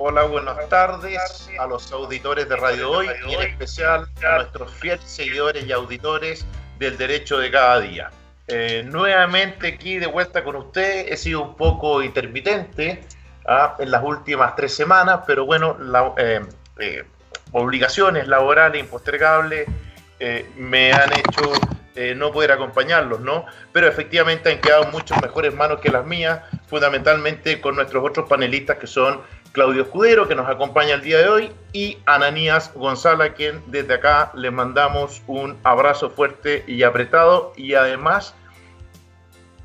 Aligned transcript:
Hola, 0.00 0.22
buenas 0.22 0.68
tardes 0.68 1.50
a 1.58 1.66
los 1.66 1.90
auditores 1.90 2.48
de 2.48 2.54
Radio 2.54 2.88
Hoy 2.88 3.08
y 3.26 3.34
en 3.34 3.40
especial 3.42 4.08
a 4.24 4.36
nuestros 4.36 4.72
fieles 4.74 5.02
seguidores 5.04 5.66
y 5.66 5.72
auditores 5.72 6.46
del 6.78 6.96
Derecho 6.96 7.38
de 7.38 7.50
Cada 7.50 7.80
Día. 7.80 8.10
Eh, 8.46 8.84
nuevamente 8.86 9.66
aquí 9.66 9.98
de 9.98 10.06
vuelta 10.06 10.44
con 10.44 10.54
usted, 10.54 11.12
he 11.12 11.16
sido 11.16 11.42
un 11.42 11.56
poco 11.56 12.00
intermitente 12.00 13.02
¿ah? 13.44 13.74
en 13.80 13.90
las 13.90 14.04
últimas 14.04 14.54
tres 14.54 14.72
semanas, 14.72 15.22
pero 15.26 15.44
bueno, 15.44 15.76
eh, 16.16 16.42
eh, 16.78 17.02
obligaciones 17.50 18.28
laborales 18.28 18.80
impostergables 18.80 19.66
me 20.56 20.92
han 20.92 21.12
hecho 21.12 21.52
no 22.14 22.30
poder 22.30 22.52
acompañarlos, 22.52 23.18
¿no? 23.20 23.44
Pero 23.72 23.88
efectivamente 23.88 24.52
han 24.52 24.60
quedado 24.60 24.84
muchas 24.92 25.20
mejores 25.20 25.52
manos 25.52 25.80
que 25.80 25.90
las 25.90 26.06
mías, 26.06 26.40
fundamentalmente 26.68 27.60
con 27.60 27.74
nuestros 27.74 28.04
otros 28.04 28.28
panelistas 28.28 28.78
que 28.78 28.86
son 28.86 29.20
Claudio 29.58 29.82
Escudero, 29.82 30.28
que 30.28 30.36
nos 30.36 30.48
acompaña 30.48 30.94
el 30.94 31.02
día 31.02 31.18
de 31.18 31.28
hoy, 31.28 31.52
y 31.72 31.98
Ananías 32.06 32.72
González, 32.74 33.32
a 33.32 33.34
quien 33.34 33.60
desde 33.66 33.94
acá 33.94 34.30
le 34.36 34.52
mandamos 34.52 35.20
un 35.26 35.56
abrazo 35.64 36.10
fuerte 36.10 36.62
y 36.68 36.84
apretado, 36.84 37.52
y 37.56 37.74
además 37.74 38.36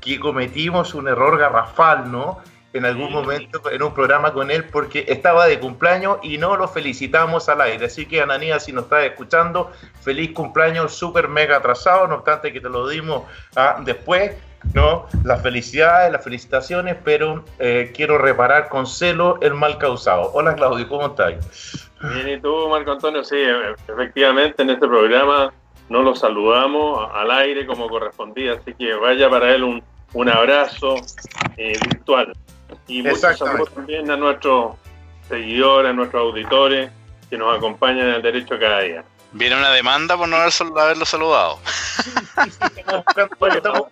que 0.00 0.18
cometimos 0.18 0.94
un 0.94 1.06
error 1.06 1.38
garrafal, 1.38 2.10
¿no? 2.10 2.40
En 2.72 2.84
algún 2.84 3.12
momento 3.12 3.70
en 3.70 3.84
un 3.84 3.94
programa 3.94 4.32
con 4.32 4.50
él 4.50 4.64
porque 4.64 5.04
estaba 5.06 5.46
de 5.46 5.60
cumpleaños 5.60 6.18
y 6.24 6.38
no 6.38 6.56
lo 6.56 6.66
felicitamos 6.66 7.48
al 7.48 7.60
aire. 7.60 7.86
Así 7.86 8.04
que 8.04 8.20
Ananías, 8.20 8.64
si 8.64 8.72
nos 8.72 8.84
estás 8.86 9.04
escuchando, 9.04 9.70
feliz 10.00 10.32
cumpleaños 10.32 10.92
súper 10.92 11.28
mega 11.28 11.58
atrasado, 11.58 12.08
no 12.08 12.16
obstante 12.16 12.52
que 12.52 12.60
te 12.60 12.68
lo 12.68 12.88
dimos 12.88 13.22
ah, 13.54 13.80
después 13.84 14.32
¿no? 14.72 15.06
Las 15.24 15.42
felicidades, 15.42 16.12
las 16.12 16.24
felicitaciones, 16.24 16.96
pero 17.04 17.44
eh, 17.58 17.92
quiero 17.94 18.18
reparar 18.18 18.68
con 18.68 18.86
celo 18.86 19.38
el 19.40 19.54
mal 19.54 19.78
causado. 19.78 20.30
Hola 20.34 20.54
Claudio, 20.54 20.88
¿cómo 20.88 21.06
estás? 21.06 21.90
Bien, 22.00 22.28
¿y 22.28 22.40
tú, 22.40 22.68
Marco 22.68 22.92
Antonio? 22.92 23.24
Sí, 23.24 23.36
efectivamente 23.88 24.62
en 24.62 24.70
este 24.70 24.86
programa 24.86 25.52
no 25.88 26.02
lo 26.02 26.14
saludamos 26.14 27.08
al 27.14 27.30
aire 27.30 27.66
como 27.66 27.88
correspondía, 27.88 28.54
así 28.54 28.74
que 28.74 28.94
vaya 28.94 29.28
para 29.30 29.54
él 29.54 29.64
un, 29.64 29.82
un 30.12 30.28
abrazo 30.28 30.96
eh, 31.56 31.78
virtual. 31.88 32.32
Y 32.86 33.02
muchos 33.02 33.38
saludos 33.38 33.72
también 33.72 34.10
a 34.10 34.16
nuestros 34.16 34.76
seguidores, 35.28 35.90
a 35.90 35.92
nuestros 35.92 36.20
auditores 36.20 36.90
que 37.30 37.38
nos 37.38 37.56
acompañan 37.56 38.08
en 38.08 38.14
el 38.14 38.22
derecho 38.22 38.58
cada 38.58 38.80
día. 38.80 39.04
Viene 39.32 39.56
una 39.56 39.70
demanda 39.70 40.16
por 40.16 40.28
no 40.28 40.36
haberlo 40.36 41.04
saludado. 41.04 41.58
Estamos 42.76 43.04
buscando 43.04 43.90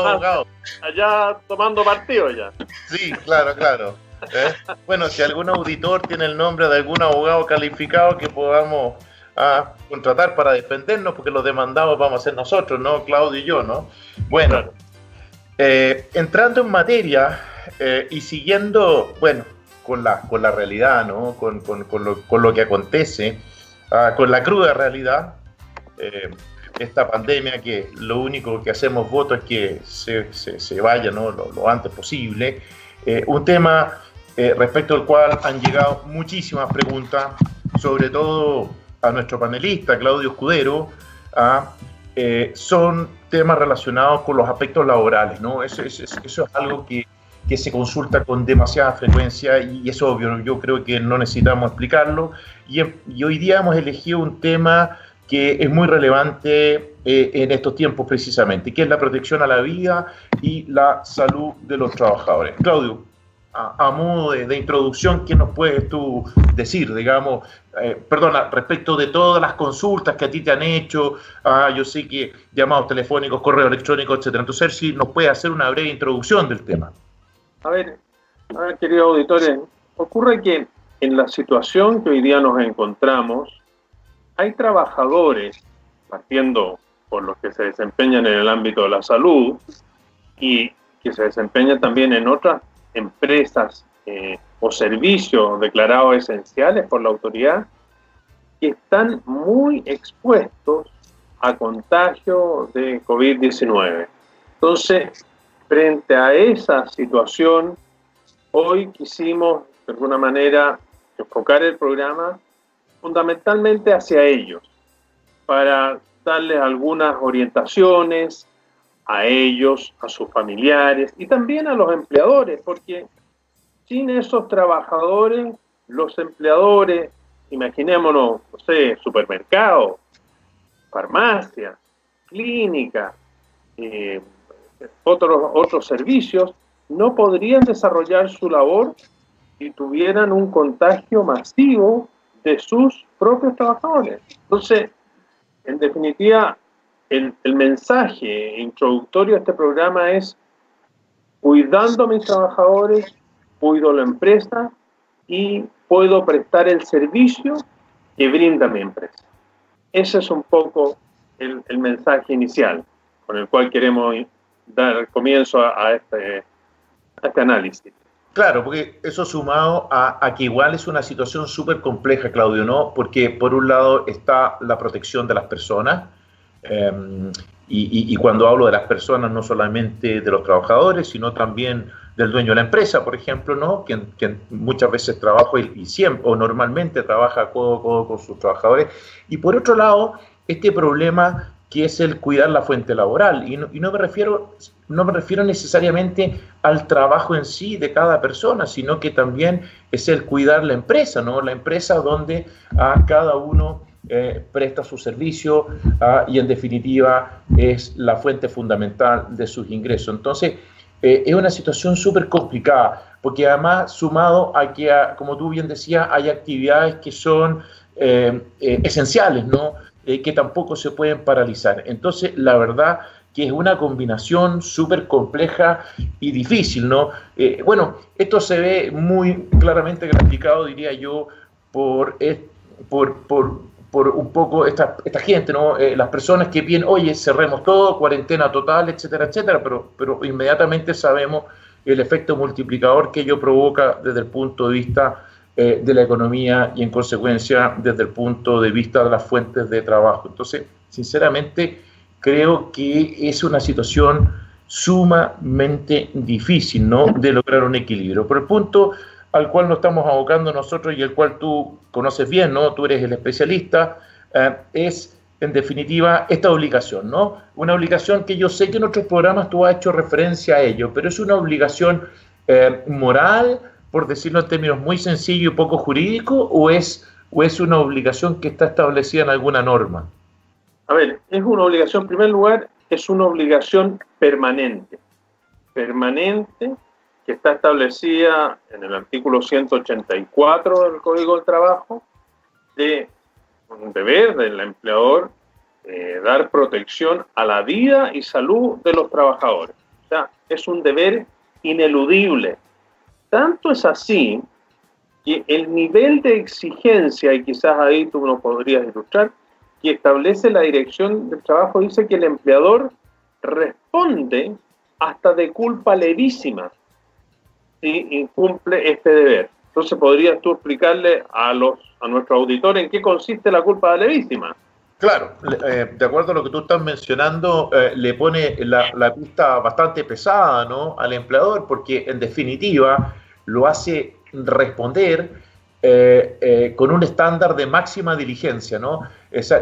abogados. 0.00 0.46
Allá 0.82 1.36
tomando 1.46 1.84
partido 1.84 2.30
ya. 2.30 2.52
Sí, 2.88 3.12
claro, 3.24 3.54
claro. 3.54 3.96
¿Eh? 4.32 4.54
Bueno, 4.86 5.08
si 5.08 5.22
algún 5.22 5.50
auditor 5.50 6.02
tiene 6.02 6.24
el 6.24 6.36
nombre 6.36 6.68
de 6.68 6.76
algún 6.76 7.02
abogado 7.02 7.44
calificado 7.44 8.16
que 8.16 8.28
podamos 8.28 8.94
ah, 9.36 9.74
contratar 9.88 10.34
para 10.34 10.52
defendernos, 10.52 11.14
porque 11.14 11.30
los 11.30 11.44
demandados 11.44 11.98
vamos 11.98 12.20
a 12.20 12.24
ser 12.24 12.34
nosotros, 12.34 12.80
¿no? 12.80 13.04
Claudio 13.04 13.40
y 13.40 13.44
yo, 13.44 13.62
¿no? 13.62 13.90
Bueno, 14.28 14.70
eh, 15.58 16.08
entrando 16.14 16.62
en 16.62 16.70
materia 16.70 17.40
eh, 17.78 18.08
y 18.10 18.22
siguiendo, 18.22 19.14
bueno, 19.20 19.44
con 19.82 20.02
la, 20.02 20.22
con 20.22 20.40
la 20.40 20.50
realidad, 20.50 21.04
¿no? 21.04 21.36
Con, 21.36 21.62
lo, 21.62 22.54
que 22.54 22.62
acontece, 22.62 23.38
ah, 23.90 24.14
con 24.16 24.30
la 24.30 24.42
cruda 24.42 24.72
realidad 24.72 25.34
esta 26.78 27.08
pandemia 27.08 27.60
que 27.60 27.90
lo 27.98 28.20
único 28.20 28.62
que 28.62 28.70
hacemos 28.70 29.10
voto 29.10 29.34
es 29.34 29.44
que 29.44 29.80
se, 29.84 30.32
se, 30.32 30.80
vaya 30.80 31.10
¿no? 31.10 31.30
lo, 31.30 31.68
antes 31.68 31.92
posible. 31.92 32.60
Eh, 33.06 33.22
un 33.26 33.44
tema 33.44 33.92
eh, 34.36 34.54
respecto 34.56 34.94
al 34.94 35.04
cual 35.04 35.38
han 35.42 35.60
llegado 35.60 36.02
muchísimas 36.06 36.72
preguntas, 36.72 37.26
sobre 37.80 38.10
todo 38.10 38.70
a 39.02 39.10
nuestro 39.10 39.38
panelista 39.38 39.98
Claudio 39.98 40.30
Escudero, 40.30 40.88
eh, 42.16 42.52
son 42.54 43.08
temas 43.28 43.58
relacionados 43.58 44.22
con 44.22 44.36
los 44.36 44.48
aspectos 44.48 44.86
laborales. 44.86 45.40
¿no? 45.40 45.62
Eso, 45.62 45.82
eso, 45.82 46.04
eso 46.24 46.44
es 46.44 46.54
algo 46.54 46.86
que, 46.86 47.06
que, 47.48 47.56
se 47.56 47.70
consulta 47.70 48.24
con 48.24 48.44
demasiada 48.44 48.92
frecuencia 48.92 49.58
y 49.58 49.88
es 49.88 50.00
obvio, 50.02 50.38
yo 50.40 50.58
creo 50.58 50.82
que 50.82 50.98
no 50.98 51.18
necesitamos 51.18 51.70
explicarlo. 51.70 52.32
Y, 52.68 52.80
y 53.08 53.24
hoy 53.24 53.38
día 53.38 53.60
hemos 53.60 53.76
elegido 53.76 54.18
un 54.18 54.40
tema 54.40 54.98
que 55.28 55.56
es 55.60 55.70
muy 55.70 55.86
relevante 55.86 56.94
eh, 57.04 57.30
en 57.34 57.50
estos 57.50 57.74
tiempos 57.74 58.06
precisamente, 58.06 58.72
que 58.72 58.82
es 58.82 58.88
la 58.88 58.98
protección 58.98 59.42
a 59.42 59.46
la 59.46 59.60
vida 59.60 60.06
y 60.42 60.64
la 60.68 61.04
salud 61.04 61.54
de 61.62 61.76
los 61.76 61.92
trabajadores. 61.92 62.54
Claudio, 62.62 63.02
a, 63.54 63.90
modo 63.92 64.32
de, 64.32 64.56
introducción, 64.56 65.24
¿qué 65.24 65.34
nos 65.36 65.50
puedes 65.50 65.88
tú 65.88 66.24
decir, 66.54 66.92
digamos, 66.92 67.48
eh, 67.80 67.96
perdona, 68.08 68.50
respecto 68.50 68.96
de 68.96 69.06
todas 69.06 69.40
las 69.40 69.54
consultas 69.54 70.16
que 70.16 70.24
a 70.24 70.30
ti 70.30 70.40
te 70.40 70.50
han 70.50 70.62
hecho, 70.62 71.14
ah, 71.44 71.70
yo 71.70 71.84
sé 71.84 72.08
que 72.08 72.32
llamados 72.52 72.88
telefónicos, 72.88 73.40
correo 73.42 73.68
electrónico, 73.68 74.14
etcétera. 74.14 74.40
Entonces, 74.40 74.76
si 74.76 74.92
nos 74.92 75.08
puedes 75.10 75.30
hacer 75.30 75.52
una 75.52 75.70
breve 75.70 75.88
introducción 75.88 76.48
del 76.48 76.64
tema. 76.64 76.92
A 77.62 77.70
ver, 77.70 77.96
a 78.56 78.60
ver, 78.60 78.78
queridos 78.78 79.04
auditores, 79.04 79.58
ocurre 79.96 80.42
que 80.42 80.66
en 81.00 81.16
la 81.16 81.28
situación 81.28 82.02
que 82.02 82.10
hoy 82.10 82.22
día 82.22 82.40
nos 82.40 82.60
encontramos, 82.60 83.50
hay 84.36 84.52
trabajadores, 84.52 85.62
partiendo 86.08 86.78
por 87.08 87.22
los 87.22 87.36
que 87.38 87.52
se 87.52 87.64
desempeñan 87.64 88.26
en 88.26 88.34
el 88.34 88.48
ámbito 88.48 88.82
de 88.82 88.88
la 88.88 89.02
salud 89.02 89.56
y 90.38 90.72
que 91.02 91.12
se 91.12 91.24
desempeñan 91.24 91.80
también 91.80 92.12
en 92.12 92.26
otras 92.26 92.62
empresas 92.94 93.84
eh, 94.06 94.38
o 94.60 94.70
servicios 94.70 95.60
declarados 95.60 96.16
esenciales 96.16 96.86
por 96.88 97.02
la 97.02 97.10
autoridad, 97.10 97.66
que 98.60 98.68
están 98.68 99.22
muy 99.26 99.82
expuestos 99.84 100.90
a 101.40 101.54
contagio 101.56 102.70
de 102.72 103.02
COVID-19. 103.02 104.06
Entonces, 104.54 105.24
frente 105.68 106.16
a 106.16 106.32
esa 106.32 106.88
situación, 106.88 107.76
hoy 108.52 108.88
quisimos 108.88 109.62
de 109.86 109.92
alguna 109.92 110.16
manera 110.16 110.78
enfocar 111.18 111.62
el 111.62 111.76
programa 111.76 112.38
fundamentalmente 113.04 113.92
hacia 113.92 114.22
ellos, 114.22 114.62
para 115.44 116.00
darles 116.24 116.58
algunas 116.58 117.14
orientaciones 117.20 118.48
a 119.04 119.26
ellos, 119.26 119.92
a 120.00 120.08
sus 120.08 120.30
familiares 120.30 121.12
y 121.18 121.26
también 121.26 121.68
a 121.68 121.74
los 121.74 121.92
empleadores, 121.92 122.62
porque 122.64 123.04
sin 123.86 124.08
esos 124.08 124.48
trabajadores, 124.48 125.54
los 125.86 126.18
empleadores, 126.18 127.10
imaginémonos, 127.50 128.40
no 128.50 128.58
sé, 128.60 128.96
supermercado, 129.04 129.98
farmacia, 130.90 131.76
clínica, 132.28 133.14
eh, 133.76 134.18
otros, 135.02 135.50
otros 135.52 135.86
servicios, 135.86 136.54
no 136.88 137.14
podrían 137.14 137.64
desarrollar 137.64 138.30
su 138.30 138.48
labor 138.48 138.94
si 139.58 139.72
tuvieran 139.72 140.32
un 140.32 140.50
contagio 140.50 141.22
masivo 141.22 142.08
de 142.44 142.58
sus 142.58 143.04
propios 143.18 143.56
trabajadores. 143.56 144.20
Entonces, 144.42 144.90
en 145.64 145.78
definitiva, 145.78 146.56
el, 147.08 147.34
mensaje 147.54 148.60
introductorio 148.60 149.36
a 149.36 149.38
este 149.38 149.52
programa 149.52 150.10
es 150.12 150.36
cuidando 151.40 152.04
a 152.04 152.08
mis 152.08 152.24
trabajadores, 152.24 153.14
cuido 153.60 153.92
la 153.92 154.02
empresa 154.02 154.70
y 155.26 155.64
puedo 155.88 156.24
prestar 156.24 156.68
el 156.68 156.84
servicio 156.84 157.54
que 158.16 158.28
brinda 158.28 158.68
mi 158.68 158.80
empresa. 158.80 159.24
Ese 159.92 160.18
es 160.18 160.30
un 160.30 160.42
poco 160.42 160.96
el, 161.38 161.62
mensaje 161.78 162.32
inicial 162.32 162.84
con 163.26 163.38
el 163.38 163.48
cual 163.48 163.70
queremos 163.70 164.16
dar 164.66 165.08
comienzo 165.08 165.60
a, 165.60 165.94
este, 165.94 166.44
a 167.22 167.28
este 167.28 167.40
análisis. 167.40 167.92
Claro, 168.34 168.64
porque 168.64 168.98
eso 169.04 169.24
sumado 169.24 169.86
a, 169.92 170.34
que 170.36 170.44
igual 170.44 170.74
es 170.74 170.88
una 170.88 171.04
situación 171.04 171.46
súper 171.46 171.80
compleja, 171.80 172.32
Claudio, 172.32 172.64
¿no? 172.64 172.92
Porque 172.92 173.30
por 173.30 173.54
un 173.54 173.68
lado 173.68 174.04
está 174.08 174.56
la 174.60 174.76
protección 174.76 175.28
de 175.28 175.34
las 175.34 175.44
personas, 175.44 176.08
em, 176.64 177.30
y, 177.68 178.14
cuando 178.16 178.48
hablo 178.48 178.66
de 178.66 178.72
las 178.72 178.82
personas, 178.82 179.30
no 179.30 179.40
solamente 179.42 180.20
de 180.20 180.30
los 180.32 180.42
trabajadores, 180.42 181.08
sino 181.08 181.32
también 181.32 181.92
del 182.16 182.32
dueño 182.32 182.50
de 182.50 182.56
la 182.56 182.60
empresa, 182.62 183.04
por 183.04 183.14
ejemplo, 183.14 183.54
¿no? 183.54 183.84
Que, 183.84 184.36
muchas 184.50 184.90
veces 184.90 185.20
trabaja 185.20 185.56
y, 185.74 185.86
siempre, 185.86 186.22
o 186.28 186.34
normalmente 186.34 187.04
trabaja 187.04 187.52
codo 187.52 187.76
a 187.76 187.82
codo 187.82 188.08
con 188.08 188.18
sus 188.18 188.38
trabajadores. 188.40 188.88
Y 189.28 189.36
por 189.36 189.54
otro 189.56 189.76
lado, 189.76 190.14
este 190.48 190.72
problema 190.72 191.53
que 191.70 191.84
es 191.84 192.00
el 192.00 192.20
cuidar 192.20 192.50
la 192.50 192.62
fuente 192.62 192.94
laboral. 192.94 193.50
Y 193.50 193.56
no, 193.56 193.92
me 193.92 193.98
refiero, 193.98 194.56
no 194.88 195.04
me 195.04 195.12
refiero 195.12 195.42
necesariamente 195.42 196.40
al 196.62 196.86
trabajo 196.86 197.34
en 197.34 197.44
sí 197.44 197.76
de 197.76 197.92
cada 197.92 198.20
persona, 198.20 198.66
sino 198.66 199.00
que 199.00 199.10
también 199.10 199.62
es 199.90 200.08
el 200.08 200.24
cuidar 200.24 200.62
la 200.64 200.74
empresa, 200.74 201.20
¿no? 201.20 201.40
La 201.40 201.52
empresa 201.52 201.96
donde 201.96 202.46
a 202.78 203.04
cada 203.06 203.36
uno 203.36 203.82
eh, 204.08 204.44
presta 204.52 204.84
su 204.84 204.98
servicio 204.98 205.66
ah, 206.00 206.26
y 206.28 206.38
en 206.38 206.46
definitiva 206.46 207.40
es 207.56 207.96
la 207.96 208.16
fuente 208.16 208.48
fundamental 208.48 209.28
de 209.30 209.46
sus 209.46 209.70
ingresos. 209.70 210.14
Entonces, 210.14 210.54
eh, 211.02 211.24
es 211.26 211.34
una 211.34 211.50
situación 211.50 211.96
súper 211.96 212.28
complicada. 212.28 213.10
porque 213.20 213.48
además 213.48 213.90
sumado 213.90 214.54
a 214.54 214.74
que, 214.74 214.90
como 215.16 215.38
tú 215.38 215.48
bien 215.48 215.66
decías, 215.66 216.06
hay 216.10 216.28
actividades 216.28 216.96
que 216.96 217.10
son 217.10 217.62
eh, 217.96 218.42
esenciales, 218.60 219.46
¿no? 219.46 219.76
Eh, 220.06 220.20
que 220.20 220.32
tampoco 220.32 220.76
se 220.76 220.90
pueden 220.90 221.24
paralizar. 221.24 221.82
Entonces, 221.86 222.36
la 222.36 222.58
verdad 222.58 223.00
que 223.34 223.46
es 223.46 223.52
una 223.52 223.78
combinación 223.78 224.60
súper 224.60 225.08
compleja 225.08 225.80
y 226.20 226.30
difícil, 226.30 226.88
¿no? 226.88 227.10
bueno, 227.64 227.96
esto 228.16 228.38
se 228.38 228.60
ve 228.60 228.90
muy 228.92 229.48
claramente 229.58 230.06
graficado, 230.06 230.66
diría 230.66 230.92
yo, 230.92 231.26
por, 231.72 232.16
por, 232.88 233.16
por, 233.26 233.60
por 233.90 234.08
un 234.10 234.30
poco 234.30 234.66
esta, 234.66 234.98
esta 235.04 235.18
gente, 235.18 235.52
¿no? 235.52 235.76
las 235.76 236.08
personas 236.10 236.46
que 236.46 236.60
vienen, 236.60 236.86
oye, 236.88 237.12
cerremos 237.12 237.64
todo, 237.64 237.98
cuarentena 237.98 238.52
total, 238.52 238.90
etcétera, 238.90 239.24
etcétera, 239.24 239.60
pero, 239.64 239.90
pero 239.98 240.20
inmediatamente 240.22 240.94
sabemos 240.94 241.44
el 241.84 241.98
efecto 241.98 242.36
multiplicador 242.36 243.10
que 243.10 243.20
ello 243.20 243.40
provoca 243.40 243.98
desde 244.02 244.20
el 244.20 244.26
punto 244.26 244.68
de 244.68 244.74
vista 244.74 245.24
eh, 245.56 245.82
de 245.84 245.94
la 245.94 246.02
economía 246.02 246.72
y 246.74 246.82
en 246.82 246.90
consecuencia 246.90 247.74
desde 247.78 248.02
el 248.02 248.08
punto 248.08 248.60
de 248.60 248.70
vista 248.70 249.04
de 249.04 249.10
las 249.10 249.24
fuentes 249.24 249.70
de 249.70 249.82
trabajo. 249.82 250.28
Entonces, 250.28 250.64
sinceramente, 250.88 251.80
creo 252.20 252.72
que 252.72 253.28
es 253.28 253.44
una 253.44 253.60
situación 253.60 254.32
sumamente 254.66 256.10
difícil, 256.14 256.88
¿no? 256.88 257.06
De 257.06 257.32
lograr 257.32 257.62
un 257.62 257.74
equilibrio. 257.74 258.26
Por 258.26 258.38
el 258.38 258.44
punto 258.44 258.92
al 259.32 259.50
cual 259.50 259.68
nos 259.68 259.78
estamos 259.78 260.06
abocando 260.06 260.52
nosotros 260.52 260.94
y 260.96 261.02
el 261.02 261.12
cual 261.12 261.38
tú 261.38 261.78
conoces 261.90 262.28
bien, 262.28 262.52
¿no? 262.52 262.72
Tú 262.72 262.86
eres 262.86 263.02
el 263.02 263.12
especialista, 263.12 263.98
eh, 264.32 264.56
es 264.72 265.16
en 265.40 265.52
definitiva 265.52 266.26
esta 266.28 266.50
obligación, 266.50 267.10
¿no? 267.10 267.38
Una 267.56 267.74
obligación 267.74 268.24
que 268.24 268.36
yo 268.36 268.48
sé 268.48 268.70
que 268.70 268.78
en 268.78 268.84
otros 268.84 269.06
programas 269.06 269.50
tú 269.50 269.64
has 269.64 269.76
hecho 269.76 269.92
referencia 269.92 270.56
a 270.56 270.60
ello, 270.62 270.92
pero 270.94 271.08
es 271.08 271.18
una 271.18 271.34
obligación 271.34 272.02
eh, 272.46 272.82
moral, 272.86 273.60
por 273.94 274.08
decirlo 274.08 274.40
en 274.40 274.48
términos 274.48 274.80
muy 274.80 274.98
sencillos 274.98 275.52
y 275.52 275.56
poco 275.56 275.78
jurídicos, 275.78 276.48
o 276.50 276.68
es, 276.68 277.08
o 277.30 277.44
es 277.44 277.60
una 277.60 277.78
obligación 277.78 278.40
que 278.40 278.48
está 278.48 278.64
establecida 278.64 279.22
en 279.22 279.30
alguna 279.30 279.62
norma? 279.62 280.10
A 280.88 280.94
ver, 280.94 281.20
es 281.30 281.42
una 281.44 281.62
obligación, 281.62 282.02
en 282.02 282.08
primer 282.08 282.30
lugar, 282.30 282.68
es 282.90 283.08
una 283.08 283.26
obligación 283.26 284.00
permanente, 284.18 284.98
permanente 285.74 286.74
que 287.24 287.32
está 287.34 287.52
establecida 287.52 288.58
en 288.70 288.82
el 288.82 288.94
artículo 288.94 289.40
184 289.40 290.90
del 290.90 291.00
Código 291.00 291.36
del 291.36 291.44
Trabajo, 291.44 292.02
de 292.74 293.08
un 293.68 293.92
deber 293.92 294.34
del 294.34 294.58
empleador 294.58 295.30
eh, 295.84 296.20
dar 296.24 296.50
protección 296.50 297.24
a 297.36 297.44
la 297.44 297.62
vida 297.62 298.10
y 298.12 298.22
salud 298.22 298.78
de 298.82 298.92
los 298.92 299.08
trabajadores. 299.08 299.76
O 300.06 300.08
sea, 300.08 300.30
es 300.48 300.66
un 300.66 300.82
deber 300.82 301.26
ineludible, 301.62 302.58
tanto 303.34 303.72
es 303.72 303.84
así 303.84 304.40
que 305.24 305.42
el 305.48 305.74
nivel 305.74 306.22
de 306.22 306.36
exigencia, 306.36 307.34
y 307.34 307.42
quizás 307.42 307.76
ahí 307.80 308.06
tú 308.06 308.24
nos 308.24 308.40
podrías 308.40 308.86
ilustrar, 308.86 309.32
que 309.82 309.90
establece 309.90 310.50
la 310.50 310.60
dirección 310.60 311.30
del 311.30 311.42
trabajo 311.42 311.80
dice 311.80 312.06
que 312.06 312.14
el 312.14 312.22
empleador 312.22 312.92
responde 313.42 314.52
hasta 315.00 315.34
de 315.34 315.50
culpa 315.50 315.96
levísima 315.96 316.70
si 317.80 318.06
incumple 318.10 318.88
este 318.88 319.10
deber. 319.10 319.50
Entonces, 319.66 319.98
¿podrías 319.98 320.40
tú 320.40 320.52
explicarle 320.52 321.24
a, 321.32 321.52
los, 321.52 321.80
a 322.02 322.06
nuestro 322.06 322.36
auditor 322.36 322.78
en 322.78 322.88
qué 322.88 323.02
consiste 323.02 323.50
la 323.50 323.62
culpa 323.62 323.96
levísima? 323.96 324.54
Claro, 324.98 325.32
eh, 325.66 325.90
de 325.98 326.04
acuerdo 326.04 326.30
a 326.30 326.34
lo 326.36 326.44
que 326.44 326.50
tú 326.50 326.60
estás 326.60 326.80
mencionando, 326.80 327.68
eh, 327.72 327.94
le 327.96 328.14
pone 328.14 328.54
la, 328.60 328.92
la, 328.94 329.12
pista 329.12 329.58
bastante 329.58 330.04
pesada 330.04 330.64
¿no? 330.66 330.94
al 330.96 331.12
empleador, 331.12 331.66
porque 331.66 332.04
en 332.06 332.20
definitiva 332.20 333.12
lo 333.46 333.66
hace 333.66 334.16
responder 334.32 335.30
eh, 335.86 336.38
eh, 336.40 336.72
con 336.74 336.90
un 336.90 337.02
estándar 337.02 337.54
de 337.54 337.66
máxima 337.66 338.16
diligencia, 338.16 338.78
¿no? 338.78 339.00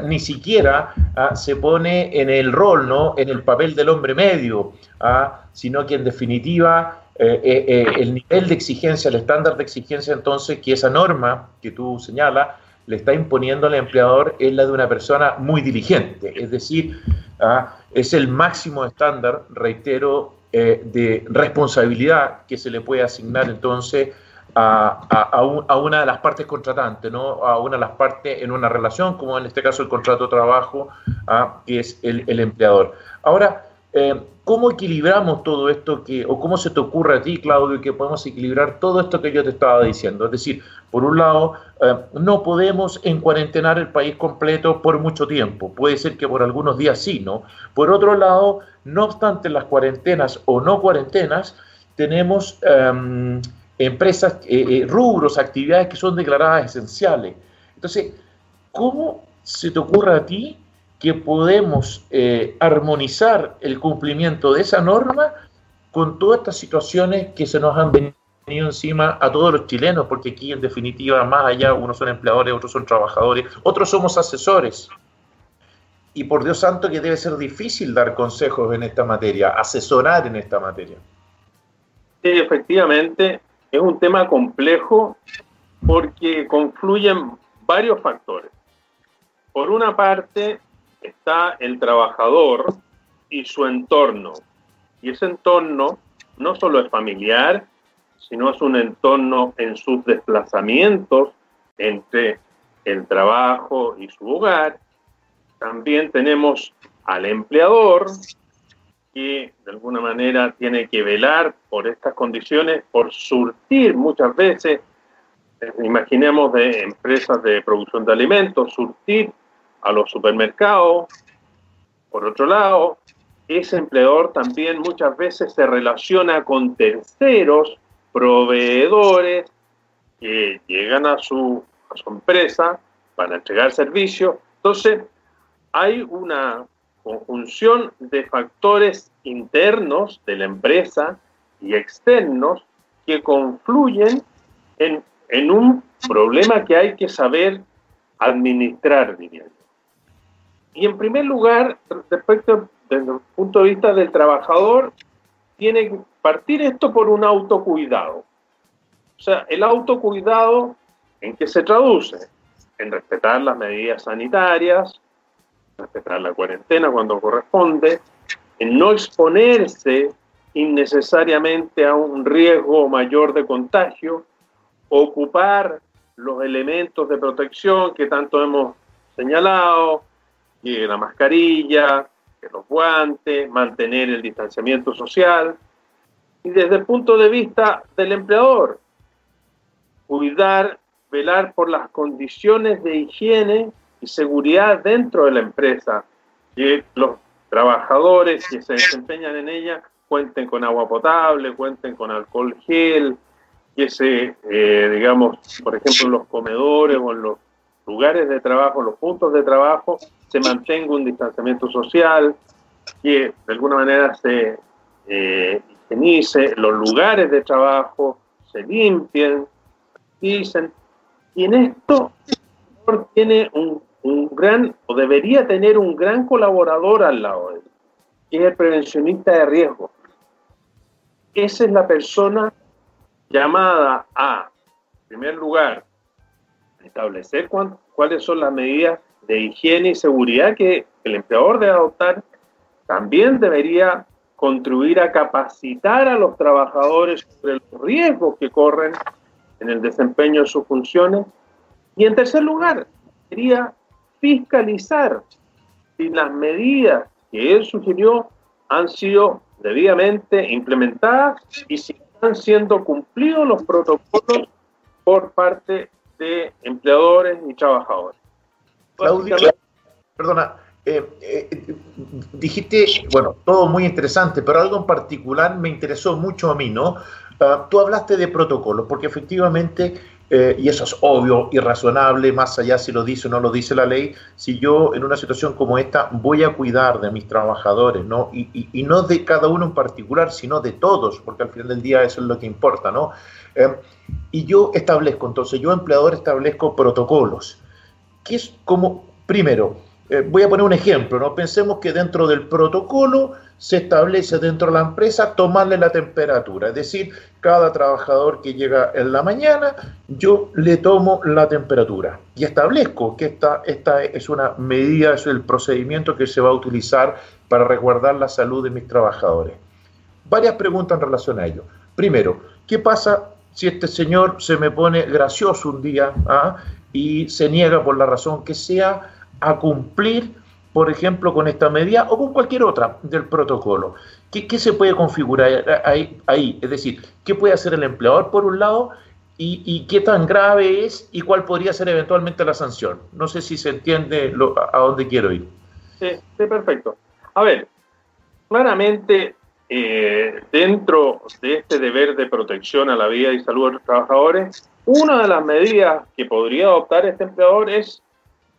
Ni 0.05 0.21
siquiera 0.21 0.95
ah, 1.17 1.35
se 1.35 1.57
pone 1.57 2.17
en 2.21 2.31
el 2.31 2.53
rol, 2.53 2.89
¿no? 2.89 3.15
En 3.17 3.29
el 3.29 3.43
papel 3.43 3.75
del 3.75 3.89
hombre 3.89 4.15
medio, 4.15 4.73
ah, 5.01 5.47
sino 5.53 5.85
que 5.85 5.97
en 5.97 6.05
definitiva 6.05 7.01
eh, 7.19 7.93
el 7.99 8.15
nivel 8.15 8.49
de 8.49 8.55
exigencia, 8.55 9.09
el 9.09 9.17
estándar 9.17 9.57
de 9.57 9.65
exigencia 9.65 10.15
entonces 10.15 10.61
que 10.61 10.75
esa 10.75 10.91
norma 10.91 11.49
que 11.61 11.73
tú 11.73 11.99
señalas 11.99 12.51
le 12.87 12.97
está 12.97 13.13
imponiendo 13.13 13.67
al 13.67 13.75
empleador 13.75 14.37
es 14.39 14.53
la 14.53 14.65
de 14.65 14.73
una 14.73 14.89
persona 14.89 15.35
muy 15.39 15.61
diligente, 15.61 16.33
es 16.37 16.51
decir, 16.51 17.01
ah, 17.41 17.77
es 17.93 18.13
el 18.13 18.29
máximo 18.29 18.85
estándar, 18.85 19.43
reitero, 19.51 20.35
eh, 20.53 20.83
de 20.85 21.25
responsabilidad 21.29 22.47
que 22.47 22.57
se 22.57 22.71
le 22.71 22.81
puede 22.81 23.03
asignar 23.03 23.49
entonces 23.49 24.11
a, 24.55 25.31
a, 25.33 25.77
una 25.79 26.01
de 26.01 26.07
las 26.07 26.19
partes 26.19 26.45
contratantes, 26.45 27.11
¿no? 27.11 27.45
a 27.45 27.59
una 27.59 27.77
de 27.77 27.81
las 27.81 27.93
partes 27.93 28.43
en 28.43 28.53
una 28.53 28.69
relación, 28.69 29.17
como 29.17 29.39
en 29.39 29.47
este 29.47 29.63
caso 29.63 29.83
el 29.83 29.89
contrato 29.89 30.25
de 30.25 30.31
trabajo, 30.31 30.91
que 31.65 31.81
es 31.81 31.99
el, 32.03 32.25
el 32.27 32.39
empleador. 32.39 32.95
Ahora, 33.23 33.65
eh, 33.95 34.21
¿Cómo 34.45 34.73
equilibramos 34.73 35.45
todo 35.45 35.69
esto 35.69 36.03
que, 36.03 36.25
o 36.27 36.41
cómo 36.41 36.57
se 36.57 36.71
te 36.71 36.81
ocurre 36.81 37.19
a 37.19 37.23
ti, 37.23 37.39
Claudio, 37.39 37.81
que 37.81 37.93
podemos 37.93 38.27
equilibrar 38.27 38.81
todo 38.81 39.01
esto 39.01 39.23
que 39.23 39.31
yo 39.31 39.45
te 39.45 39.51
estaba 39.51 39.85
diciendo? 39.85 40.25
Es 40.25 40.33
decir, 40.33 40.63
por 40.91 41.05
un 41.05 41.17
lado, 41.17 41.53
eh, 41.81 41.95
no 42.15 42.43
podemos 42.43 43.01
encuarentenar 43.05 43.79
el 43.79 43.93
país 43.93 44.17
completo 44.17 44.83
por 44.83 44.99
mucho 44.99 45.29
tiempo. 45.29 45.73
Puede 45.73 45.97
ser 45.97 46.17
que 46.17 46.27
por 46.27 46.43
algunos 46.43 46.77
días 46.77 46.99
sí, 46.99 47.21
¿no? 47.21 47.45
Por 47.73 47.93
otro 47.93 48.17
lado, 48.17 48.61
no 48.85 49.05
obstante 49.05 49.49
las 49.49 49.65
cuarentenas 49.65 50.41
o 50.45 50.61
no 50.61 50.81
cuarentenas, 50.81 51.57
tenemos 51.97 52.59
em, 52.63 53.41
empresas, 53.79 54.39
eh, 54.45 54.65
eh, 54.69 54.87
rubros, 54.89 55.39
actividades 55.39 55.89
que 55.89 55.97
son 55.97 56.17
declaradas 56.17 56.67
esenciales. 56.67 57.35
Entonces, 57.75 58.13
¿cómo 58.71 59.25
se 59.43 59.71
te 59.71 59.79
ocurre 59.79 60.15
a 60.15 60.27
ti 60.27 60.59
que 60.99 61.15
podemos 61.15 62.05
eh, 62.11 62.57
armonizar 62.61 63.57
el 63.61 63.81
cumplimiento 63.81 64.53
de 64.53 64.63
esa 64.63 64.81
norma 64.81 65.35
con 65.91 66.19
todas 66.19 66.39
estas 66.39 66.57
situaciones 66.57 67.33
que 67.35 67.47
se 67.47 67.59
nos 67.59 67.77
han 67.77 67.91
venido 67.91 68.15
encima 68.47 69.19
a 69.21 69.31
todos 69.31 69.53
los 69.53 69.67
chilenos, 69.67 70.07
porque 70.07 70.31
aquí 70.31 70.53
en 70.53 70.61
definitiva, 70.61 71.25
más 71.25 71.45
allá, 71.45 71.75
unos 71.75 71.99
son 71.99 72.09
empleadores, 72.09 72.55
otros 72.55 72.73
son 72.73 72.87
trabajadores, 72.87 73.47
otros 73.63 73.91
somos 73.91 74.17
asesores. 74.17 74.89
Y 76.15 76.25
por 76.25 76.45
Dios 76.45 76.61
santo 76.61 76.91
que 76.91 77.01
debe 77.01 77.17
ser 77.17 77.37
difícil 77.37 77.95
dar 77.95 78.15
consejos 78.15 78.75
en 78.75 78.83
esta 78.83 79.05
materia, 79.05 79.51
asesorar 79.51 80.27
en 80.27 80.37
esta 80.37 80.61
materia. 80.61 80.97
Sí, 82.23 82.31
efectivamente, 82.31 83.41
es 83.71 83.81
un 83.81 83.99
tema 83.99 84.29
complejo 84.29 85.17
porque 85.87 86.47
confluyen 86.47 87.33
varios 87.67 88.01
factores. 88.01 88.51
Por 89.53 89.71
una 89.71 89.97
parte, 89.97 90.61
está 91.01 91.57
el 91.59 91.79
trabajador 91.79 92.75
y 93.29 93.45
su 93.45 93.67
entorno. 93.67 94.35
Y 95.01 95.11
ese 95.11 95.27
entorno 95.27 95.99
no 96.37 96.55
solo 96.57 96.81
es 96.81 96.91
familiar, 96.91 97.65
sino 98.29 98.51
es 98.51 98.61
un 98.63 98.77
entorno 98.77 99.55
en 99.57 99.77
sus 99.77 100.05
desplazamientos 100.05 101.31
entre 101.79 102.39
el 102.85 103.07
trabajo 103.07 103.97
y 103.99 104.09
su 104.09 104.29
hogar. 104.29 104.79
También 105.63 106.11
tenemos 106.11 106.75
al 107.05 107.25
empleador, 107.25 108.07
que 109.15 109.53
de 109.65 109.71
alguna 109.71 110.01
manera 110.01 110.53
tiene 110.59 110.89
que 110.89 111.05
velar 111.05 111.55
por 111.71 111.87
estas 111.87 112.15
condiciones, 112.15 112.83
por 112.91 113.13
surtir 113.13 113.95
muchas 113.95 114.35
veces, 114.35 114.81
imaginemos 115.85 116.53
de 116.53 116.81
empresas 116.81 117.41
de 117.45 117.63
producción 117.63 118.05
de 118.05 118.13
alimentos, 118.13 118.75
surtir 118.75 119.31
a 119.83 119.93
los 119.93 120.11
supermercados. 120.11 121.07
Por 122.11 122.25
otro 122.25 122.47
lado, 122.47 122.99
ese 123.47 123.77
empleador 123.77 124.33
también 124.33 124.81
muchas 124.81 125.17
veces 125.17 125.55
se 125.55 125.65
relaciona 125.65 126.45
con 126.45 126.75
terceros, 126.75 127.79
proveedores, 128.13 129.49
que 130.19 130.61
llegan 130.67 131.07
a 131.07 131.19
su, 131.19 131.63
a 131.89 131.97
su 131.97 132.11
empresa 132.11 132.81
para 133.15 133.37
entregar 133.37 133.71
servicios. 133.71 134.35
Entonces, 134.57 135.03
hay 135.73 136.03
una 136.03 136.67
conjunción 137.03 137.93
de 137.99 138.25
factores 138.25 139.11
internos 139.25 140.21
de 140.27 140.37
la 140.37 140.45
empresa 140.45 141.19
y 141.61 141.75
externos 141.75 142.65
que 143.07 143.23
confluyen 143.23 144.23
en, 144.79 145.03
en 145.29 145.51
un 145.51 145.83
problema 146.09 146.65
que 146.65 146.77
hay 146.77 146.97
que 146.97 147.09
saber 147.09 147.61
administrar, 148.19 149.17
diría 149.17 149.45
y 150.75 150.87
en 150.87 150.97
primer 150.97 151.25
lugar, 151.25 151.79
respecto 152.11 152.69
desde 152.89 153.13
el 153.13 153.21
punto 153.35 153.63
de 153.63 153.71
vista 153.71 153.93
del 153.93 154.11
trabajador, 154.11 154.93
tiene 155.57 155.89
que 155.89 155.99
partir 156.21 156.63
esto 156.63 156.93
por 156.93 157.09
un 157.09 157.25
autocuidado. 157.25 158.25
O 159.19 159.23
sea, 159.23 159.47
el 159.49 159.63
autocuidado, 159.63 160.75
¿en 161.21 161.37
qué 161.37 161.47
se 161.47 161.63
traduce? 161.63 162.17
En 162.79 162.91
respetar 162.91 163.41
las 163.43 163.57
medidas 163.57 164.05
sanitarias, 164.05 165.01
respetar 165.79 166.21
la 166.21 166.33
cuarentena 166.33 166.91
cuando 166.91 167.21
corresponde, 167.21 168.01
en 168.59 168.79
no 168.79 168.93
exponerse 168.93 170.11
innecesariamente 170.55 171.85
a 171.87 171.95
un 171.95 172.25
riesgo 172.25 172.89
mayor 172.89 173.33
de 173.33 173.47
contagio, 173.47 174.25
ocupar 174.89 175.81
los 176.17 176.43
elementos 176.43 177.09
de 177.09 177.19
protección 177.19 177.95
que 177.95 178.07
tanto 178.07 178.43
hemos 178.43 178.77
señalado, 179.17 180.03
que 180.63 180.87
la 180.87 180.97
mascarilla, 180.97 182.07
que 182.41 182.49
los 182.53 182.67
guantes, 182.69 183.51
mantener 183.51 184.11
el 184.11 184.23
distanciamiento 184.23 184.95
social. 184.95 185.57
Y 186.45 186.51
desde 186.51 186.77
el 186.77 186.85
punto 186.85 187.17
de 187.17 187.29
vista 187.29 187.83
del 187.97 188.13
empleador, 188.13 188.81
cuidar, 190.07 190.79
velar 191.11 191.55
por 191.55 191.69
las 191.69 191.89
condiciones 191.91 192.83
de 192.83 192.97
higiene 192.97 193.73
y 194.03 194.07
seguridad 194.09 194.83
dentro 194.83 195.25
de 195.25 195.31
la 195.31 195.41
empresa, 195.41 196.05
que 196.55 196.85
los 196.95 197.17
trabajadores 197.49 198.47
que 198.49 198.61
se 198.61 198.75
desempeñan 198.75 199.37
en 199.37 199.49
ella 199.49 199.83
cuenten 200.09 200.47
con 200.47 200.65
agua 200.65 200.89
potable, 200.89 201.55
cuenten 201.55 201.95
con 201.95 202.11
alcohol 202.11 202.55
gel, 202.67 203.17
que 203.77 203.89
se, 203.89 204.35
eh, 204.51 204.91
digamos, 204.93 205.39
por 205.63 205.77
ejemplo, 205.77 206.07
en 206.07 206.11
los 206.11 206.27
comedores 206.27 206.99
o 207.01 207.13
en 207.13 207.23
los 207.23 207.39
lugares 207.87 208.29
de 208.29 208.41
trabajo, 208.41 208.83
los 208.83 208.97
puntos 208.97 209.33
de 209.33 209.43
trabajo, 209.43 209.99
se 210.29 210.41
mantenga 210.41 210.93
un 210.93 211.05
distanciamiento 211.05 211.71
social, 211.71 212.35
que 213.03 213.33
de 213.47 213.53
alguna 213.53 213.77
manera 213.77 214.15
se 214.15 214.59
eh, 215.07 215.63
higienice, 215.89 216.55
los 216.57 216.73
lugares 216.73 217.31
de 217.31 217.43
trabajo 217.43 218.19
se 218.51 218.63
limpien, 218.63 219.47
dicen, 220.21 220.73
y 221.35 221.45
en 221.45 221.55
esto 221.55 222.13
tiene 223.15 223.51
un, 223.55 223.83
un, 224.03 224.29
gran, 224.33 224.75
o 224.87 224.95
debería 224.95 225.47
tener 225.47 225.79
un 225.79 225.97
gran 225.97 226.27
colaborador 226.27 227.03
al 227.03 227.23
lado 227.23 227.51
de 227.51 227.57
él, 227.57 227.63
que 228.31 228.37
es 228.39 228.45
el 228.45 228.57
prevencionista 228.57 229.33
de 229.33 229.47
riesgo. 229.47 229.91
Esa 231.35 231.65
es 231.65 231.73
la 231.73 231.87
persona 231.87 232.53
llamada 233.31 234.07
a, 234.15 234.51
en 235.03 235.09
primer 235.09 235.35
lugar, 235.37 235.85
establecer 236.85 237.49
cuáles 237.49 238.23
son 238.23 238.41
las 238.41 238.53
medidas 238.53 238.99
de 239.23 239.39
higiene 239.39 239.91
y 239.91 239.95
seguridad 239.95 240.57
que 240.57 240.87
el 241.05 241.15
empleador 241.15 241.59
debe 241.59 241.73
adoptar, 241.73 242.23
también 242.87 243.41
debería 243.41 244.07
contribuir 244.37 245.01
a 245.01 245.13
capacitar 245.13 246.09
a 246.09 246.19
los 246.19 246.37
trabajadores 246.37 247.27
sobre 247.41 247.55
los 247.55 247.81
riesgos 247.81 248.37
que 248.39 248.51
corren 248.51 248.93
en 249.61 249.71
el 249.71 249.81
desempeño 249.81 250.43
de 250.43 250.49
sus 250.49 250.67
funciones. 250.67 251.25
Y 251.97 252.07
en 252.07 252.17
tercer 252.17 252.43
lugar, 252.43 252.87
debería 253.31 253.73
fiscalizar 254.23 255.23
si 255.97 256.09
las 256.09 256.33
medidas 256.33 257.09
que 257.31 257.55
él 257.55 257.67
sugirió 257.67 258.29
han 258.69 258.89
sido 258.89 259.43
debidamente 259.63 260.51
implementadas 260.51 261.43
y 261.69 261.77
si 261.77 261.93
están 261.93 262.35
siendo 262.35 262.85
cumplidos 262.85 263.47
los 263.47 263.63
protocolos 263.65 264.49
por 265.05 265.33
parte 265.33 265.91
de 266.19 266.53
empleadores 266.63 267.39
y 267.49 267.55
trabajadores. 267.55 268.19
Claudia, 268.97 269.37
perdona, 270.17 270.55
eh, 270.85 271.05
eh, 271.21 271.75
dijiste, 272.33 272.87
bueno, 273.13 273.35
todo 273.45 273.67
muy 273.67 273.85
interesante, 273.85 274.41
pero 274.41 274.61
algo 274.61 274.77
en 274.79 274.87
particular 274.87 275.59
me 275.59 275.69
interesó 275.69 276.17
mucho 276.17 276.51
a 276.51 276.55
mí, 276.55 276.71
¿no? 276.71 276.97
Ah, 277.41 277.67
tú 277.69 277.81
hablaste 277.81 278.17
de 278.17 278.29
protocolos, 278.29 278.87
porque 278.89 279.09
efectivamente, 279.09 280.01
eh, 280.35 280.57
y 280.59 280.71
eso 280.71 280.85
es 280.85 280.97
obvio 281.03 281.51
y 281.53 281.59
razonable, 281.59 282.33
más 282.33 282.59
allá 282.59 282.79
si 282.79 282.91
lo 282.91 283.05
dice 283.05 283.29
o 283.29 283.31
no 283.31 283.39
lo 283.39 283.51
dice 283.51 283.75
la 283.75 283.85
ley, 283.85 284.15
si 284.35 284.59
yo 284.59 284.95
en 284.95 285.05
una 285.05 285.15
situación 285.15 285.53
como 285.53 285.77
esta 285.77 286.09
voy 286.11 286.43
a 286.43 286.55
cuidar 286.55 287.03
de 287.03 287.11
mis 287.11 287.29
trabajadores, 287.29 288.03
¿no? 288.03 288.31
Y, 288.33 288.49
y, 288.73 288.83
no 288.83 289.03
de 289.03 289.27
cada 289.27 289.49
uno 289.49 289.67
en 289.67 289.73
particular, 289.73 290.33
sino 290.33 290.61
de 290.61 290.73
todos, 290.73 291.21
porque 291.21 291.43
al 291.43 291.51
final 291.51 291.69
del 291.69 291.83
día 291.83 292.03
eso 292.03 292.23
es 292.23 292.27
lo 292.29 292.39
que 292.39 292.47
importa, 292.47 292.91
¿no? 292.91 293.11
y 294.31 294.47
yo 294.47 294.71
establezco, 294.73 295.27
entonces 295.27 295.61
yo 295.61 295.71
empleador 295.71 296.15
establezco 296.15 296.75
protocolos, 296.75 297.59
que 298.25 298.37
es 298.37 298.55
como, 298.65 299.05
primero, 299.27 299.77
eh, 300.09 300.27
voy 300.29 300.43
a 300.43 300.49
poner 300.49 300.65
un 300.65 300.73
ejemplo, 300.73 301.19
¿no? 301.19 301.35
Pensemos 301.35 301.79
que 301.79 301.93
dentro 301.93 302.27
del 302.27 302.47
protocolo 302.49 303.33
se 303.59 303.77
establece 303.77 304.39
dentro 304.39 304.67
de 304.67 304.75
la 304.75 304.81
empresa 304.81 305.37
tomarle 305.37 305.79
la 305.79 305.91
temperatura, 305.91 306.71
es 306.71 306.75
decir, 306.75 307.13
cada 307.41 307.73
trabajador 307.73 308.43
que 308.43 308.55
llega 308.55 308.91
en 308.93 309.13
la 309.13 309.23
mañana, 309.23 309.77
yo 310.09 310.51
le 310.57 310.79
tomo 310.79 311.21
la 311.25 311.49
temperatura 311.49 312.19
y 312.35 312.45
establezco 312.45 313.17
que 313.17 313.27
esta, 313.27 313.63
esta 313.65 314.03
es 314.03 314.29
una 314.29 314.55
medida, 314.59 315.15
es 315.15 315.27
el 315.29 315.43
procedimiento 315.43 316.17
que 316.17 316.27
se 316.27 316.41
va 316.41 316.49
a 316.49 316.55
utilizar 316.55 317.17
para 317.49 317.65
resguardar 317.65 318.17
la 318.17 318.29
salud 318.29 318.65
de 318.65 318.71
mis 318.71 318.89
trabajadores. 318.89 319.55
Varias 320.29 320.55
preguntas 320.55 320.97
en 320.97 321.05
relación 321.05 321.39
a 321.39 321.47
ello. 321.47 321.63
Primero, 321.95 322.41
¿qué 322.67 322.81
pasa 322.81 323.29
si 323.55 323.69
este 323.69 323.87
señor 323.87 324.43
se 324.43 324.57
me 324.57 324.71
pone 324.71 325.03
gracioso 325.03 325.71
un 325.71 325.83
día 325.83 326.13
¿ah? 326.27 326.57
y 326.93 327.29
se 327.29 327.49
niega 327.49 327.85
por 327.85 327.97
la 327.97 328.07
razón 328.07 328.45
que 328.45 328.55
sea 328.55 329.09
a 329.43 329.59
cumplir, 329.59 330.35
por 330.73 330.91
ejemplo, 330.91 331.35
con 331.35 331.49
esta 331.49 331.69
medida 331.69 332.07
o 332.09 332.19
con 332.19 332.33
cualquier 332.33 332.63
otra 332.63 332.99
del 333.03 333.27
protocolo? 333.27 333.95
¿Qué, 334.31 334.59
se 334.59 334.73
puede 334.73 334.95
configurar 334.95 335.83
ahí, 335.85 336.59
Es 336.63 336.71
decir, 336.71 337.03
¿qué 337.25 337.35
puede 337.35 337.55
hacer 337.55 337.75
el 337.75 337.83
empleador 337.83 338.31
por 338.31 338.45
un 338.45 338.59
lado 338.59 338.91
y, 339.37 339.63
y, 339.65 339.87
qué 339.87 340.01
tan 340.01 340.27
grave 340.27 340.85
es 340.85 341.09
y 341.13 341.21
cuál 341.21 341.45
podría 341.45 341.73
ser 341.73 341.89
eventualmente 341.89 342.45
la 342.45 342.55
sanción? 342.55 343.01
No 343.13 343.29
sé 343.29 343.43
si 343.43 343.57
se 343.57 343.71
entiende 343.71 344.31
lo, 344.31 344.59
a, 344.59 344.71
a 344.73 344.79
dónde 344.79 345.07
quiero 345.09 345.33
ir. 345.33 345.47
Sí, 345.99 346.11
sí, 346.39 346.47
perfecto. 346.47 346.97
A 347.35 347.43
ver, 347.43 347.69
claramente 348.49 349.35
eh, 349.75 350.43
dentro 350.53 351.23
de 351.41 351.55
este 351.55 351.79
deber 351.79 352.15
de 352.15 352.27
protección 352.27 352.91
a 352.91 352.97
la 352.97 353.09
vida 353.09 353.33
y 353.33 353.41
salud 353.41 353.69
de 353.69 353.73
los 353.75 353.83
trabajadores, 353.85 354.69
una 354.85 355.23
de 355.23 355.29
las 355.29 355.43
medidas 355.43 356.05
que 356.15 356.27
podría 356.27 356.67
adoptar 356.67 357.07
este 357.07 357.25
empleador 357.25 357.71
es 357.71 358.03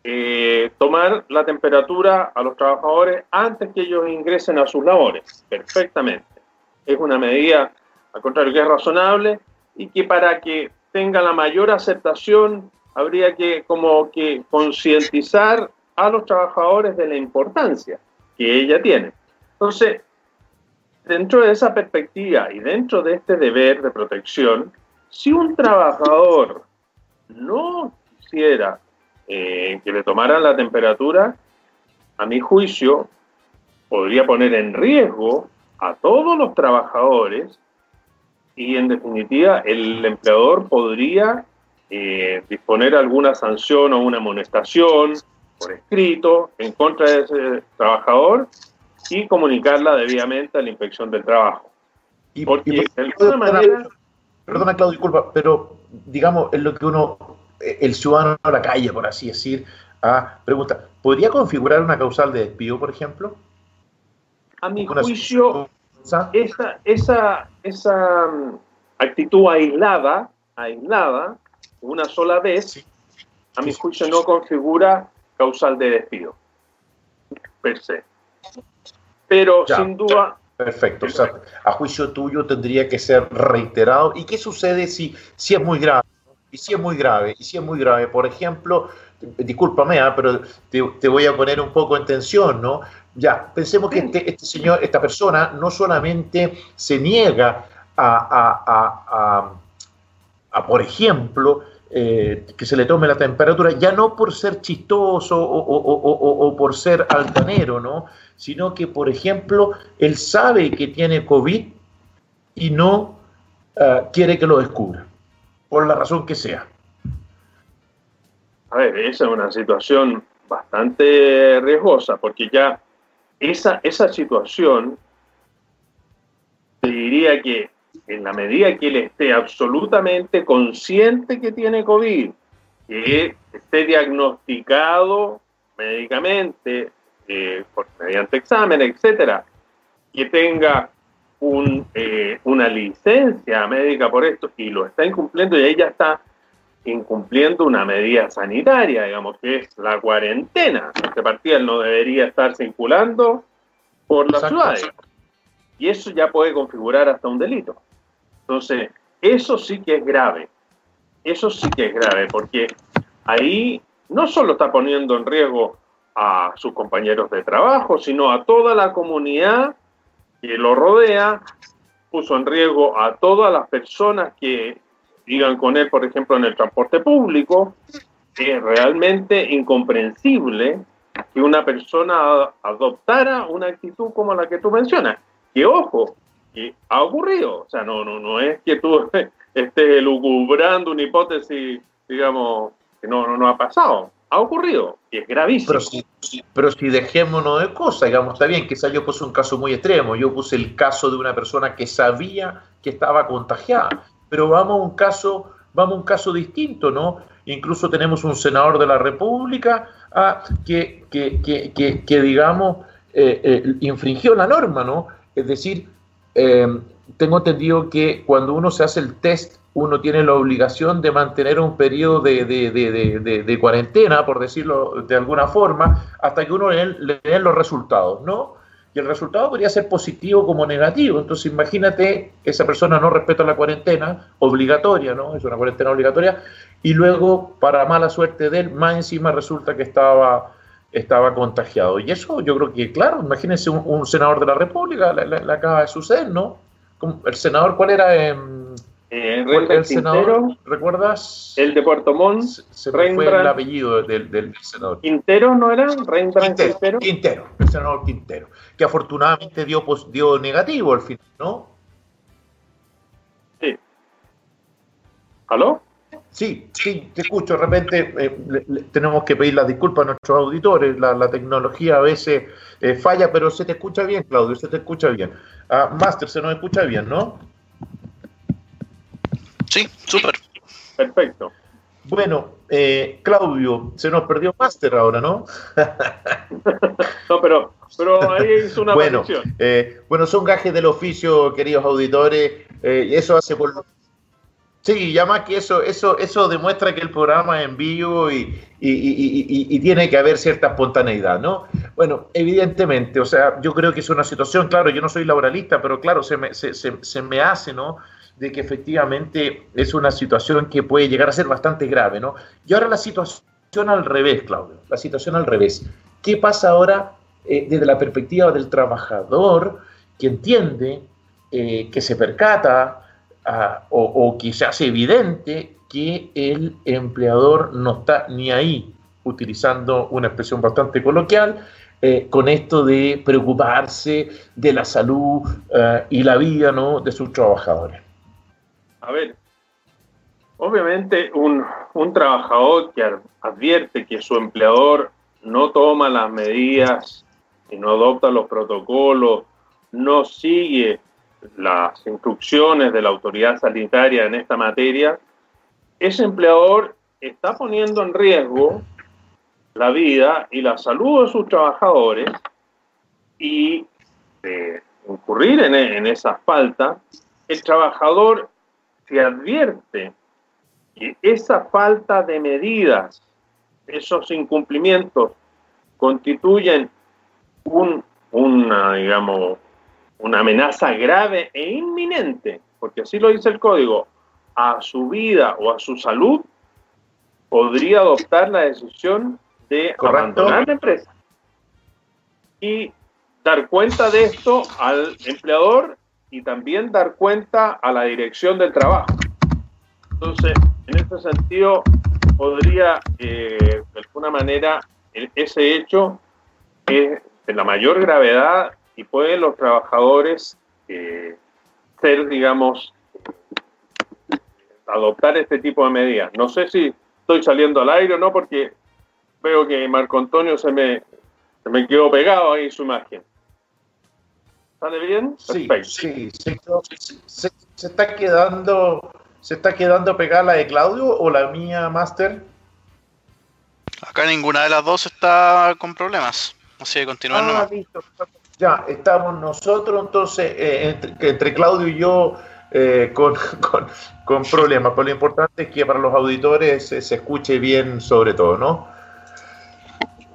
eh, 0.06 0.70
tomar 0.76 1.24
la 1.30 1.46
temperatura 1.46 2.30
a 2.34 2.42
los 2.42 2.58
trabajadores 2.58 3.24
antes 3.30 3.70
que 3.72 3.80
ellos 3.80 4.06
ingresen 4.06 4.58
a 4.58 4.66
sus 4.66 4.84
labores, 4.84 5.46
perfectamente. 5.48 6.26
Es 6.84 6.98
una 6.98 7.18
medida, 7.18 7.72
al 8.12 8.20
contrario, 8.20 8.52
que 8.52 8.60
es 8.60 8.68
razonable 8.68 9.40
y 9.74 9.88
que 9.88 10.04
para 10.04 10.42
que 10.42 10.70
tenga 10.92 11.22
la 11.22 11.32
mayor 11.32 11.70
aceptación 11.70 12.70
habría 12.94 13.34
que 13.34 13.64
como 13.64 14.10
que 14.10 14.42
concientizar 14.50 15.70
a 15.96 16.10
los 16.10 16.26
trabajadores 16.26 16.96
de 16.98 17.08
la 17.08 17.16
importancia 17.16 17.98
que 18.36 18.60
ella 18.60 18.82
tiene. 18.82 19.12
Entonces, 19.52 20.02
dentro 21.06 21.40
de 21.40 21.52
esa 21.52 21.72
perspectiva 21.72 22.52
y 22.52 22.60
dentro 22.60 23.02
de 23.02 23.14
este 23.14 23.36
deber 23.36 23.80
de 23.80 23.90
protección, 23.90 24.70
si 25.08 25.32
un 25.32 25.56
trabajador 25.56 26.64
no 27.28 27.92
quisiera 28.20 28.78
eh, 29.28 29.80
que 29.84 29.92
le 29.92 30.02
tomaran 30.02 30.42
la 30.42 30.56
temperatura, 30.56 31.36
a 32.16 32.26
mi 32.26 32.40
juicio, 32.40 33.08
podría 33.88 34.26
poner 34.26 34.54
en 34.54 34.74
riesgo 34.74 35.48
a 35.78 35.94
todos 35.94 36.38
los 36.38 36.54
trabajadores 36.54 37.58
y 38.56 38.76
en 38.76 38.88
definitiva 38.88 39.60
el 39.60 40.04
empleador 40.04 40.68
podría 40.68 41.44
eh, 41.90 42.42
disponer 42.48 42.94
alguna 42.94 43.34
sanción 43.34 43.92
o 43.92 44.00
una 44.00 44.18
amonestación 44.18 45.14
por 45.58 45.72
escrito 45.72 46.50
en 46.58 46.72
contra 46.72 47.10
de 47.10 47.20
ese 47.20 47.62
trabajador 47.76 48.48
y 49.10 49.26
comunicarla 49.26 49.96
debidamente 49.96 50.58
a 50.58 50.62
la 50.62 50.70
inspección 50.70 51.10
del 51.10 51.24
trabajo. 51.24 51.70
Y, 52.32 52.44
Porque 52.44 52.70
y, 52.70 52.76
de 52.76 52.86
alguna 52.96 53.36
manera... 53.36 53.88
Perdona, 54.44 54.74
Claudio, 54.74 54.92
disculpa, 54.92 55.32
pero 55.32 55.76
digamos, 56.06 56.52
es 56.52 56.60
lo 56.60 56.74
que 56.74 56.84
uno, 56.84 57.16
el 57.60 57.94
ciudadano 57.94 58.36
a 58.42 58.50
la 58.50 58.62
calle, 58.62 58.92
por 58.92 59.06
así 59.06 59.28
decir, 59.28 59.64
a, 60.02 60.38
pregunta, 60.44 60.88
¿podría 61.02 61.30
configurar 61.30 61.80
una 61.80 61.98
causal 61.98 62.32
de 62.32 62.40
despido, 62.40 62.78
por 62.78 62.90
ejemplo? 62.90 63.36
A 64.60 64.68
mi 64.68 64.86
juicio, 64.86 65.68
esa, 66.32 66.78
esa, 66.84 67.48
esa 67.62 68.26
mm, 68.26 68.58
actitud 68.98 69.48
aislada, 69.48 70.30
aislada, 70.56 71.36
una 71.80 72.04
sola 72.04 72.40
vez, 72.40 72.70
sí. 72.72 72.84
a 73.56 73.62
mi 73.62 73.72
juicio 73.72 74.08
no 74.08 74.22
configura 74.22 75.08
causal 75.36 75.76
de 75.78 75.90
despido, 75.90 76.34
per 77.60 77.78
se 77.80 78.04
pero 79.26 79.66
ya, 79.66 79.76
sin 79.76 79.96
duda... 79.96 80.36
Perfecto, 80.56 81.06
o 81.06 81.08
sea, 81.08 81.32
a 81.64 81.72
juicio 81.72 82.12
tuyo 82.12 82.46
tendría 82.46 82.88
que 82.88 83.00
ser 83.00 83.28
reiterado. 83.32 84.12
¿Y 84.14 84.24
qué 84.24 84.38
sucede 84.38 84.86
si, 84.86 85.12
si 85.34 85.54
es 85.54 85.60
muy 85.60 85.80
grave? 85.80 86.03
Y 86.54 86.56
si 86.56 86.72
es 86.72 86.78
muy 86.78 86.96
grave, 86.96 87.34
y 87.36 87.42
si 87.42 87.56
es 87.56 87.62
muy 87.64 87.80
grave, 87.80 88.06
por 88.06 88.24
ejemplo, 88.26 88.88
discúlpame, 89.20 89.98
¿eh? 89.98 90.12
pero 90.14 90.40
te, 90.70 90.80
te, 91.00 91.08
voy 91.08 91.26
a 91.26 91.36
poner 91.36 91.60
un 91.60 91.72
poco 91.72 91.96
en 91.96 92.04
tensión, 92.04 92.62
¿no? 92.62 92.82
Ya, 93.16 93.52
pensemos 93.52 93.90
que 93.90 93.98
este, 93.98 94.30
este 94.30 94.46
señor, 94.46 94.78
esta 94.80 95.00
persona, 95.00 95.52
no 95.58 95.68
solamente 95.68 96.56
se 96.76 97.00
niega 97.00 97.66
a, 97.96 98.06
a, 98.06 98.62
a, 98.66 99.04
a, 99.08 99.52
a 100.52 100.66
por 100.68 100.80
ejemplo, 100.80 101.64
eh, 101.90 102.46
que 102.56 102.66
se 102.66 102.76
le 102.76 102.84
tome 102.84 103.08
la 103.08 103.16
temperatura, 103.16 103.72
ya 103.72 103.90
no 103.90 104.14
por 104.14 104.32
ser 104.32 104.60
chistoso 104.60 105.36
o, 105.36 105.58
o, 105.58 105.92
o, 105.92 106.46
o, 106.46 106.56
por 106.56 106.76
ser 106.76 107.04
altanero, 107.08 107.80
¿no? 107.80 108.06
sino 108.36 108.74
que, 108.74 108.86
por 108.86 109.08
ejemplo, 109.08 109.72
él 109.98 110.16
sabe 110.16 110.70
que 110.70 110.86
tiene 110.86 111.26
COVID 111.26 111.66
y 112.54 112.70
no 112.70 113.16
eh, 113.74 114.02
quiere 114.12 114.38
que 114.38 114.46
lo 114.46 114.58
descubra, 114.58 115.04
por 115.74 115.88
la 115.88 115.96
razón 115.96 116.24
que 116.24 116.36
sea. 116.36 116.68
A 118.70 118.76
ver, 118.76 118.96
esa 118.96 119.24
es 119.24 119.30
una 119.32 119.50
situación 119.50 120.22
bastante 120.48 121.60
riesgosa, 121.60 122.16
porque 122.16 122.48
ya 122.48 122.80
esa, 123.40 123.80
esa 123.82 124.12
situación, 124.12 124.96
te 126.80 126.86
diría 126.86 127.42
que 127.42 127.70
en 128.06 128.22
la 128.22 128.32
medida 128.32 128.78
que 128.78 128.86
él 128.86 128.96
esté 128.98 129.32
absolutamente 129.32 130.44
consciente 130.44 131.40
que 131.40 131.50
tiene 131.50 131.82
COVID, 131.84 132.30
que 132.86 133.34
esté 133.52 133.84
diagnosticado 133.84 135.40
médicamente, 135.76 136.92
eh, 137.26 137.64
mediante 137.98 138.36
examen, 138.36 138.80
etcétera, 138.80 139.44
que 140.12 140.26
tenga 140.26 140.88
un, 141.40 141.86
eh, 141.94 142.38
una 142.44 142.68
licencia 142.68 143.66
médica 143.66 144.10
por 144.10 144.24
esto 144.24 144.50
y 144.56 144.70
lo 144.70 144.86
está 144.86 145.04
incumpliendo 145.04 145.58
y 145.58 145.64
ahí 145.64 145.76
ya 145.76 145.86
está 145.86 146.20
incumpliendo 146.84 147.64
una 147.64 147.84
medida 147.84 148.30
sanitaria, 148.30 149.04
digamos, 149.04 149.38
que 149.38 149.56
es 149.56 149.78
la 149.78 150.00
cuarentena. 150.00 150.92
Partida 151.22 151.56
él 151.56 151.66
no 151.66 151.80
debería 151.80 152.26
estar 152.26 152.54
circulando 152.54 153.44
por 154.06 154.30
las 154.30 154.46
ciudades. 154.48 154.88
Y 155.78 155.88
eso 155.88 156.10
ya 156.10 156.30
puede 156.30 156.52
configurar 156.52 157.08
hasta 157.08 157.26
un 157.28 157.38
delito. 157.38 157.76
Entonces, 158.42 158.90
eso 159.20 159.56
sí 159.56 159.80
que 159.80 159.96
es 159.96 160.04
grave. 160.04 160.48
Eso 161.24 161.48
sí 161.48 161.70
que 161.70 161.86
es 161.86 161.94
grave, 161.94 162.26
porque 162.30 162.66
ahí 163.24 163.80
no 164.10 164.26
solo 164.26 164.52
está 164.52 164.70
poniendo 164.70 165.16
en 165.16 165.24
riesgo 165.24 165.78
a 166.14 166.52
sus 166.56 166.74
compañeros 166.74 167.30
de 167.30 167.42
trabajo, 167.42 167.98
sino 167.98 168.30
a 168.30 168.44
toda 168.44 168.74
la 168.74 168.92
comunidad 168.92 169.74
que 170.46 170.58
lo 170.58 170.74
rodea, 170.74 171.40
puso 172.10 172.36
en 172.36 172.44
riesgo 172.44 172.98
a 172.98 173.16
todas 173.16 173.52
las 173.52 173.66
personas 173.68 174.34
que 174.38 174.76
digan 175.26 175.56
con 175.56 175.76
él, 175.76 175.88
por 175.88 176.04
ejemplo, 176.04 176.36
en 176.36 176.44
el 176.44 176.54
transporte 176.54 177.00
público. 177.00 177.74
Es 178.36 178.62
realmente 178.62 179.42
incomprensible 179.54 180.80
que 181.32 181.40
una 181.40 181.64
persona 181.64 182.50
adoptara 182.62 183.46
una 183.46 183.68
actitud 183.68 184.10
como 184.12 184.34
la 184.34 184.48
que 184.48 184.58
tú 184.58 184.70
mencionas. 184.70 185.18
Que 185.54 185.64
ojo, 185.64 186.14
que 186.52 186.74
ha 186.88 187.02
ocurrido. 187.02 187.62
O 187.62 187.68
sea, 187.70 187.82
no, 187.82 188.04
no, 188.04 188.20
no 188.20 188.38
es 188.40 188.60
que 188.64 188.76
tú 188.76 189.10
estés 189.54 190.02
lucubrando 190.02 190.90
una 190.90 191.02
hipótesis, 191.02 191.80
digamos, 192.06 192.72
que 193.00 193.08
no, 193.08 193.26
no, 193.26 193.38
no 193.38 193.48
ha 193.48 193.56
pasado 193.56 194.10
ha 194.30 194.40
ocurrido 194.40 194.98
y 195.10 195.18
es 195.18 195.26
gravísimo. 195.26 195.78
Pero 196.52 196.72
si, 196.72 196.88
dejémonos 196.88 197.60
de 197.60 197.74
cosas, 197.74 198.08
digamos, 198.08 198.34
está 198.34 198.46
bien, 198.46 198.66
quizás 198.66 198.92
yo 198.92 199.04
puse 199.04 199.24
un 199.24 199.32
caso 199.32 199.58
muy 199.58 199.72
extremo, 199.72 200.16
yo 200.16 200.32
puse 200.32 200.56
el 200.56 200.74
caso 200.74 201.10
de 201.10 201.16
una 201.16 201.34
persona 201.34 201.76
que 201.76 201.86
sabía 201.86 202.62
que 202.82 202.90
estaba 202.90 203.26
contagiada, 203.26 204.04
pero 204.28 204.48
vamos 204.48 204.80
a 204.80 204.82
un 204.82 204.96
caso, 204.96 205.52
vamos 205.72 205.94
a 205.94 205.98
un 205.98 206.02
caso 206.04 206.32
distinto, 206.32 206.90
¿no? 206.90 207.18
Incluso 207.46 207.88
tenemos 207.90 208.24
un 208.24 208.34
senador 208.34 208.78
de 208.78 208.86
la 208.86 208.98
República 208.98 209.88
ah, 210.12 210.42
que, 210.64 211.04
que, 211.10 211.40
que, 211.42 212.04
que, 212.04 212.22
digamos, 212.22 212.78
eh, 213.12 213.40
eh, 213.44 213.74
infringió 213.80 214.34
la 214.34 214.46
norma, 214.46 214.82
¿no? 214.82 215.08
Es 215.34 215.46
decir, 215.46 215.88
eh, 216.34 216.66
tengo 217.16 217.38
entendido 217.38 217.90
que 217.90 218.24
cuando 218.26 218.54
uno 218.54 218.70
se 218.70 218.84
hace 218.84 219.00
el 219.00 219.14
test 219.14 219.56
uno 219.74 220.00
tiene 220.00 220.22
la 220.22 220.34
obligación 220.34 221.00
de 221.00 221.10
mantener 221.10 221.58
un 221.58 221.76
periodo 221.76 222.20
de, 222.20 223.58
cuarentena, 223.60 224.24
por 224.24 224.38
decirlo 224.38 225.02
de 225.02 225.16
alguna 225.16 225.48
forma, 225.48 226.04
hasta 226.22 226.46
que 226.46 226.52
uno 226.52 226.70
le, 226.70 227.20
den 227.22 227.42
los 227.42 227.54
resultados, 227.54 228.22
¿no? 228.22 228.54
Y 228.94 229.00
el 229.00 229.06
resultado 229.06 229.50
podría 229.50 229.68
ser 229.68 229.88
positivo 229.88 230.46
como 230.46 230.64
negativo. 230.64 231.18
Entonces, 231.18 231.50
imagínate, 231.50 232.32
esa 232.44 232.64
persona 232.64 233.00
no 233.00 233.10
respeta 233.10 233.42
la 233.42 233.56
cuarentena 233.56 234.28
obligatoria, 234.38 235.12
¿no? 235.14 235.34
Es 235.34 235.44
una 235.44 235.56
cuarentena 235.56 235.90
obligatoria. 235.90 236.44
Y 236.80 236.94
luego, 236.94 237.56
para 237.58 237.84
mala 237.86 238.08
suerte 238.08 238.50
de 238.50 238.60
él, 238.60 238.70
más 238.70 238.94
encima 238.94 239.32
resulta 239.32 239.76
que 239.76 239.82
estaba, 239.82 240.52
estaba 240.92 241.34
contagiado. 241.34 241.98
Y 241.98 242.12
eso 242.12 242.40
yo 242.42 242.56
creo 242.56 242.72
que, 242.72 242.92
claro, 242.92 243.18
imagínense 243.20 243.68
un, 243.68 244.06
senador 244.06 244.38
de 244.38 244.46
la 244.46 244.54
República, 244.54 245.12
le, 245.12 245.52
acaba 245.52 245.80
de 245.80 245.88
suceder, 245.88 246.30
¿no? 246.30 246.58
¿El 247.24 247.34
senador 247.34 247.76
cuál 247.76 247.90
era? 247.90 248.14
Eh, 248.16 249.44
el 249.70 249.84
senador, 249.84 250.56
¿recuerdas? 250.64 251.54
El 251.56 251.72
de 251.72 251.82
Puerto 251.82 252.12
Montt. 252.14 252.42
Se, 252.42 252.90
fue 252.90 253.10
el 253.10 253.46
apellido 253.46 254.02
del, 254.02 254.54
senador. 254.60 255.00
¿Quintero 255.00 255.54
no 255.54 255.70
era? 255.70 255.86
Rembrandt 256.04 256.60
Quintero, 256.60 256.98
Quintero. 256.98 257.46
el 257.60 257.68
senador 257.68 258.04
Quintero, 258.04 258.48
que 258.76 258.82
afortunadamente 258.82 259.64
dio, 259.64 259.84
dio 260.10 260.38
negativo 260.40 260.92
al 260.94 261.00
final, 261.00 261.26
¿no? 261.38 261.68
Sí. 263.60 263.76
¿Aló? 265.46 265.80
Sí, 266.34 266.68
sí, 266.72 267.12
te 267.14 267.22
escucho. 267.22 267.54
De 267.54 267.60
repente 267.60 268.12
eh, 268.18 268.84
tenemos 268.90 269.22
que 269.22 269.36
pedir 269.36 269.54
las 269.54 269.68
disculpas 269.68 270.02
a 270.02 270.06
nuestros 270.06 270.36
auditores. 270.36 270.98
La, 270.98 271.30
tecnología 271.30 271.96
a 271.96 272.00
veces 272.00 272.42
eh, 272.80 272.96
falla, 272.96 273.30
pero 273.32 273.50
se 273.50 273.64
te 273.64 273.72
escucha 273.72 274.02
bien, 274.02 274.24
Claudio, 274.24 274.56
se 274.56 274.66
te 274.66 274.78
escucha 274.78 275.08
bien. 275.10 275.30
Ah, 275.68 275.96
Master, 275.98 276.28
se 276.28 276.42
nos 276.42 276.52
escucha 276.52 276.82
bien, 276.82 277.08
¿no? 277.08 277.38
Sí, 279.70 279.88
súper. 280.06 280.34
Perfecto. 280.96 281.52
Bueno, 282.04 282.56
eh, 282.68 283.20
Claudio, 283.22 283.92
se 283.96 284.10
nos 284.10 284.24
perdió 284.24 284.54
Master 284.58 284.94
ahora, 284.94 285.20
¿no? 285.20 285.46
no, 287.28 287.40
pero, 287.40 287.74
pero 287.96 288.32
ahí 288.32 288.64
hizo 288.66 288.82
una 288.82 288.94
bueno, 288.94 289.24
eh, 289.58 290.00
bueno, 290.08 290.26
son 290.26 290.44
gajes 290.44 290.74
del 290.74 290.86
oficio, 290.86 291.54
queridos 291.54 291.84
auditores. 291.84 292.52
Eh, 292.82 293.10
eso 293.12 293.36
hace 293.36 293.56
por... 293.56 293.84
Sí, 294.84 295.14
ya 295.14 295.24
más 295.24 295.40
que 295.40 295.56
eso, 295.56 295.82
eso, 295.82 296.18
eso 296.18 296.46
demuestra 296.46 296.94
que 296.94 297.00
el 297.00 297.10
programa 297.10 297.62
es 297.62 297.68
en 297.68 297.76
vivo 297.78 298.30
y, 298.30 298.60
y, 298.80 299.80
tiene 299.80 300.10
que 300.10 300.18
haber 300.18 300.36
cierta 300.36 300.68
espontaneidad, 300.68 301.40
¿no? 301.40 301.66
Bueno, 301.96 302.28
evidentemente, 302.34 303.18
o 303.18 303.24
sea, 303.24 303.58
yo 303.62 303.72
creo 303.72 303.94
que 303.94 304.00
es 304.00 304.10
una 304.10 304.24
situación, 304.24 304.68
claro, 304.68 304.90
yo 304.90 305.00
no 305.00 305.08
soy 305.08 305.24
laboralista, 305.24 305.80
pero 305.80 306.00
claro, 306.00 306.22
se 306.22 306.36
me, 306.36 306.52
se, 306.52 306.74
se, 306.74 306.98
se 307.00 307.22
me 307.22 307.40
hace, 307.40 307.72
¿no? 307.72 307.96
de 308.36 308.50
que 308.50 308.60
efectivamente 308.60 309.68
es 309.74 309.94
una 309.94 310.10
situación 310.10 310.68
que 310.68 310.82
puede 310.82 311.08
llegar 311.08 311.28
a 311.28 311.32
ser 311.32 311.46
bastante 311.46 311.86
grave, 311.86 312.20
¿no? 312.20 312.34
Y 312.66 312.74
ahora 312.74 312.88
la 312.88 312.96
situación 312.96 313.88
al 313.88 314.04
revés, 314.04 314.42
Claudio, 314.42 314.76
la 314.88 314.96
situación 314.96 315.36
al 315.36 315.46
revés. 315.46 315.86
¿Qué 316.22 316.36
pasa 316.36 316.70
ahora 316.70 317.12
eh, 317.44 317.66
desde 317.68 317.86
la 317.86 317.98
perspectiva 317.98 318.50
del 318.50 318.68
trabajador 318.68 319.80
que 320.18 320.26
entiende, 320.26 321.02
eh, 321.52 321.88
que 321.92 322.00
se 322.00 322.16
percata 322.16 323.03
ah, 323.44 323.84
o, 323.90 324.36
que 324.38 324.52
se 324.52 324.64
hace 324.64 324.86
evidente 324.86 325.76
que 325.88 326.30
el 326.34 326.76
empleador 326.84 327.74
no 327.74 328.00
está 328.00 328.26
ni 328.28 328.50
ahí, 328.50 328.94
utilizando 329.24 330.08
una 330.08 330.28
expresión 330.28 330.60
bastante 330.60 331.02
coloquial, 331.02 331.66
eh, 332.02 332.26
con 332.28 332.48
esto 332.48 332.84
de 332.84 333.22
preocuparse 333.24 334.28
de 334.56 334.72
la 334.72 334.84
salud 334.84 335.42
y 336.10 336.22
la 336.22 336.36
vida 336.36 336.72
¿no? 336.72 337.00
de 337.00 337.12
sus 337.12 337.32
trabajadores? 337.32 338.02
A 339.00 339.12
ver, 339.12 339.36
obviamente 340.56 341.30
un, 341.34 341.64
trabajador 342.12 342.92
que 342.94 343.04
advierte 343.42 344.06
que 344.06 344.22
su 344.22 344.36
empleador 344.36 345.10
no 345.42 345.70
toma 345.70 346.08
las 346.08 346.30
medidas 346.30 347.24
y 347.70 347.76
no 347.76 347.90
adopta 347.90 348.30
los 348.30 348.46
protocolos, 348.46 349.42
no 349.92 350.24
sigue 350.24 351.00
las 351.56 352.06
instrucciones 352.06 352.92
de 352.92 353.02
la 353.02 353.10
autoridad 353.10 353.58
sanitaria 353.58 354.26
en 354.26 354.34
esta 354.34 354.56
materia, 354.56 355.18
ese 355.98 356.24
empleador 356.24 356.96
está 357.20 357.56
poniendo 357.56 358.02
en 358.02 358.14
riesgo 358.14 358.82
la 359.74 359.90
vida 359.90 360.48
y 360.50 360.62
la 360.62 360.78
salud 360.78 361.24
de 361.24 361.32
sus 361.32 361.48
trabajadores 361.48 362.30
y 363.38 363.86
de 364.42 364.82
incurrir 365.08 365.60
en, 365.60 365.74
en 365.74 366.06
esa 366.06 366.36
falta, 366.44 366.98
el 367.48 367.62
trabajador 367.62 368.48
se 369.08 369.20
advierte 369.20 370.12
que 370.94 371.16
esa 371.22 371.64
falta 371.66 372.22
de 372.22 372.40
medidas, 372.40 373.22
esos 373.86 374.30
incumplimientos, 374.30 375.32
constituyen 375.96 376.90
un, 377.64 378.04
una, 378.30 378.94
digamos, 378.94 379.58
una 380.18 380.40
amenaza 380.40 380.92
grave 380.92 381.50
e 381.52 381.70
inminente, 381.70 382.60
porque 382.78 383.02
así 383.02 383.18
lo 383.18 383.28
dice 383.28 383.48
el 383.48 383.58
código, 383.58 384.06
a 384.54 384.80
su 384.80 385.08
vida 385.08 385.56
o 385.58 385.72
a 385.72 385.78
su 385.78 385.96
salud, 385.96 386.40
podría 387.48 388.00
adoptar 388.00 388.50
la 388.50 388.60
decisión 388.60 389.38
de 389.68 389.94
abandonar 389.98 390.66
la 390.66 390.72
empresa 390.74 391.12
y 392.60 392.92
dar 393.42 393.68
cuenta 393.68 394.10
de 394.10 394.24
esto 394.24 394.62
al 394.78 395.16
empleador 395.26 395.98
y 396.30 396.42
también 396.42 396.90
dar 396.90 397.14
cuenta 397.16 397.72
a 397.72 397.92
la 397.92 398.04
dirección 398.04 398.58
del 398.58 398.72
trabajo. 398.72 399.06
Entonces, 400.12 400.54
en 400.86 400.96
este 400.96 401.18
sentido, 401.18 401.82
podría, 402.36 403.00
eh, 403.18 403.82
de 403.92 404.00
alguna 404.00 404.30
manera, 404.30 404.80
ese 405.12 405.74
hecho 405.76 406.18
es 406.86 407.20
de 407.46 407.52
la 407.54 407.64
mayor 407.64 408.00
gravedad 408.00 408.72
y 408.96 409.04
pueden 409.04 409.40
los 409.40 409.56
trabajadores 409.56 410.56
eh, 410.88 411.36
ser, 412.00 412.28
digamos, 412.28 412.92
adoptar 414.86 415.36
este 415.36 415.58
tipo 415.58 415.84
de 415.84 415.90
medidas. 415.90 416.30
No 416.36 416.48
sé 416.48 416.68
si 416.68 416.94
estoy 417.20 417.42
saliendo 417.42 417.80
al 417.80 417.90
aire 417.90 418.14
o 418.14 418.18
no, 418.18 418.32
porque 418.32 418.72
veo 419.42 419.66
que 419.66 419.88
Marco 419.88 420.18
Antonio 420.18 420.56
se 420.58 420.72
me, 420.72 421.02
se 421.62 421.70
me 421.70 421.86
quedó 421.86 422.10
pegado 422.10 422.52
ahí 422.52 422.70
su 422.70 422.82
imagen. 422.82 423.22
¿Sale 424.80 424.98
bien? 424.98 425.34
Sí, 425.38 425.66
sí, 425.82 426.30
se, 427.26 427.50
está 427.86 428.16
quedando, 428.16 429.10
se 429.40 429.54
está 429.54 429.74
quedando 429.74 430.14
pegada 430.16 430.42
la 430.42 430.52
de 430.54 430.66
Claudio 430.66 431.06
o 431.06 431.30
la 431.30 431.48
mía, 431.48 431.88
Master. 431.88 432.42
Acá 434.06 434.26
ninguna 434.26 434.64
de 434.64 434.68
las 434.68 434.84
dos 434.84 435.06
está 435.06 435.74
con 435.78 435.94
problemas. 435.94 436.54
Así 436.78 436.98
que 436.98 437.06
continuando. 437.06 437.54
Ah, 437.56 437.68
ya, 438.58 438.84
estamos 438.88 439.40
nosotros 439.40 440.04
entonces, 440.06 440.52
eh, 440.56 440.96
entre, 441.18 441.54
Claudio 441.54 441.88
y 441.88 441.98
yo, 441.98 442.36
eh, 442.70 443.10
con, 443.12 443.34
con, 444.24 444.42
problemas. 444.44 444.92
Pero 444.94 445.04
lo 445.04 445.10
importante 445.10 445.64
es 445.64 445.68
que 445.70 445.84
para 445.84 445.98
los 445.98 446.14
auditores 446.14 446.88
se, 446.88 446.98
escuche 446.98 447.58
bien 447.58 448.00
sobre 448.00 448.34
todo, 448.34 448.56
¿no? 448.56 448.88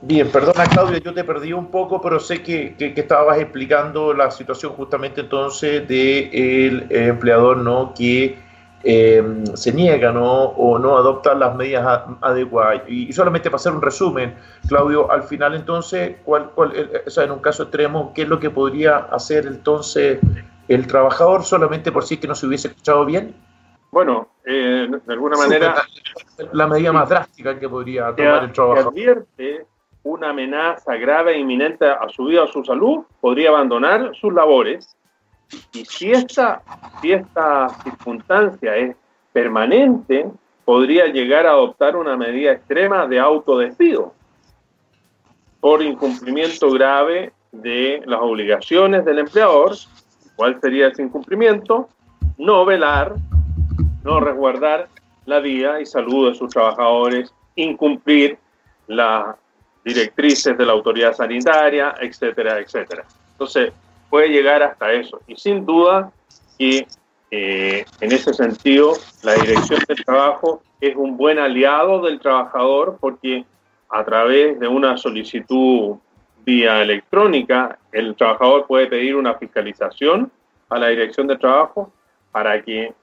Bien, 0.01 0.29
perdona 0.29 0.65
Claudio, 0.65 0.97
yo 0.99 1.13
te 1.13 1.25
perdí 1.25 1.51
un 1.51 1.67
poco, 1.67 2.01
pero 2.01 2.21
sé 2.21 2.41
que, 2.41 2.75
que, 2.75 2.93
estabas 2.95 3.37
explicando 3.37 4.13
la 4.13 4.31
situación 4.31 4.71
justamente 4.71 5.21
entonces 5.21 5.85
del 5.87 6.87
de 6.87 7.07
empleador, 7.07 7.57
¿no? 7.57 7.93
Que 7.93 8.37
eh, 8.83 9.43
se 9.55 9.73
niega 9.73 10.11
¿no? 10.11 10.43
o 10.43 10.79
no 10.79 10.97
adopta 10.97 11.33
las 11.33 11.55
medidas 11.55 12.03
adecuadas. 12.21 12.83
Y, 12.87 13.11
solamente 13.11 13.49
para 13.49 13.57
hacer 13.57 13.73
un 13.73 13.81
resumen, 13.81 14.35
Claudio, 14.67 15.11
al 15.11 15.23
final 15.23 15.55
entonces, 15.55 16.17
¿cuál, 16.23 16.51
cuál, 16.51 16.71
eh, 16.75 17.03
o 17.05 17.09
sea, 17.09 17.25
en 17.25 17.31
un 17.31 17.39
caso 17.39 17.63
extremo, 17.63 18.13
¿qué 18.13 18.23
es 18.23 18.29
lo 18.29 18.39
que 18.39 18.49
podría 18.49 18.97
hacer 18.97 19.45
entonces 19.47 20.19
el 20.67 20.87
trabajador 20.87 21.43
solamente 21.43 21.91
por 21.91 22.03
si 22.03 22.17
que 22.17 22.27
no 22.27 22.35
se 22.35 22.47
hubiese 22.47 22.69
escuchado 22.69 23.05
bien? 23.05 23.35
Bueno, 23.91 24.29
eh, 24.45 24.87
de 25.05 25.13
alguna 25.13 25.37
manera... 25.37 25.75
La, 26.53 26.67
medida 26.67 26.93
más 26.93 27.09
drástica 27.09 27.59
que 27.59 27.67
podría 27.67 28.15
tomar 28.15 28.43
el 28.43 28.53
trabajador. 28.53 28.93
advierte 28.93 29.65
una 30.03 30.29
amenaza 30.29 30.95
grave 30.95 31.33
e 31.33 31.39
inminente 31.39 31.85
a 31.85 32.07
su 32.07 32.25
vida 32.25 32.43
o 32.43 32.45
a 32.45 32.51
su 32.51 32.63
salud, 32.63 32.99
podría 33.19 33.49
abandonar 33.49 34.11
sus 34.15 34.33
labores 34.33 34.95
y 35.73 35.85
si 35.85 36.11
esta, 36.11 36.61
si 37.01 37.09
circunstancia 37.83 38.75
es 38.75 38.95
permanente, 39.33 40.27
podría 40.65 41.07
llegar 41.07 41.47
a 41.47 41.51
adoptar 41.51 41.95
una 41.95 42.15
medida 42.15 42.51
extrema 42.51 43.07
de 43.07 43.19
autodespido 43.19 44.13
por 45.59 45.81
incumplimiento 45.81 46.69
grave 46.71 47.33
de 47.51 48.01
las 48.05 48.19
obligaciones 48.21 49.03
del 49.05 49.19
empleador. 49.19 49.75
¿Cuál 50.35 50.59
sería 50.61 50.87
ese 50.87 51.03
incumplimiento? 51.03 51.89
No 52.37 52.65
velar, 52.65 53.15
no 54.03 54.19
resguardar 54.19 54.87
la 55.25 55.39
vida 55.39 55.81
y 55.81 55.85
salud 55.85 56.29
de 56.29 56.35
sus 56.35 56.49
trabajadores, 56.49 57.33
incumplir 57.55 58.37
las 58.87 59.35
directrices 59.83 60.57
de 60.57 60.65
la 60.65 60.73
autoridad 60.73 61.13
sanitaria, 61.13 61.95
etcétera, 61.99 62.59
etcétera. 62.59 63.05
Entonces, 63.31 63.73
puede 64.09 64.29
llegar 64.29 64.63
hasta 64.63 64.91
eso. 64.93 65.21
Y 65.27 65.35
sin 65.35 65.65
duda 65.65 66.11
que 66.57 66.87
eh, 67.31 67.85
en 68.01 68.11
ese 68.11 68.33
sentido 68.33 68.93
la 69.23 69.35
dirección 69.35 69.81
del 69.87 70.03
trabajo 70.03 70.61
es 70.81 70.95
un 70.95 71.15
buen 71.15 71.37
aliado 71.37 72.01
del 72.01 72.19
trabajador 72.19 72.97
porque 72.99 73.45
a 73.89 74.03
través 74.03 74.59
de 74.59 74.67
una 74.67 74.97
solicitud 74.97 75.97
vía 76.43 76.81
electrónica 76.81 77.77
el 77.91 78.15
trabajador 78.15 78.65
puede 78.65 78.87
pedir 78.87 79.15
una 79.15 79.35
fiscalización 79.35 80.31
a 80.69 80.79
la 80.79 80.87
dirección 80.87 81.27
del 81.27 81.39
trabajo 81.39 81.91
para 82.31 82.61
que 82.63 82.93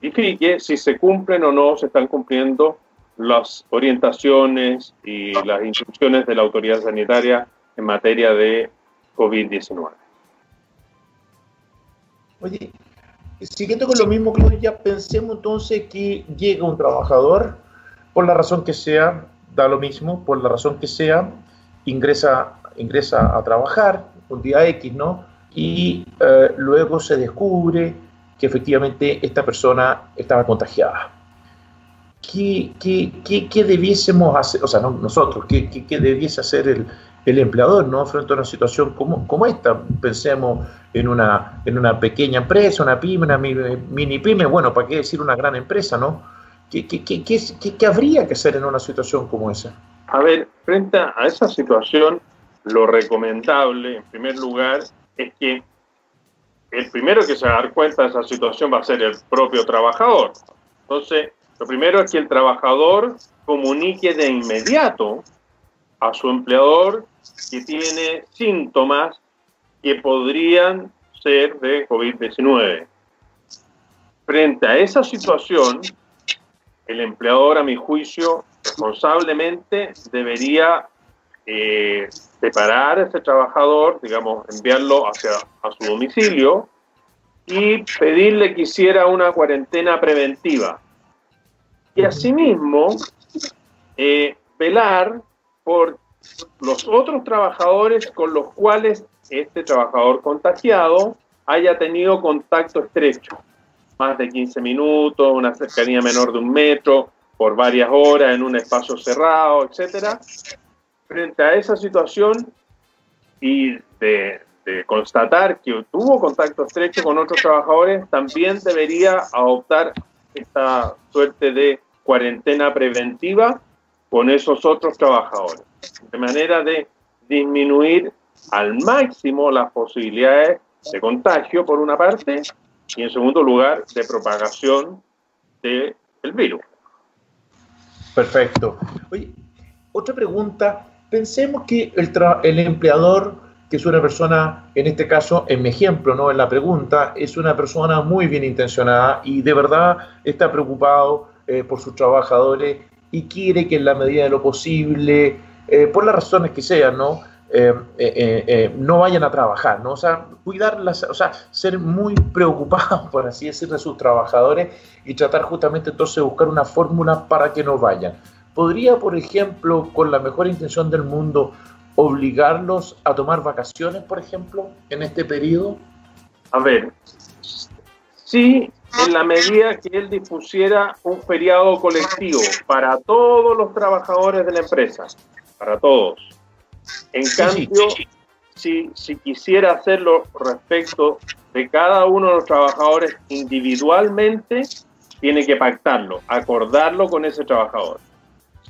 verifique 0.00 0.58
si 0.60 0.76
se 0.76 0.98
cumplen 0.98 1.44
o 1.44 1.52
no 1.52 1.76
se 1.76 1.86
están 1.86 2.06
cumpliendo 2.06 2.78
las 3.16 3.66
orientaciones 3.70 4.94
y 5.04 5.32
las 5.44 5.64
instrucciones 5.64 6.26
de 6.26 6.34
la 6.34 6.42
autoridad 6.42 6.80
sanitaria 6.80 7.46
en 7.76 7.84
materia 7.84 8.32
de 8.32 8.70
COVID-19. 9.22 9.90
Oye, 12.40 12.72
siguiendo 13.40 13.86
con 13.86 13.96
lo 13.98 14.06
mismo, 14.06 14.32
Claudia, 14.32 14.58
ya 14.58 14.78
pensemos 14.78 15.36
entonces 15.36 15.84
que 15.88 16.24
llega 16.36 16.64
un 16.64 16.76
trabajador, 16.76 17.56
por 18.12 18.26
la 18.26 18.34
razón 18.34 18.64
que 18.64 18.74
sea, 18.74 19.26
da 19.54 19.68
lo 19.68 19.78
mismo, 19.78 20.24
por 20.24 20.42
la 20.42 20.48
razón 20.48 20.78
que 20.78 20.88
sea, 20.88 21.30
ingresa, 21.84 22.54
ingresa 22.76 23.36
a 23.36 23.44
trabajar 23.44 24.04
un 24.28 24.42
día 24.42 24.66
X, 24.66 24.92
¿no? 24.92 25.24
Y 25.54 26.04
eh, 26.18 26.50
luego 26.56 26.98
se 26.98 27.16
descubre 27.16 27.94
que 28.38 28.46
efectivamente 28.46 29.24
esta 29.24 29.44
persona 29.44 30.10
estaba 30.16 30.44
contagiada. 30.44 31.10
¿Qué, 32.20 32.72
qué, 32.80 33.48
qué, 33.48 33.64
debiésemos 33.64 34.34
hacer? 34.36 34.64
O 34.64 34.66
sea, 34.66 34.80
no, 34.80 34.90
nosotros, 34.90 35.44
¿qué, 35.48 35.68
qué, 35.68 35.98
debiese 36.00 36.40
hacer 36.40 36.68
el, 36.68 36.86
el 37.24 37.38
empleador 37.38 37.86
no 37.86 38.04
frente 38.06 38.32
a 38.32 38.36
una 38.36 38.44
situación 38.44 38.94
como, 38.94 39.26
como 39.26 39.46
esta. 39.46 39.80
Pensemos 40.00 40.66
en 40.92 41.08
una, 41.08 41.62
en 41.64 41.78
una 41.78 41.98
pequeña 41.98 42.40
empresa, 42.40 42.82
una 42.82 42.98
pyme, 42.98 43.26
una 43.26 43.38
mini 43.38 44.18
pyme, 44.18 44.44
bueno, 44.46 44.74
¿para 44.74 44.88
qué 44.88 44.96
decir 44.96 45.20
una 45.20 45.36
gran 45.36 45.54
empresa, 45.54 45.96
no? 45.96 46.22
¿Qué, 46.70 46.86
qué, 46.86 47.04
qué, 47.04 47.24
qué 47.78 47.86
habría 47.86 48.26
que 48.26 48.32
hacer 48.32 48.56
en 48.56 48.64
una 48.64 48.78
situación 48.78 49.28
como 49.28 49.50
esa? 49.50 49.74
A 50.08 50.20
ver, 50.20 50.48
frente 50.64 50.98
a 50.98 51.14
esa 51.26 51.48
situación, 51.48 52.20
lo 52.64 52.86
recomendable, 52.86 53.98
en 53.98 54.02
primer 54.04 54.36
lugar, 54.36 54.80
es 55.16 55.32
que 55.38 55.62
el 56.70 56.90
primero 56.90 57.20
que 57.26 57.36
se 57.36 57.46
va 57.46 57.58
a 57.58 57.62
dar 57.62 57.72
cuenta 57.72 58.02
de 58.02 58.08
esa 58.08 58.22
situación 58.22 58.72
va 58.72 58.78
a 58.78 58.82
ser 58.82 59.02
el 59.02 59.14
propio 59.28 59.64
trabajador. 59.64 60.32
Entonces, 60.82 61.30
lo 61.60 61.66
primero 61.66 62.00
es 62.00 62.10
que 62.10 62.18
el 62.18 62.28
trabajador 62.28 63.16
comunique 63.44 64.14
de 64.14 64.28
inmediato 64.28 65.22
a 66.02 66.12
su 66.12 66.28
empleador 66.28 67.06
que 67.48 67.60
tiene 67.60 68.24
síntomas 68.32 69.20
que 69.82 69.94
podrían 69.96 70.92
ser 71.22 71.58
de 71.60 71.88
COVID-19. 71.88 72.86
Frente 74.26 74.66
a 74.66 74.78
esa 74.78 75.04
situación, 75.04 75.80
el 76.88 77.00
empleador, 77.00 77.58
a 77.58 77.62
mi 77.62 77.76
juicio, 77.76 78.44
responsablemente 78.64 79.92
debería 80.10 80.88
eh, 81.46 82.08
separar 82.40 82.98
a 82.98 83.02
ese 83.04 83.20
trabajador, 83.20 84.00
digamos, 84.02 84.44
enviarlo 84.52 85.06
hacia 85.06 85.30
a 85.62 85.70
su 85.70 85.88
domicilio 85.88 86.68
y 87.46 87.84
pedirle 87.98 88.54
que 88.54 88.62
hiciera 88.62 89.06
una 89.06 89.30
cuarentena 89.30 90.00
preventiva. 90.00 90.80
Y 91.94 92.02
asimismo, 92.04 92.96
eh, 93.96 94.36
velar 94.58 95.20
por 95.64 95.98
los 96.60 96.86
otros 96.86 97.24
trabajadores 97.24 98.10
con 98.10 98.32
los 98.32 98.52
cuales 98.52 99.04
este 99.30 99.64
trabajador 99.64 100.20
contagiado 100.20 101.16
haya 101.46 101.78
tenido 101.78 102.20
contacto 102.20 102.80
estrecho, 102.84 103.38
más 103.98 104.16
de 104.18 104.28
15 104.28 104.60
minutos, 104.60 105.32
una 105.32 105.54
cercanía 105.54 106.00
menor 106.00 106.32
de 106.32 106.38
un 106.38 106.50
metro, 106.50 107.10
por 107.36 107.56
varias 107.56 107.88
horas 107.90 108.34
en 108.34 108.42
un 108.42 108.54
espacio 108.56 108.96
cerrado, 108.96 109.64
etcétera. 109.64 110.20
Frente 111.08 111.42
a 111.42 111.54
esa 111.54 111.76
situación 111.76 112.52
y 113.40 113.72
de, 113.98 114.40
de 114.64 114.84
constatar 114.86 115.60
que 115.60 115.84
tuvo 115.90 116.20
contacto 116.20 116.64
estrecho 116.64 117.02
con 117.02 117.18
otros 117.18 117.40
trabajadores, 117.42 118.08
también 118.10 118.60
debería 118.60 119.24
adoptar 119.32 119.92
esta 120.34 120.94
suerte 121.10 121.52
de 121.52 121.80
cuarentena 122.04 122.72
preventiva 122.72 123.60
con 124.12 124.28
esos 124.28 124.62
otros 124.66 124.98
trabajadores, 124.98 125.62
de 126.10 126.18
manera 126.18 126.62
de 126.62 126.86
disminuir 127.30 128.12
al 128.50 128.74
máximo 128.80 129.50
las 129.50 129.72
posibilidades 129.72 130.60
de 130.92 131.00
contagio, 131.00 131.64
por 131.64 131.80
una 131.80 131.96
parte, 131.96 132.42
y 132.94 133.02
en 133.04 133.08
segundo 133.08 133.42
lugar, 133.42 133.86
de 133.94 134.04
propagación 134.04 135.02
del 135.62 135.94
virus. 136.34 136.60
Perfecto. 138.14 138.76
Oye, 139.10 139.30
otra 139.92 140.14
pregunta. 140.14 140.86
Pensemos 141.10 141.62
que 141.66 141.90
el, 141.96 142.12
el 142.42 142.58
empleador, 142.58 143.36
que 143.70 143.78
es 143.78 143.86
una 143.86 144.02
persona, 144.02 144.70
en 144.74 144.88
este 144.88 145.08
caso, 145.08 145.46
en 145.48 145.62
mi 145.62 145.70
ejemplo, 145.70 146.14
no 146.14 146.30
en 146.30 146.36
la 146.36 146.50
pregunta, 146.50 147.14
es 147.16 147.38
una 147.38 147.56
persona 147.56 148.02
muy 148.02 148.26
bien 148.26 148.44
intencionada 148.44 149.22
y 149.24 149.40
de 149.40 149.54
verdad 149.54 149.96
está 150.22 150.52
preocupado 150.52 151.30
eh, 151.46 151.64
por 151.64 151.80
sus 151.80 151.94
trabajadores 151.94 152.91
y 153.12 153.24
quiere 153.24 153.68
que 153.68 153.76
en 153.76 153.84
la 153.84 153.94
medida 153.94 154.24
de 154.24 154.30
lo 154.30 154.42
posible, 154.42 155.38
eh, 155.68 155.86
por 155.86 156.04
las 156.04 156.16
razones 156.16 156.50
que 156.50 156.62
sean, 156.62 156.98
¿no? 156.98 157.20
Eh, 157.54 157.72
eh, 157.98 158.74
no 158.76 159.00
vayan 159.00 159.22
a 159.22 159.30
trabajar, 159.30 159.80
¿no? 159.80 159.92
O 159.92 159.96
sea, 159.96 160.26
cuidarlas, 160.42 161.04
o 161.04 161.14
sea, 161.14 161.32
ser 161.52 161.78
muy 161.78 162.14
preocupados, 162.14 163.08
por 163.12 163.26
así 163.26 163.46
decirlo, 163.46 163.74
de 163.74 163.78
sus 163.78 163.96
trabajadores 163.96 164.74
y 165.04 165.14
tratar 165.14 165.42
justamente 165.42 165.90
entonces 165.90 166.16
de 166.16 166.22
buscar 166.22 166.48
una 166.48 166.64
fórmula 166.64 167.28
para 167.28 167.52
que 167.52 167.62
no 167.62 167.78
vayan. 167.78 168.14
¿Podría, 168.54 168.96
por 168.96 169.14
ejemplo, 169.16 169.90
con 169.92 170.10
la 170.10 170.18
mejor 170.18 170.48
intención 170.48 170.90
del 170.90 171.04
mundo, 171.04 171.52
obligarlos 171.94 172.96
a 173.04 173.14
tomar 173.14 173.42
vacaciones, 173.42 174.02
por 174.02 174.18
ejemplo, 174.18 174.70
en 174.88 175.02
este 175.02 175.24
periodo? 175.24 175.76
A 176.50 176.58
ver, 176.58 176.92
Sí, 178.32 178.72
en 178.98 179.12
la 179.12 179.24
medida 179.24 179.76
que 179.78 179.88
él 179.92 180.10
dispusiera 180.10 180.96
un 181.02 181.22
feriado 181.22 181.80
colectivo 181.80 182.40
para 182.66 182.98
todos 182.98 183.56
los 183.56 183.72
trabajadores 183.74 184.44
de 184.44 184.52
la 184.52 184.60
empresa, 184.60 185.06
para 185.58 185.78
todos. 185.78 186.20
En 187.12 187.24
cambio, 187.36 187.88
Si, 188.54 188.90
si 188.94 189.16
quisiera 189.16 189.72
hacerlo 189.72 190.24
respecto 190.38 191.18
de 191.54 191.68
cada 191.70 192.04
uno 192.04 192.28
de 192.28 192.34
los 192.34 192.44
trabajadores 192.44 193.16
individualmente, 193.28 194.62
tiene 195.20 195.46
que 195.46 195.56
pactarlo, 195.56 196.20
acordarlo 196.28 197.08
con 197.08 197.24
ese 197.24 197.44
trabajador. 197.44 197.98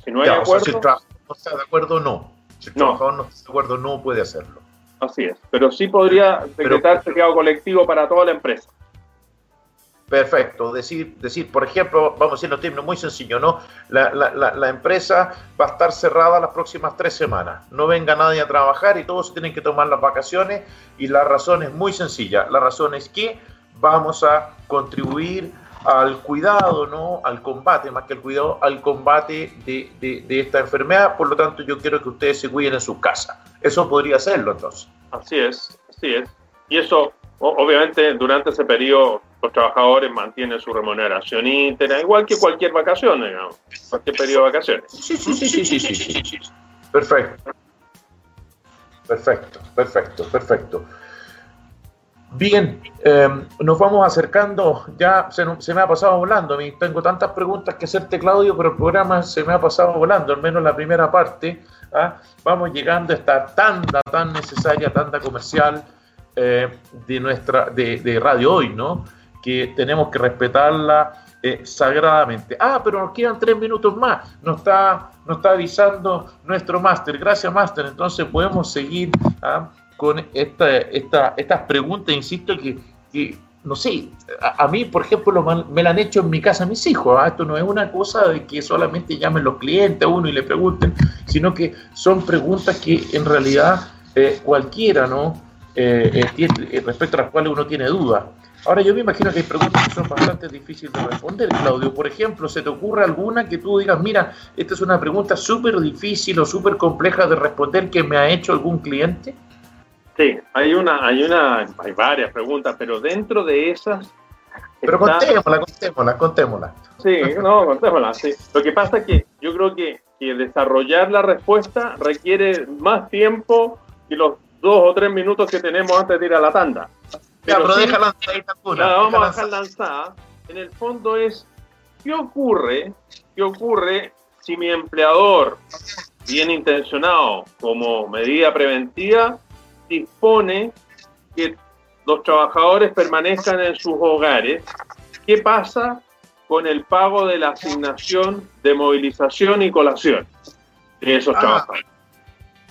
Si 0.03 0.11
no 0.11 0.21
hay 0.21 0.29
acuerdo, 0.29 0.65
si 0.65 0.71
el 0.71 0.79
trabajador 0.79 1.17
no 1.27 1.35
está 1.35 1.55
de 1.55 1.61
acuerdo, 1.63 1.99
no. 1.99 2.31
Si 2.59 2.69
el 2.69 2.75
trabajador 2.75 3.13
no 3.15 3.23
está 3.23 3.43
de 3.43 3.49
acuerdo, 3.49 3.77
no 3.77 4.01
puede 4.01 4.21
hacerlo. 4.21 4.61
Así 4.99 5.25
es, 5.25 5.37
pero 5.51 5.71
sí 5.71 5.87
podría 5.87 6.45
decretar 6.55 7.03
feriado 7.03 7.33
colectivo 7.33 7.85
para 7.85 8.07
toda 8.07 8.25
la 8.25 8.31
empresa. 8.31 8.69
Perfecto. 10.09 10.71
Decir, 10.71 11.15
decir, 11.17 11.51
por 11.51 11.63
ejemplo, 11.63 12.15
vamos 12.17 12.33
a 12.33 12.35
decir 12.35 12.53
en 12.53 12.59
términos 12.59 12.85
muy 12.85 12.97
sencillo, 12.97 13.39
¿no? 13.39 13.59
La, 13.89 14.11
la, 14.13 14.69
empresa 14.69 15.33
va 15.59 15.65
a 15.65 15.69
estar 15.69 15.91
cerrada 15.91 16.39
las 16.39 16.51
próximas 16.51 16.95
tres 16.97 17.13
semanas. 17.13 17.65
No 17.71 17.87
venga 17.87 18.15
nadie 18.15 18.41
a 18.41 18.47
trabajar 18.47 18.97
y 18.97 19.05
todos 19.05 19.33
tienen 19.33 19.53
que 19.53 19.61
tomar 19.61 19.87
las 19.87 20.01
vacaciones. 20.01 20.63
Y 20.97 21.07
la 21.07 21.23
razón 21.23 21.63
es 21.63 21.73
muy 21.73 21.93
sencilla. 21.93 22.47
La 22.51 22.59
razón 22.59 22.93
es 22.93 23.09
que 23.09 23.39
vamos 23.79 24.23
a 24.23 24.51
contribuir 24.67 25.51
al 25.85 26.19
cuidado, 26.19 26.85
¿no? 26.85 27.21
Al 27.23 27.41
combate, 27.41 27.91
más 27.91 28.03
que 28.03 28.13
el 28.13 28.21
cuidado, 28.21 28.59
al 28.61 28.81
combate 28.81 29.53
de, 29.65 29.91
de, 29.99 30.39
esta 30.39 30.59
enfermedad. 30.59 31.17
Por 31.17 31.29
lo 31.29 31.35
tanto, 31.35 31.63
yo 31.63 31.79
quiero 31.79 32.01
que 32.01 32.09
ustedes 32.09 32.39
se 32.39 32.49
cuiden 32.49 32.73
en 32.75 32.81
sus 32.81 32.99
casas. 32.99 33.37
Eso 33.61 33.89
podría 33.89 34.19
serlo 34.19 34.51
entonces. 34.51 34.87
Así 35.11 35.39
es, 35.39 35.79
así 35.89 36.15
es. 36.15 36.29
Y 36.69 36.77
eso, 36.77 37.13
obviamente, 37.39 38.13
durante 38.13 38.49
ese 38.51 38.63
periodo 38.63 39.21
los 39.43 39.51
trabajadores 39.51 40.09
mantienen 40.11 40.59
su 40.59 40.73
remuneración 40.73 41.45
íntegra, 41.45 41.99
igual 41.99 42.25
que 42.25 42.37
cualquier 42.37 42.71
vacación, 42.71 43.21
digamos, 43.21 43.59
cualquier 43.89 44.15
periodo 44.15 44.45
de 44.45 44.51
vacaciones. 44.51 44.85
Sí, 44.87 45.17
sí, 45.17 45.33
sí, 45.33 45.47
sí, 45.47 45.65
sí, 45.65 45.79
sí, 45.79 46.21
sí. 46.23 46.39
Perfecto. 46.91 47.51
Perfecto, 49.05 49.59
perfecto, 49.75 50.23
perfecto. 50.29 50.85
Bien, 52.31 52.81
eh, 53.03 53.29
nos 53.59 53.77
vamos 53.77 54.07
acercando, 54.07 54.85
ya 54.97 55.29
se, 55.29 55.43
se, 55.59 55.73
me 55.73 55.81
ha 55.81 55.87
pasado 55.87 56.17
volando, 56.17 56.57
tengo 56.79 57.01
tantas 57.01 57.31
preguntas 57.31 57.75
que 57.75 57.83
hacerte 57.83 58.17
Claudio, 58.17 58.55
pero 58.55 58.69
el 58.69 58.77
programa 58.77 59.21
se 59.21 59.43
me 59.43 59.53
ha 59.53 59.59
pasado 59.59 59.93
volando, 59.93 60.33
al 60.33 60.41
menos 60.41 60.63
la 60.63 60.73
primera 60.73 61.11
parte. 61.11 61.61
¿ah? 61.91 62.15
Vamos 62.43 62.71
llegando 62.71 63.13
a 63.13 63.17
esta 63.17 63.45
tanda 63.47 64.01
tan 64.09 64.31
necesaria, 64.31 64.91
tanda 64.91 65.19
comercial 65.19 65.83
eh, 66.35 66.69
de 67.05 67.19
nuestra 67.19 67.69
de, 67.69 67.99
de 67.99 68.19
Radio 68.19 68.53
Hoy, 68.53 68.69
¿no? 68.69 69.03
Que 69.43 69.73
tenemos 69.75 70.07
que 70.07 70.17
respetarla 70.17 71.25
eh, 71.43 71.59
sagradamente. 71.65 72.55
Ah, 72.57 72.79
pero 72.81 73.01
nos 73.01 73.11
quedan 73.11 73.37
tres 73.37 73.57
minutos 73.57 73.95
más. 73.97 74.37
Nos 74.41 74.59
está, 74.59 75.11
nos 75.27 75.37
está 75.37 75.51
avisando 75.51 76.31
nuestro 76.45 76.79
máster. 76.79 77.17
Gracias, 77.17 77.53
máster. 77.53 77.85
Entonces 77.87 78.25
podemos 78.27 78.71
seguir 78.71 79.11
ah, 79.41 79.69
con 79.97 80.25
esta, 80.33 80.77
esta, 80.77 81.33
estas 81.35 81.61
preguntas. 81.63 82.15
Insisto 82.15 82.53
que, 82.57 83.37
no 83.65 83.75
sé, 83.75 84.07
a, 84.41 84.65
mí, 84.69 84.85
por 84.85 85.01
ejemplo, 85.01 85.65
me 85.69 85.83
la 85.83 85.89
han 85.89 85.99
hecho 85.99 86.21
en 86.21 86.29
mi 86.29 86.39
casa 86.39 86.65
mis 86.65 86.87
hijos. 86.87 87.17
¿ah? 87.19 87.27
Esto 87.27 87.43
no 87.43 87.57
es 87.57 87.63
una 87.63 87.91
cosa 87.91 88.29
de 88.29 88.45
que 88.45 88.61
solamente 88.61 89.17
llamen 89.17 89.43
los 89.43 89.57
clientes 89.57 90.01
a 90.01 90.07
uno 90.07 90.29
y 90.29 90.31
le 90.31 90.43
pregunten, 90.43 90.93
sino 91.25 91.53
que 91.53 91.75
son 91.93 92.25
preguntas 92.25 92.79
que 92.79 93.03
en 93.11 93.25
realidad 93.25 93.81
eh, 94.15 94.39
cualquiera, 94.45 95.07
¿no? 95.07 95.41
Eh, 95.75 96.25
respecto 96.85 97.17
a 97.17 97.23
las 97.23 97.31
cuales 97.31 97.51
uno 97.51 97.67
tiene 97.67 97.87
dudas. 97.87 98.23
Ahora 98.65 98.81
yo 98.81 98.93
me 98.93 99.01
imagino 99.01 99.31
que 99.31 99.39
hay 99.39 99.43
preguntas 99.43 99.87
que 99.87 99.93
son 99.93 100.07
bastante 100.07 100.47
difíciles 100.47 100.93
de 100.93 101.03
responder, 101.07 101.49
Claudio. 101.49 101.93
Por 101.93 102.07
ejemplo, 102.07 102.47
¿se 102.47 102.61
te 102.61 102.69
ocurre 102.69 103.03
alguna 103.03 103.47
que 103.49 103.57
tú 103.57 103.77
digas, 103.77 103.99
mira, 103.99 104.33
esta 104.55 104.73
es 104.73 104.81
una 104.81 104.99
pregunta 104.99 105.35
súper 105.35 105.79
difícil 105.81 106.39
o 106.39 106.45
súper 106.45 106.77
compleja 106.77 107.27
de 107.27 107.35
responder 107.35 107.89
que 107.89 108.03
me 108.03 108.15
ha 108.15 108.29
hecho 108.29 108.53
algún 108.53 108.79
cliente? 108.79 109.35
Sí, 110.15 110.39
hay 110.53 110.73
una, 110.73 111.05
hay 111.05 111.23
una, 111.23 111.65
hay 111.77 111.91
varias 111.91 112.31
preguntas, 112.31 112.75
pero 112.79 113.01
dentro 113.01 113.43
de 113.43 113.71
esas. 113.71 114.13
Pero 114.79 114.97
contémosla, 114.97 115.59
contémosla, 115.59 116.17
contémosla. 116.17 116.73
Sí, 116.99 117.19
no, 117.41 117.65
contémosla, 117.65 118.13
sí. 118.13 118.33
Lo 118.53 118.61
que 118.61 118.71
pasa 118.71 118.99
es 118.99 119.05
que 119.05 119.25
yo 119.41 119.53
creo 119.53 119.75
que, 119.75 120.01
que 120.19 120.35
desarrollar 120.35 121.11
la 121.11 121.21
respuesta 121.21 121.95
requiere 121.99 122.65
más 122.67 123.09
tiempo 123.09 123.79
que 124.07 124.15
los 124.15 124.35
dos 124.61 124.83
o 124.89 124.93
tres 124.93 125.11
minutos 125.11 125.51
que 125.51 125.59
tenemos 125.59 125.99
antes 125.99 126.17
de 126.17 126.25
ir 126.25 126.33
a 126.33 126.39
la 126.39 126.51
tanda. 126.51 126.89
Pero, 127.45 127.75
déjala 127.75 128.15
vamos 128.77 129.21
a 129.21 129.27
dejar 129.27 129.49
lanzada. 129.49 130.15
En 130.47 130.57
el 130.57 130.69
fondo 130.71 131.17
es, 131.17 131.45
¿qué 132.03 132.13
ocurre? 132.13 132.93
¿Qué 133.35 133.41
ocurre 133.41 134.13
si 134.41 134.57
mi 134.57 134.69
empleador, 134.69 135.57
bien 136.27 136.51
intencionado 136.51 137.45
como 137.59 138.07
medida 138.07 138.53
preventiva, 138.53 139.37
dispone 139.89 140.71
que 141.35 141.55
los 142.05 142.23
trabajadores 142.23 142.93
permanezcan 142.93 143.59
en 143.59 143.75
sus 143.75 143.95
hogares? 143.99 144.63
¿Qué 145.25 145.37
pasa 145.39 146.01
con 146.47 146.67
el 146.67 146.83
pago 146.83 147.25
de 147.27 147.39
la 147.39 147.49
asignación 147.49 148.47
de 148.61 148.73
movilización 148.73 149.61
y 149.61 149.71
colación 149.71 150.27
de 151.01 151.15
esos 151.15 151.35
ah. 151.35 151.39
trabajadores? 151.39 151.92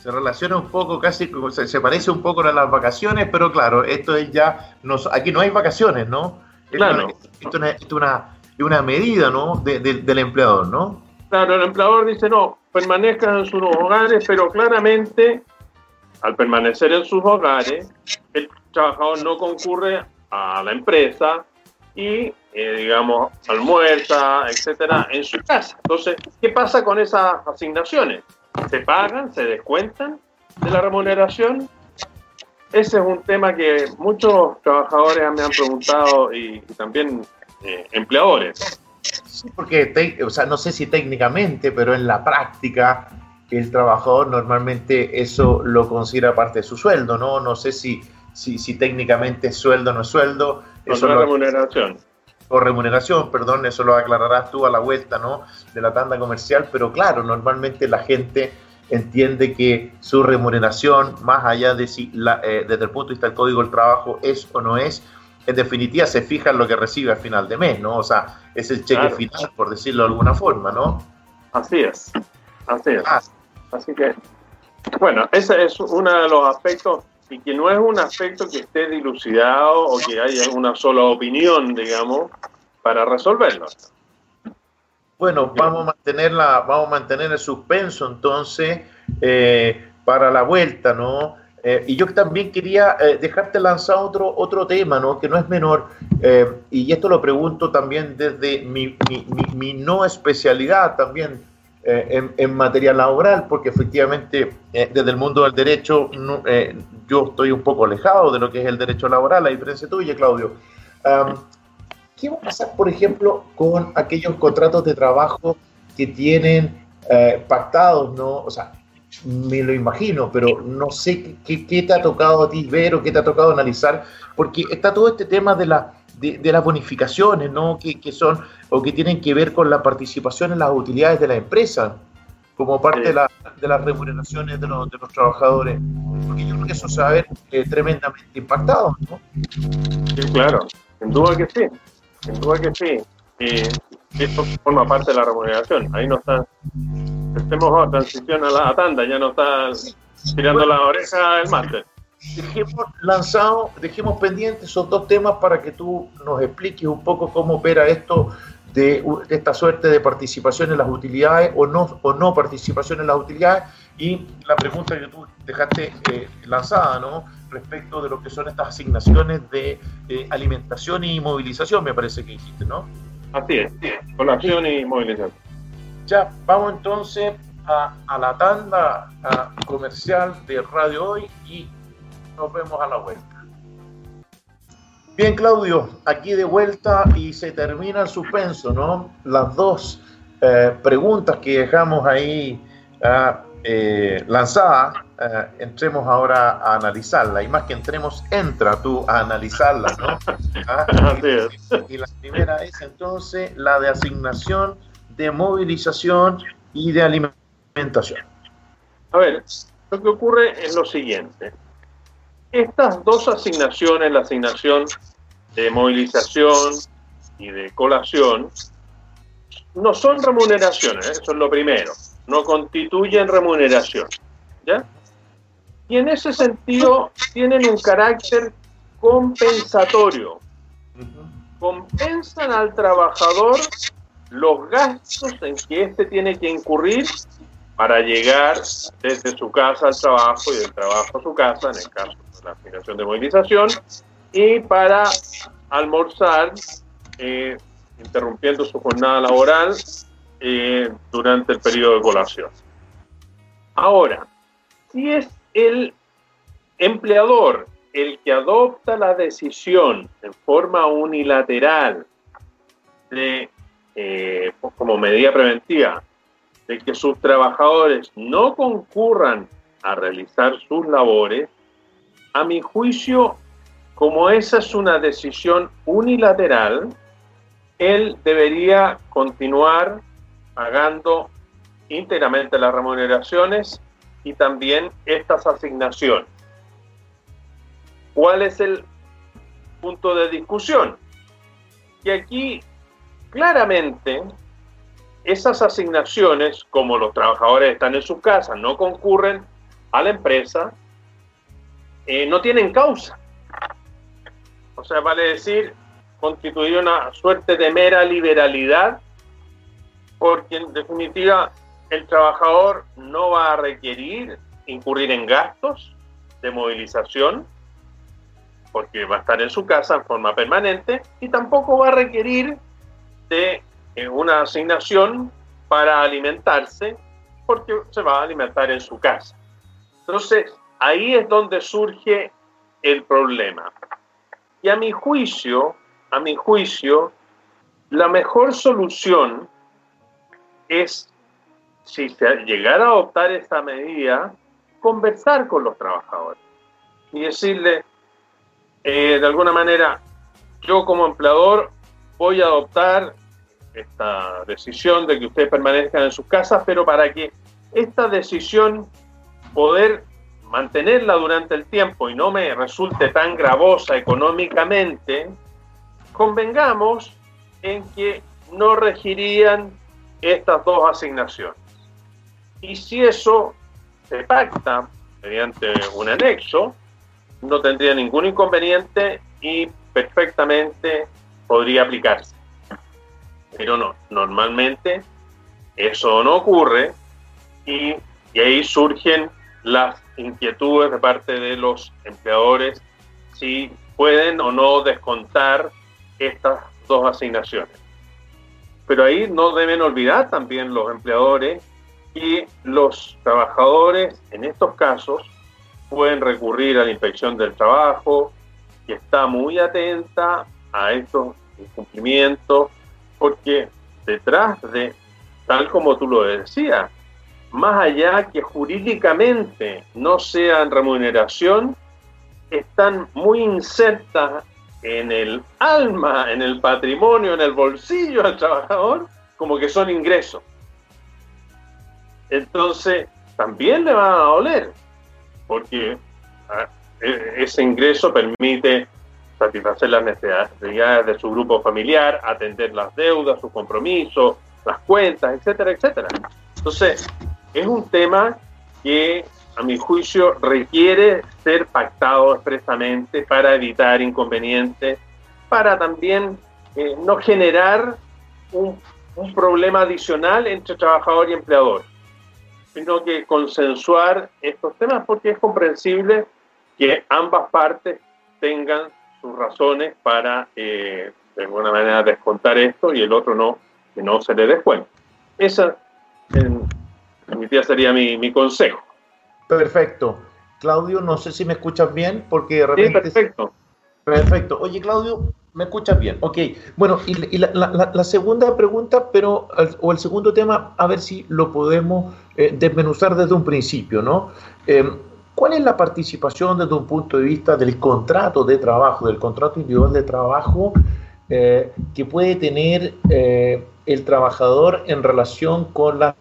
Se 0.02 0.10
relaciona 0.10 0.56
un 0.56 0.68
poco, 0.68 0.98
casi 0.98 1.30
se, 1.50 1.68
se, 1.68 1.80
parece 1.80 2.10
un 2.10 2.22
poco 2.22 2.40
a 2.40 2.52
las 2.52 2.68
vacaciones, 2.68 3.28
pero 3.30 3.52
claro, 3.52 3.84
esto 3.84 4.16
es 4.16 4.32
ya, 4.32 4.74
aquí 5.12 5.30
no 5.30 5.38
hay 5.38 5.50
vacaciones, 5.50 6.08
¿no? 6.08 6.40
Claro. 6.72 7.06
Esto, 7.38 7.64
es 7.64 7.92
una, 7.92 8.36
una, 8.58 8.82
medida, 8.82 9.30
¿no? 9.30 9.62
del 9.64 10.18
empleador, 10.18 10.66
¿no? 10.66 11.00
Claro, 11.30 11.54
el 11.54 11.62
empleador 11.62 12.06
dice, 12.06 12.28
no, 12.28 12.58
permanezcan 12.72 13.38
en 13.38 13.46
sus 13.46 13.62
hogares, 13.62 14.24
pero 14.26 14.50
claramente, 14.50 15.44
al 16.22 16.34
permanecer 16.34 16.92
en 16.92 17.04
sus 17.04 17.24
hogares, 17.24 17.88
el 18.34 18.48
trabajador 18.72 19.22
no 19.22 19.36
concurre 19.36 20.04
a 20.30 20.64
la 20.64 20.72
empresa 20.72 21.44
y, 21.94 22.34
eh, 22.52 22.74
digamos, 22.76 23.30
almuerza, 23.48 24.46
etcétera, 24.48 25.06
en 25.12 25.22
su 25.22 25.38
casa. 25.46 25.76
Entonces, 25.84 26.16
¿qué 26.40 26.48
pasa 26.48 26.84
con 26.84 26.98
esas 26.98 27.34
asignaciones? 27.46 28.24
Se 28.70 28.80
pagan, 28.80 29.32
se 29.32 29.44
descuentan 29.44 30.18
de 30.60 30.70
la 30.70 30.80
remuneración. 30.80 31.68
Ese 32.72 32.98
es 32.98 33.04
un 33.04 33.22
tema 33.22 33.54
que 33.54 33.84
muchos 33.98 34.60
trabajadores 34.62 35.30
me 35.36 35.42
han 35.42 35.50
preguntado 35.50 36.32
y, 36.32 36.60
también 36.76 37.22
eh, 37.62 37.86
empleadores. 37.92 38.80
Sí, 39.02 39.48
porque, 39.54 40.18
o 40.24 40.30
sea, 40.30 40.46
no 40.46 40.56
sé 40.56 40.72
si 40.72 40.86
técnicamente, 40.86 41.72
pero 41.72 41.94
en 41.94 42.06
la 42.06 42.24
práctica 42.24 43.08
el 43.50 43.70
trabajador 43.70 44.28
normalmente 44.28 45.20
eso 45.20 45.60
lo 45.62 45.86
considera 45.86 46.34
parte 46.34 46.60
de 46.60 46.62
su 46.62 46.78
sueldo, 46.78 47.18
¿no? 47.18 47.38
No 47.40 47.54
sé 47.54 47.70
si, 47.70 48.00
si, 48.32 48.56
si 48.56 48.78
técnicamente 48.78 49.48
es 49.48 49.56
sueldo 49.56 49.90
o 49.90 49.94
no 49.94 50.00
es 50.00 50.08
sueldo. 50.08 50.62
Eso 50.86 51.06
es 51.06 51.18
remuneración 51.18 51.98
o 52.54 52.60
remuneración, 52.60 53.30
perdón, 53.30 53.64
eso 53.64 53.82
lo 53.82 53.94
aclararás 53.94 54.50
tú 54.50 54.66
a 54.66 54.70
la 54.70 54.78
vuelta, 54.78 55.18
¿no? 55.18 55.44
De 55.72 55.80
la 55.80 55.94
tanda 55.94 56.18
comercial, 56.18 56.68
pero 56.70 56.92
claro, 56.92 57.22
normalmente 57.22 57.88
la 57.88 58.00
gente 58.00 58.52
entiende 58.90 59.54
que 59.54 59.94
su 60.00 60.22
remuneración, 60.22 61.14
más 61.22 61.46
allá 61.46 61.74
de 61.74 61.86
si 61.86 62.10
la, 62.12 62.42
eh, 62.44 62.66
desde 62.68 62.84
el 62.84 62.90
punto 62.90 63.08
de 63.08 63.14
vista 63.14 63.28
del 63.28 63.34
código 63.34 63.62
del 63.62 63.70
trabajo 63.70 64.18
es 64.22 64.46
o 64.52 64.60
no 64.60 64.76
es, 64.76 65.02
en 65.46 65.56
definitiva 65.56 66.06
se 66.06 66.20
fija 66.20 66.50
en 66.50 66.58
lo 66.58 66.68
que 66.68 66.76
recibe 66.76 67.10
al 67.10 67.16
final 67.16 67.48
de 67.48 67.56
mes, 67.56 67.80
¿no? 67.80 67.96
O 67.96 68.02
sea, 68.02 68.38
es 68.54 68.70
el 68.70 68.84
cheque 68.84 69.08
final, 69.08 69.50
por 69.56 69.70
decirlo 69.70 70.02
de 70.02 70.10
alguna 70.10 70.34
forma, 70.34 70.70
¿no? 70.70 71.02
Así 71.52 71.80
es, 71.80 72.12
así 72.66 72.90
es. 72.90 73.02
Ah. 73.06 73.22
Así 73.72 73.94
que, 73.94 74.14
bueno, 75.00 75.26
ese 75.32 75.64
es 75.64 75.80
uno 75.80 76.12
de 76.12 76.28
los 76.28 76.54
aspectos 76.54 77.02
y 77.32 77.38
que 77.40 77.54
no 77.54 77.70
es 77.70 77.78
un 77.78 77.98
aspecto 77.98 78.48
que 78.48 78.60
esté 78.60 78.88
dilucidado 78.88 79.86
o 79.86 79.98
que 79.98 80.20
haya 80.20 80.50
una 80.50 80.74
sola 80.74 81.02
opinión, 81.04 81.74
digamos, 81.74 82.30
para 82.82 83.04
resolverlo. 83.04 83.66
Bueno, 85.18 85.52
vamos 85.56 85.82
a 85.82 85.84
mantener 85.86 86.32
vamos 86.34 86.88
a 86.88 86.90
mantener 86.90 87.32
el 87.32 87.38
suspenso 87.38 88.06
entonces 88.08 88.80
eh, 89.20 89.88
para 90.04 90.30
la 90.30 90.42
vuelta, 90.42 90.92
¿no? 90.92 91.36
Eh, 91.64 91.84
y 91.86 91.94
yo 91.94 92.06
también 92.12 92.50
quería 92.50 92.96
eh, 93.00 93.18
dejarte 93.18 93.60
lanzar 93.60 93.98
otro, 93.98 94.34
otro 94.36 94.66
tema, 94.66 94.98
¿no? 94.98 95.20
Que 95.20 95.28
no 95.28 95.38
es 95.38 95.48
menor, 95.48 95.86
y 96.70 96.92
esto 96.92 97.08
lo 97.08 97.20
pregunto 97.20 97.70
también 97.70 98.16
desde 98.16 98.62
mi, 98.62 98.96
mi, 99.08 99.26
mi 99.54 99.74
no 99.74 100.04
especialidad 100.04 100.96
también 100.96 101.51
eh, 101.84 102.30
en, 102.36 102.54
materia 102.54 102.92
laboral, 102.92 103.48
porque 103.48 103.70
efectivamente 103.70 104.52
eh, 104.72 104.88
desde 104.94 105.10
el 105.10 105.16
mundo 105.16 105.42
del 105.42 105.52
derecho 105.52 106.08
eh, 106.46 106.76
yo 107.08 107.30
estoy 107.30 107.50
un 107.50 107.62
poco 107.62 107.86
alejado 107.86 108.30
de 108.30 108.38
lo 108.38 108.52
que 108.52 108.60
es 108.60 108.66
el 108.66 108.78
derecho 108.78 109.08
laboral, 109.08 109.44
a 109.46 109.50
diferencia 109.50 109.88
tuya, 109.88 110.14
Claudio. 110.14 110.52
¿Qué 112.16 112.30
va 112.30 112.36
a 112.36 112.40
pasar, 112.40 112.76
por 112.76 112.88
ejemplo, 112.88 113.46
con 113.56 113.90
aquellos 113.96 114.36
contratos 114.36 114.84
de 114.84 114.94
trabajo 114.94 115.56
que 115.96 116.06
tienen 116.06 116.86
pactados, 117.48 118.14
¿no? 118.14 118.44
O 118.44 118.50
sea, 118.50 118.70
me 119.24 119.62
lo 119.62 119.72
imagino, 119.72 120.30
pero 120.30 120.60
no 120.60 120.90
sé 120.90 121.36
qué, 121.44 121.66
qué, 121.66 121.82
te 121.82 121.92
ha 121.92 122.02
tocado 122.02 122.44
a 122.44 122.50
ti 122.50 122.66
ver 122.66 122.94
o 122.94 123.02
qué 123.02 123.12
te 123.12 123.18
ha 123.18 123.24
tocado 123.24 123.52
analizar, 123.52 124.04
porque 124.36 124.64
está 124.70 124.92
todo 124.92 125.08
este 125.08 125.24
tema 125.24 125.54
de, 125.54 125.66
la, 125.66 125.92
de, 126.18 126.52
las 126.52 126.64
bonificaciones, 126.64 127.50
¿no? 127.50 127.78
Que, 127.78 128.00
que, 128.00 128.12
son 128.12 128.40
o 128.68 128.82
que 128.82 128.92
tienen 128.92 129.20
que 129.20 129.34
ver 129.34 129.52
con 129.52 129.70
la 129.70 129.82
participación 129.82 130.52
en 130.52 130.58
las 130.58 130.70
utilidades 130.72 131.20
de 131.20 131.28
la 131.28 131.36
empresa, 131.36 131.96
como 132.56 132.80
parte 132.80 133.00
de, 133.00 133.14
la, 133.14 133.30
de, 133.60 133.68
las 133.68 133.84
remuneraciones 133.84 134.60
de 134.60 134.66
los, 134.66 134.88
de 134.90 134.98
los, 134.98 135.12
trabajadores, 135.12 135.80
porque 136.26 136.46
yo 136.46 136.54
creo 136.54 136.66
que 136.66 136.72
eso 136.72 136.88
se 136.88 137.00
va 137.00 137.08
a 137.08 137.12
ver 137.12 137.26
eh, 137.50 137.64
tremendamente 137.68 138.38
impactado, 138.38 138.96
¿no? 139.08 139.20
Sí, 140.14 140.32
claro, 140.32 140.66
sin 141.00 141.10
duda 141.10 141.36
que 141.36 141.46
sí, 141.52 141.66
sin 142.20 142.40
duda 142.40 142.60
que 142.60 142.72
sí. 142.74 142.98
Y 143.40 143.62
esto 144.18 144.44
forma 144.62 144.86
parte 144.86 145.12
de 145.12 145.18
la 145.18 145.24
remuneración. 145.24 145.94
Ahí 145.94 146.06
no 146.06 146.16
está. 146.16 146.46
Estemos 147.36 147.86
a 147.86 147.90
transición 147.90 148.44
a 148.44 148.50
la 148.50 148.74
tanda, 148.74 149.04
ya 149.04 149.18
no 149.18 149.30
está 149.30 149.70
tirando 150.36 150.66
la 150.66 150.80
oreja 150.82 151.40
el 151.40 151.50
máster. 151.50 151.86
Dejemos 152.36 152.84
lanzado, 153.00 153.70
dejemos 153.80 154.20
pendientes 154.20 154.64
esos 154.64 154.88
dos 154.88 155.08
temas 155.08 155.36
para 155.40 155.60
que 155.60 155.72
tú 155.72 156.08
nos 156.24 156.40
expliques 156.40 156.86
un 156.86 157.02
poco 157.02 157.32
cómo 157.32 157.54
opera 157.54 157.88
esto 157.88 158.30
de, 158.74 159.04
esta 159.28 159.52
suerte 159.52 159.88
de 159.88 160.00
participación 160.00 160.70
en 160.70 160.78
las 160.78 160.88
utilidades 160.88 161.52
o 161.56 161.66
no, 161.66 161.98
o 162.02 162.12
no 162.12 162.32
participación 162.32 163.00
en 163.00 163.08
las 163.08 163.16
utilidades 163.16 163.64
y 163.98 164.26
la 164.46 164.56
pregunta 164.56 164.98
que 164.98 165.08
tú 165.08 165.26
dejaste 165.44 165.92
eh, 166.10 166.28
lanzada, 166.44 166.98
¿no? 167.00 167.24
Respecto 167.50 168.00
de 168.00 168.08
lo 168.08 168.22
que 168.22 168.30
son 168.30 168.48
estas 168.48 168.68
asignaciones 168.68 169.50
de 169.50 169.78
eh, 170.08 170.26
alimentación 170.30 171.04
y 171.04 171.20
movilización, 171.20 171.84
me 171.84 171.92
parece 171.92 172.24
que 172.24 172.32
dijiste, 172.32 172.64
¿no? 172.64 172.86
Así 173.32 173.58
es, 173.58 173.72
con 174.16 174.28
acción 174.28 174.66
y 174.66 174.84
movilización. 174.84 175.32
Ya, 176.06 176.30
vamos 176.44 176.74
entonces 176.74 177.32
a, 177.66 178.18
la 178.18 178.36
tanda 178.36 179.10
comercial 179.66 180.34
de 180.46 180.62
Radio 180.62 181.10
Hoy 181.10 181.30
y 181.46 181.68
nos 182.36 182.52
vemos 182.52 182.78
a 182.80 182.86
la 182.88 182.96
vuelta. 182.96 183.44
Bien, 185.16 185.36
Claudio, 185.36 185.90
aquí 186.06 186.32
de 186.32 186.44
vuelta 186.44 187.04
y 187.14 187.32
se 187.32 187.52
termina 187.52 188.02
el 188.02 188.08
suspenso, 188.08 188.72
¿no? 188.72 189.10
Las 189.24 189.54
dos 189.54 190.02
eh, 190.40 190.74
preguntas 190.82 191.36
que 191.36 191.60
dejamos 191.60 192.06
ahí 192.06 192.60
ah, 193.04 193.42
eh, 193.62 194.24
lanzadas, 194.26 194.94
eh, 195.24 195.46
entremos 195.60 196.06
ahora 196.06 196.58
a 196.58 196.76
analizarla. 196.76 197.42
Y 197.42 197.48
más 197.48 197.64
que 197.64 197.74
entremos, 197.74 198.24
entra 198.30 198.82
tú 198.82 199.04
a 199.08 199.20
analizarla, 199.20 199.96
¿no? 199.98 200.18
Ah, 200.68 200.86
y, 201.88 201.96
la 201.96 202.06
primera 202.20 202.56
es 202.62 202.80
entonces 202.82 203.56
la 203.56 203.80
de 203.80 203.88
asignación, 203.88 204.78
de 205.16 205.30
movilización 205.30 206.38
y 206.72 206.92
de 206.92 207.02
alimentación. 207.02 208.20
A 209.10 209.18
ver, 209.18 209.42
lo 209.90 210.02
que 210.02 210.08
ocurre 210.08 210.64
es 210.64 210.76
lo 210.76 210.84
siguiente. 210.84 211.52
Estas 212.52 213.02
dos 213.04 213.28
asignaciones, 213.28 214.12
la 214.12 214.20
asignación 214.20 214.84
de 215.54 215.70
movilización 215.70 216.74
y 217.38 217.50
de 217.50 217.70
colación, 217.74 218.50
no 219.74 219.94
son 219.94 220.22
remuneraciones, 220.22 221.06
¿eh? 221.06 221.12
eso 221.12 221.32
es 221.32 221.38
lo 221.38 221.48
primero, 221.48 221.92
no 222.26 222.44
constituyen 222.44 223.26
remuneración. 223.26 224.06
¿ya? 224.66 224.84
Y 225.92 225.98
en 225.98 226.08
ese 226.08 226.32
sentido 226.32 227.10
tienen 227.34 227.68
un 227.68 227.76
carácter 227.76 228.50
compensatorio. 228.98 230.40
Compensan 231.58 232.50
al 232.50 232.74
trabajador 232.74 233.60
los 234.30 234.70
gastos 234.70 235.34
en 235.42 235.54
que 235.54 235.82
éste 235.82 236.06
tiene 236.06 236.38
que 236.38 236.48
incurrir 236.48 237.04
para 237.76 238.00
llegar 238.00 238.56
desde 239.02 239.36
su 239.36 239.50
casa 239.50 239.88
al 239.88 240.00
trabajo 240.00 240.50
y 240.54 240.60
del 240.60 240.72
trabajo 240.72 241.18
a 241.18 241.22
su 241.22 241.34
casa, 241.34 241.70
en 241.72 241.76
el 241.76 241.90
caso 241.90 242.12
de 242.12 242.44
la 242.44 242.52
asignación 242.52 242.96
de 242.96 243.04
movilización, 243.04 243.68
y 244.32 244.60
para 244.60 245.04
almorzar, 245.68 246.54
eh, 247.18 247.58
interrumpiendo 247.98 248.64
su 248.64 248.80
jornada 248.80 249.20
laboral 249.20 249.76
eh, 250.40 250.90
durante 251.10 251.52
el 251.52 251.60
periodo 251.60 251.96
de 251.96 252.00
colación. 252.00 252.50
Ahora, 253.74 254.26
si 254.90 255.10
es 255.10 255.28
el 255.54 255.94
empleador 256.78 257.68
el 257.92 258.18
que 258.24 258.32
adopta 258.32 258.96
la 258.96 259.14
decisión 259.14 260.08
en 260.22 260.32
forma 260.32 260.86
unilateral 260.86 262.06
de, 263.10 263.50
eh, 263.94 264.52
como 264.76 264.96
medida 264.96 265.32
preventiva 265.32 266.02
de 266.66 266.78
que 266.78 266.94
sus 266.94 267.18
trabajadores 267.20 268.10
no 268.16 268.54
concurran 268.54 269.48
a 269.82 269.94
realizar 269.94 270.58
sus 270.68 270.86
labores, 270.86 271.48
a 272.32 272.44
mi 272.44 272.60
juicio, 272.60 273.36
como 273.94 274.30
esa 274.30 274.58
es 274.58 274.74
una 274.74 274.98
decisión 274.98 275.70
unilateral, 275.84 276.88
él 277.78 278.16
debería 278.24 278.98
continuar 279.10 280.00
pagando 280.54 281.28
íntegramente 281.88 282.58
las 282.58 282.72
remuneraciones 282.72 283.80
y 284.24 284.32
también 284.34 284.90
estas 285.06 285.46
asignaciones. 285.46 286.26
¿Cuál 288.14 288.42
es 288.42 288.60
el 288.60 288.84
punto 289.80 290.14
de 290.14 290.28
discusión? 290.28 290.96
Que 292.04 292.12
aquí 292.12 292.60
claramente 293.30 294.22
esas 295.24 295.62
asignaciones, 295.62 296.64
como 296.70 296.98
los 296.98 297.14
trabajadores 297.14 297.72
están 297.72 297.94
en 297.94 298.02
sus 298.02 298.20
casas, 298.20 298.56
no 298.58 298.76
concurren 298.76 299.44
a 299.92 300.02
la 300.02 300.10
empresa, 300.10 300.72
eh, 302.06 302.26
no 302.26 302.40
tienen 302.40 302.72
causa. 302.72 303.18
O 304.74 304.84
sea, 304.84 305.00
vale 305.00 305.22
decir, 305.22 305.74
constituye 306.20 306.78
una 306.78 307.12
suerte 307.14 307.56
de 307.56 307.70
mera 307.70 308.04
liberalidad, 308.04 309.00
porque 310.18 310.56
en 310.56 310.72
definitiva 310.72 311.52
el 311.92 312.06
trabajador 312.06 312.86
no 312.96 313.32
va 313.32 313.52
a 313.52 313.56
requerir 313.56 314.38
incurrir 314.66 315.10
en 315.10 315.26
gastos 315.26 315.94
de 316.40 316.50
movilización, 316.50 317.46
porque 318.72 319.04
va 319.04 319.16
a 319.16 319.18
estar 319.20 319.42
en 319.42 319.50
su 319.50 319.66
casa 319.66 319.96
en 319.96 320.04
forma 320.06 320.34
permanente, 320.34 321.02
y 321.20 321.28
tampoco 321.28 321.76
va 321.76 321.88
a 321.88 321.90
requerir 321.90 322.56
de 323.28 323.62
eh, 323.94 324.08
una 324.08 324.40
asignación 324.40 325.30
para 325.68 326.00
alimentarse, 326.00 326.96
porque 327.46 327.74
se 327.90 328.00
va 328.00 328.20
a 328.20 328.22
alimentar 328.22 328.70
en 328.70 328.80
su 328.80 328.98
casa. 328.98 329.36
Entonces, 330.00 330.50
ahí 330.78 331.14
es 331.14 331.28
donde 331.28 331.60
surge 331.60 332.32
el 332.82 333.02
problema. 333.02 333.70
Y 334.62 334.70
a 334.70 334.76
mi 334.76 334.92
juicio, 334.92 335.76
a 336.10 336.20
mi 336.20 336.36
juicio, 336.36 337.12
la 337.90 338.08
mejor 338.08 338.54
solución 338.54 339.46
es 340.70 341.11
si 341.84 342.08
se 342.08 342.36
llegara 342.44 342.84
a 342.84 342.88
adoptar 342.88 343.32
esta 343.32 343.62
medida, 343.62 344.32
conversar 344.80 345.46
con 345.46 345.64
los 345.64 345.76
trabajadores 345.78 346.40
y 347.12 347.20
decirle, 347.20 347.84
eh, 348.84 349.18
de 349.20 349.26
alguna 349.26 349.52
manera, 349.52 350.00
yo 350.62 350.84
como 350.84 351.06
empleador 351.06 351.70
voy 352.18 352.40
a 352.40 352.46
adoptar 352.46 353.14
esta 353.74 354.44
decisión 354.44 355.06
de 355.06 355.18
que 355.18 355.26
ustedes 355.26 355.48
permanezcan 355.48 356.02
en 356.04 356.12
sus 356.12 356.26
casas, 356.26 356.62
pero 356.66 356.84
para 356.84 357.12
que 357.12 357.32
esta 357.72 358.08
decisión 358.08 358.86
poder 359.54 360.04
mantenerla 360.44 361.14
durante 361.14 361.54
el 361.54 361.64
tiempo 361.64 362.10
y 362.10 362.14
no 362.14 362.30
me 362.30 362.54
resulte 362.54 363.08
tan 363.08 363.36
gravosa 363.36 363.96
económicamente, 363.96 365.30
convengamos 366.12 367.16
en 367.62 367.82
que 367.94 368.22
no 368.52 368.76
regirían 368.76 369.70
estas 370.20 370.64
dos 370.64 370.90
asignaciones. 370.90 371.61
Y 372.62 372.76
si 372.76 373.02
eso 373.02 373.54
se 374.08 374.24
pacta 374.24 374.88
mediante 375.20 375.72
un 375.94 376.08
anexo, 376.08 376.74
no 377.42 377.60
tendría 377.60 377.94
ningún 377.94 378.26
inconveniente 378.26 379.20
y 379.40 379.66
perfectamente 379.92 381.06
podría 381.46 381.82
aplicarse. 381.82 382.34
Pero 383.56 383.76
no, 383.76 383.94
normalmente 384.10 385.02
eso 385.76 386.22
no 386.22 386.36
ocurre 386.36 386.92
y, 387.66 387.94
ahí 388.38 388.64
surgen 388.64 389.28
las 389.64 390.00
inquietudes 390.16 390.90
de 390.90 390.98
parte 390.98 391.38
de 391.38 391.56
los 391.56 391.92
empleadores 392.04 392.80
si 393.34 393.70
pueden 393.96 394.40
o 394.40 394.50
no 394.50 394.82
descontar 394.82 395.70
estas 396.18 396.60
dos 396.88 397.04
asignaciones. 397.10 397.76
Pero 398.86 399.04
ahí 399.04 399.28
no 399.28 399.54
deben 399.54 399.82
olvidar 399.82 400.30
también 400.30 400.72
los 400.72 400.90
empleadores 400.90 401.62
y 402.14 402.44
los 402.64 403.16
trabajadores 403.22 404.20
en 404.30 404.44
estos 404.44 404.74
casos 404.74 405.22
pueden 405.88 406.20
recurrir 406.20 406.78
a 406.78 406.84
la 406.84 406.90
inspección 406.90 407.36
del 407.36 407.54
trabajo, 407.54 408.32
que 408.86 408.94
está 408.94 409.26
muy 409.26 409.58
atenta 409.58 410.46
a 410.72 410.92
estos 410.92 411.34
incumplimientos, 411.58 412.70
porque 413.18 413.68
detrás 414.06 414.60
de, 414.72 414.94
tal 415.46 415.68
como 415.68 415.96
tú 415.96 416.06
lo 416.08 416.24
decías, 416.24 416.90
más 417.52 417.82
allá 417.82 418.30
que 418.30 418.40
jurídicamente 418.40 419.84
no 419.94 420.18
sean 420.18 420.70
remuneración, 420.70 421.76
están 422.50 423.08
muy 423.14 423.40
insertas 423.40 424.44
en 424.82 425.12
el 425.12 425.42
alma, 425.58 426.32
en 426.32 426.42
el 426.42 426.60
patrimonio, 426.60 427.34
en 427.34 427.40
el 427.40 427.52
bolsillo 427.52 428.22
del 428.22 428.36
trabajador, 428.36 429.06
como 429.36 429.58
que 429.58 429.68
son 429.68 429.90
ingresos. 429.90 430.42
Entonces, 432.32 433.08
también 433.36 433.84
le 433.84 433.92
van 433.92 434.10
a 434.14 434.24
doler, 434.24 434.70
porque 435.46 435.98
ah, 436.48 436.66
e, 436.98 437.34
ese 437.36 437.62
ingreso 437.62 438.10
permite 438.10 438.86
satisfacer 439.38 439.90
las 439.90 440.02
necesidades 440.02 441.04
de 441.04 441.18
su 441.18 441.30
grupo 441.30 441.60
familiar, 441.60 442.22
atender 442.24 442.72
las 442.74 442.96
deudas, 442.96 443.38
sus 443.38 443.52
compromisos, 443.52 444.36
las 444.64 444.78
cuentas, 444.78 445.34
etcétera, 445.34 445.72
etcétera. 445.72 446.08
Entonces, 446.56 447.06
es 447.52 447.66
un 447.66 447.86
tema 447.90 448.38
que, 448.82 449.26
a 449.58 449.62
mi 449.62 449.76
juicio, 449.76 450.32
requiere 450.40 451.20
ser 451.44 451.66
pactado 451.66 452.34
expresamente 452.34 453.24
para 453.24 453.54
evitar 453.54 454.00
inconvenientes, 454.00 454.98
para 455.50 455.78
también 455.78 456.38
eh, 456.76 456.96
no 457.04 457.18
generar 457.18 457.96
un, 458.52 458.80
un 459.16 459.34
problema 459.34 459.82
adicional 459.82 460.46
entre 460.46 460.76
trabajador 460.76 461.28
y 461.28 461.34
empleador, 461.34 461.91
sino 462.72 463.04
que 463.04 463.24
consensuar 463.24 464.30
estos 464.40 464.74
temas 464.76 465.04
porque 465.06 465.30
es 465.30 465.38
comprensible 465.38 466.26
que 466.78 467.04
ambas 467.08 467.50
partes 467.50 467.98
tengan 468.40 468.90
sus 469.20 469.36
razones 469.36 469.94
para, 470.02 470.48
eh, 470.56 471.12
de 471.36 471.44
alguna 471.44 471.70
manera, 471.70 472.02
descontar 472.02 472.58
esto 472.58 472.92
y 472.92 473.02
el 473.02 473.12
otro 473.12 473.34
no, 473.34 473.58
que 473.94 474.02
no 474.02 474.20
se 474.20 474.34
le 474.34 474.46
descuente. 474.46 474.88
Esa, 475.38 475.76
en, 476.34 476.66
mi 477.36 477.46
tía, 477.46 477.62
sería 477.62 477.92
mi, 477.92 478.16
mi, 478.16 478.32
consejo. 478.32 478.82
Perfecto. 479.48 480.18
Claudio, 480.60 481.00
no 481.00 481.16
sé 481.16 481.32
si 481.32 481.44
me 481.44 481.54
escuchas 481.54 481.92
bien, 481.92 482.24
porque 482.28 482.56
de 482.56 482.66
repente... 482.66 482.88
Sí, 482.88 483.12
perfecto. 483.12 483.52
Perfecto. 484.04 484.58
Oye, 484.60 484.80
Claudio, 484.80 485.32
¿me 485.54 485.64
escuchas 485.64 485.98
bien? 485.98 486.18
Ok. 486.20 486.38
Bueno, 486.76 486.98
y, 487.06 487.38
la, 487.38 487.50
la, 487.54 487.90
la, 487.94 488.04
segunda 488.04 488.56
pregunta, 488.56 489.10
pero, 489.12 489.48
o 489.80 489.92
el 489.92 489.98
segundo 489.98 490.32
tema, 490.32 490.74
a 490.76 490.86
ver 490.86 491.00
si 491.00 491.24
lo 491.28 491.52
podemos 491.52 492.14
eh, 492.36 492.54
desmenuzar 492.58 493.14
desde 493.14 493.34
un 493.34 493.44
principio, 493.44 494.02
¿no? 494.02 494.30
Eh, 494.66 494.84
¿Cuál 495.34 495.54
es 495.54 495.60
la 495.60 495.76
participación 495.76 496.58
desde 496.58 496.74
un 496.74 496.86
punto 496.86 497.18
de 497.18 497.24
vista 497.24 497.56
del 497.56 497.78
contrato 497.78 498.44
de 498.44 498.58
trabajo, 498.58 499.06
del 499.06 499.18
contrato 499.18 499.60
individual 499.60 499.92
de 499.92 500.02
trabajo 500.02 500.72
eh, 501.28 501.72
que 501.94 502.04
puede 502.04 502.36
tener 502.36 502.94
eh, 503.08 503.66
el 503.86 504.04
trabajador 504.04 504.84
en 504.86 505.02
relación 505.02 505.64
con 505.72 505.98
la... 505.98 506.14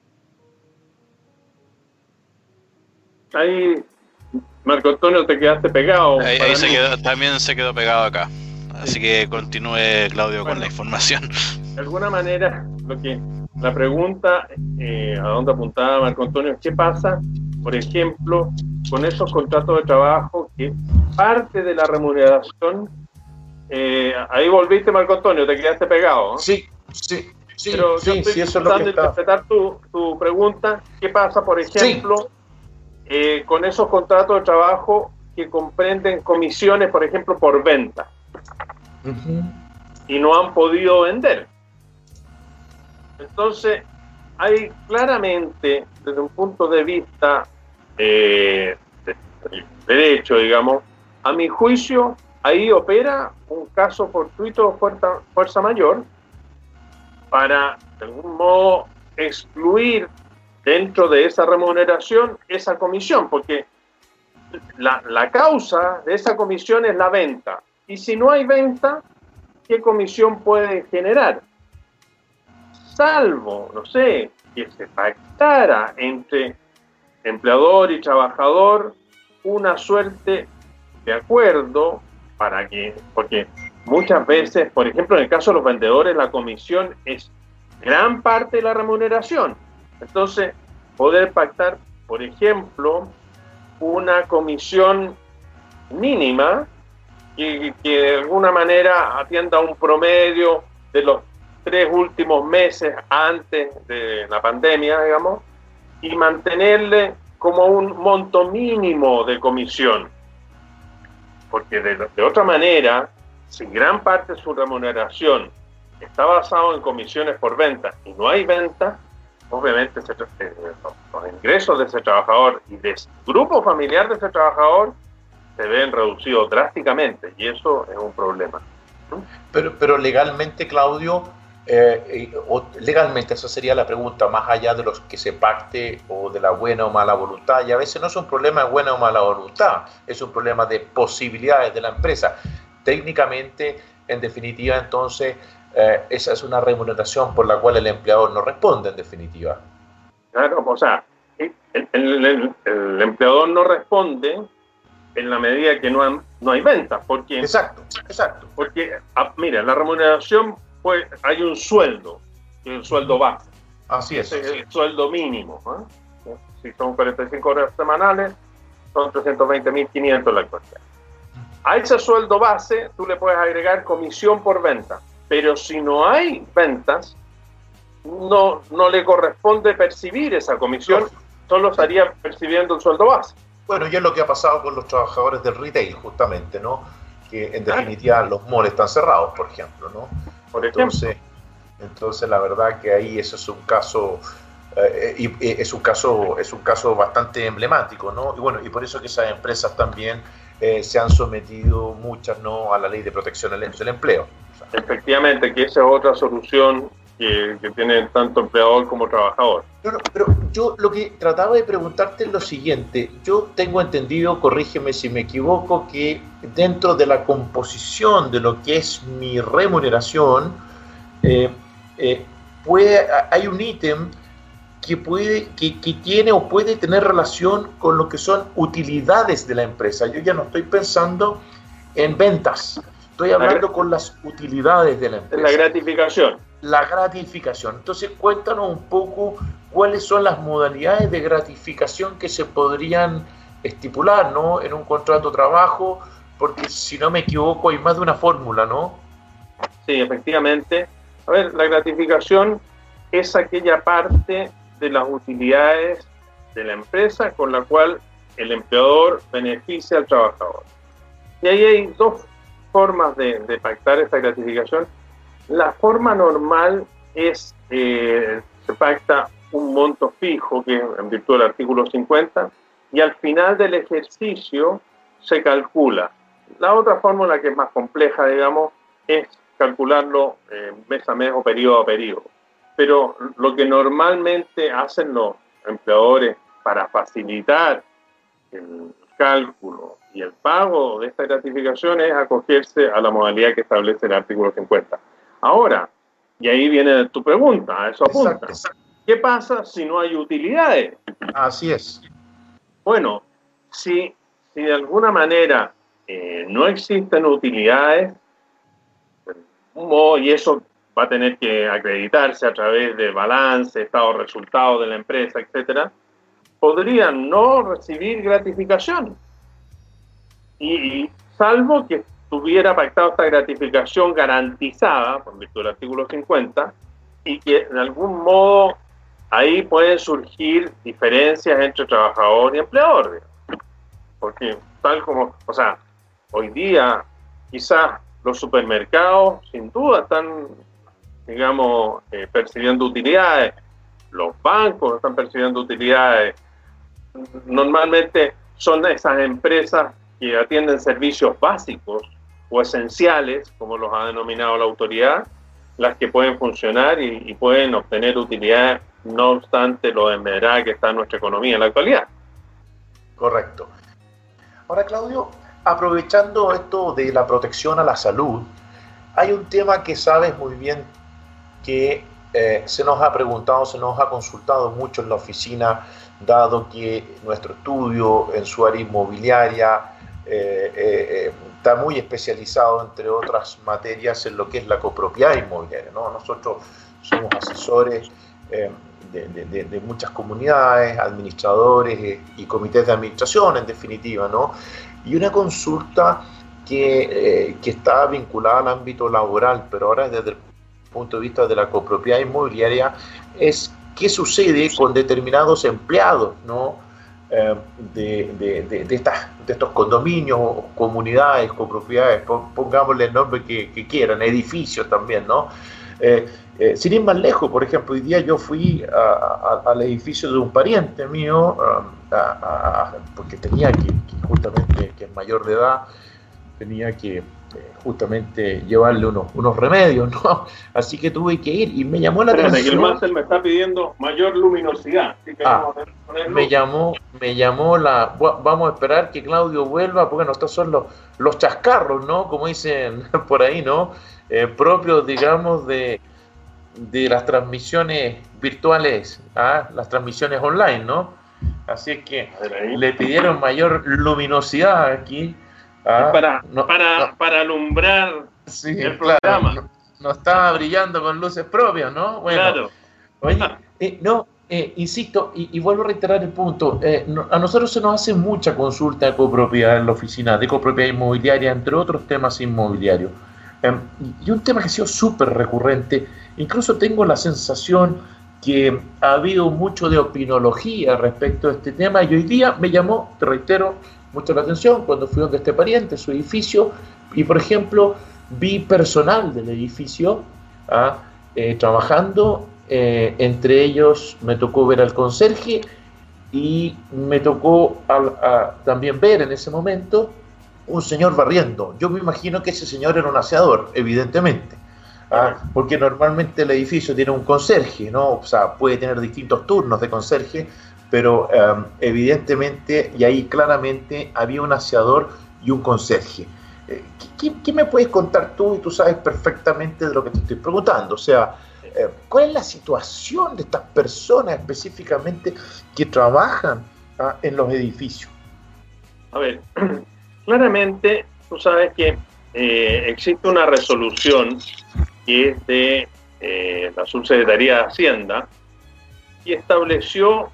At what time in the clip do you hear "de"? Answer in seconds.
11.76-11.82, 19.78-19.84, 21.62-21.76, 28.86-28.89, 34.38-34.41, 46.68-46.84, 49.05-49.16, 54.72-54.78, 57.99-58.05, 61.07-61.26, 66.05-66.14, 81.05-81.14, 85.51-85.55, 88.57-88.64, 97.84-98.16, 100.91-101.04, 103.88-104.28, 109.24-109.39, 111.80-112.08, 112.16-112.24, 114.34-114.41, 121.80-121.86, 122.78-122.95, 124.10-124.16, 134.74-134.84, 136.30-136.39, 138.64-138.72, 140.66-140.80, 141.74-141.82, 203.02-203.14, 211.55-211.64, 216.95-217.05, 218.32-218.39, 229.47-229.55, 234.99-235.09, 241.11-241.19, 245.30-245.36, 247.95-248.01, 254.80-254.89, 256.55-256.63, 263.17-263.59, 290.99-291.07, 304.62-304.74, 312.97-313.12, 314.82-314.88, 366.93-367.11, 389.11-389.82, 392.86-392.93, 401.17-401.24, 401.47-401.55, 407.94-408.36, 408.38-408.84, 408.84-408.94, 409.48-409.54, 420.30-420.40, 425.46-425.54, 445.68-445.99, 446.76-447.10, 469.06-469.16, 470.38-470.48, 479.90-479.98, 509.82-509.89, 519.88-519.94, 523.38-523.44, 535.48-535.88, 537.56-537.64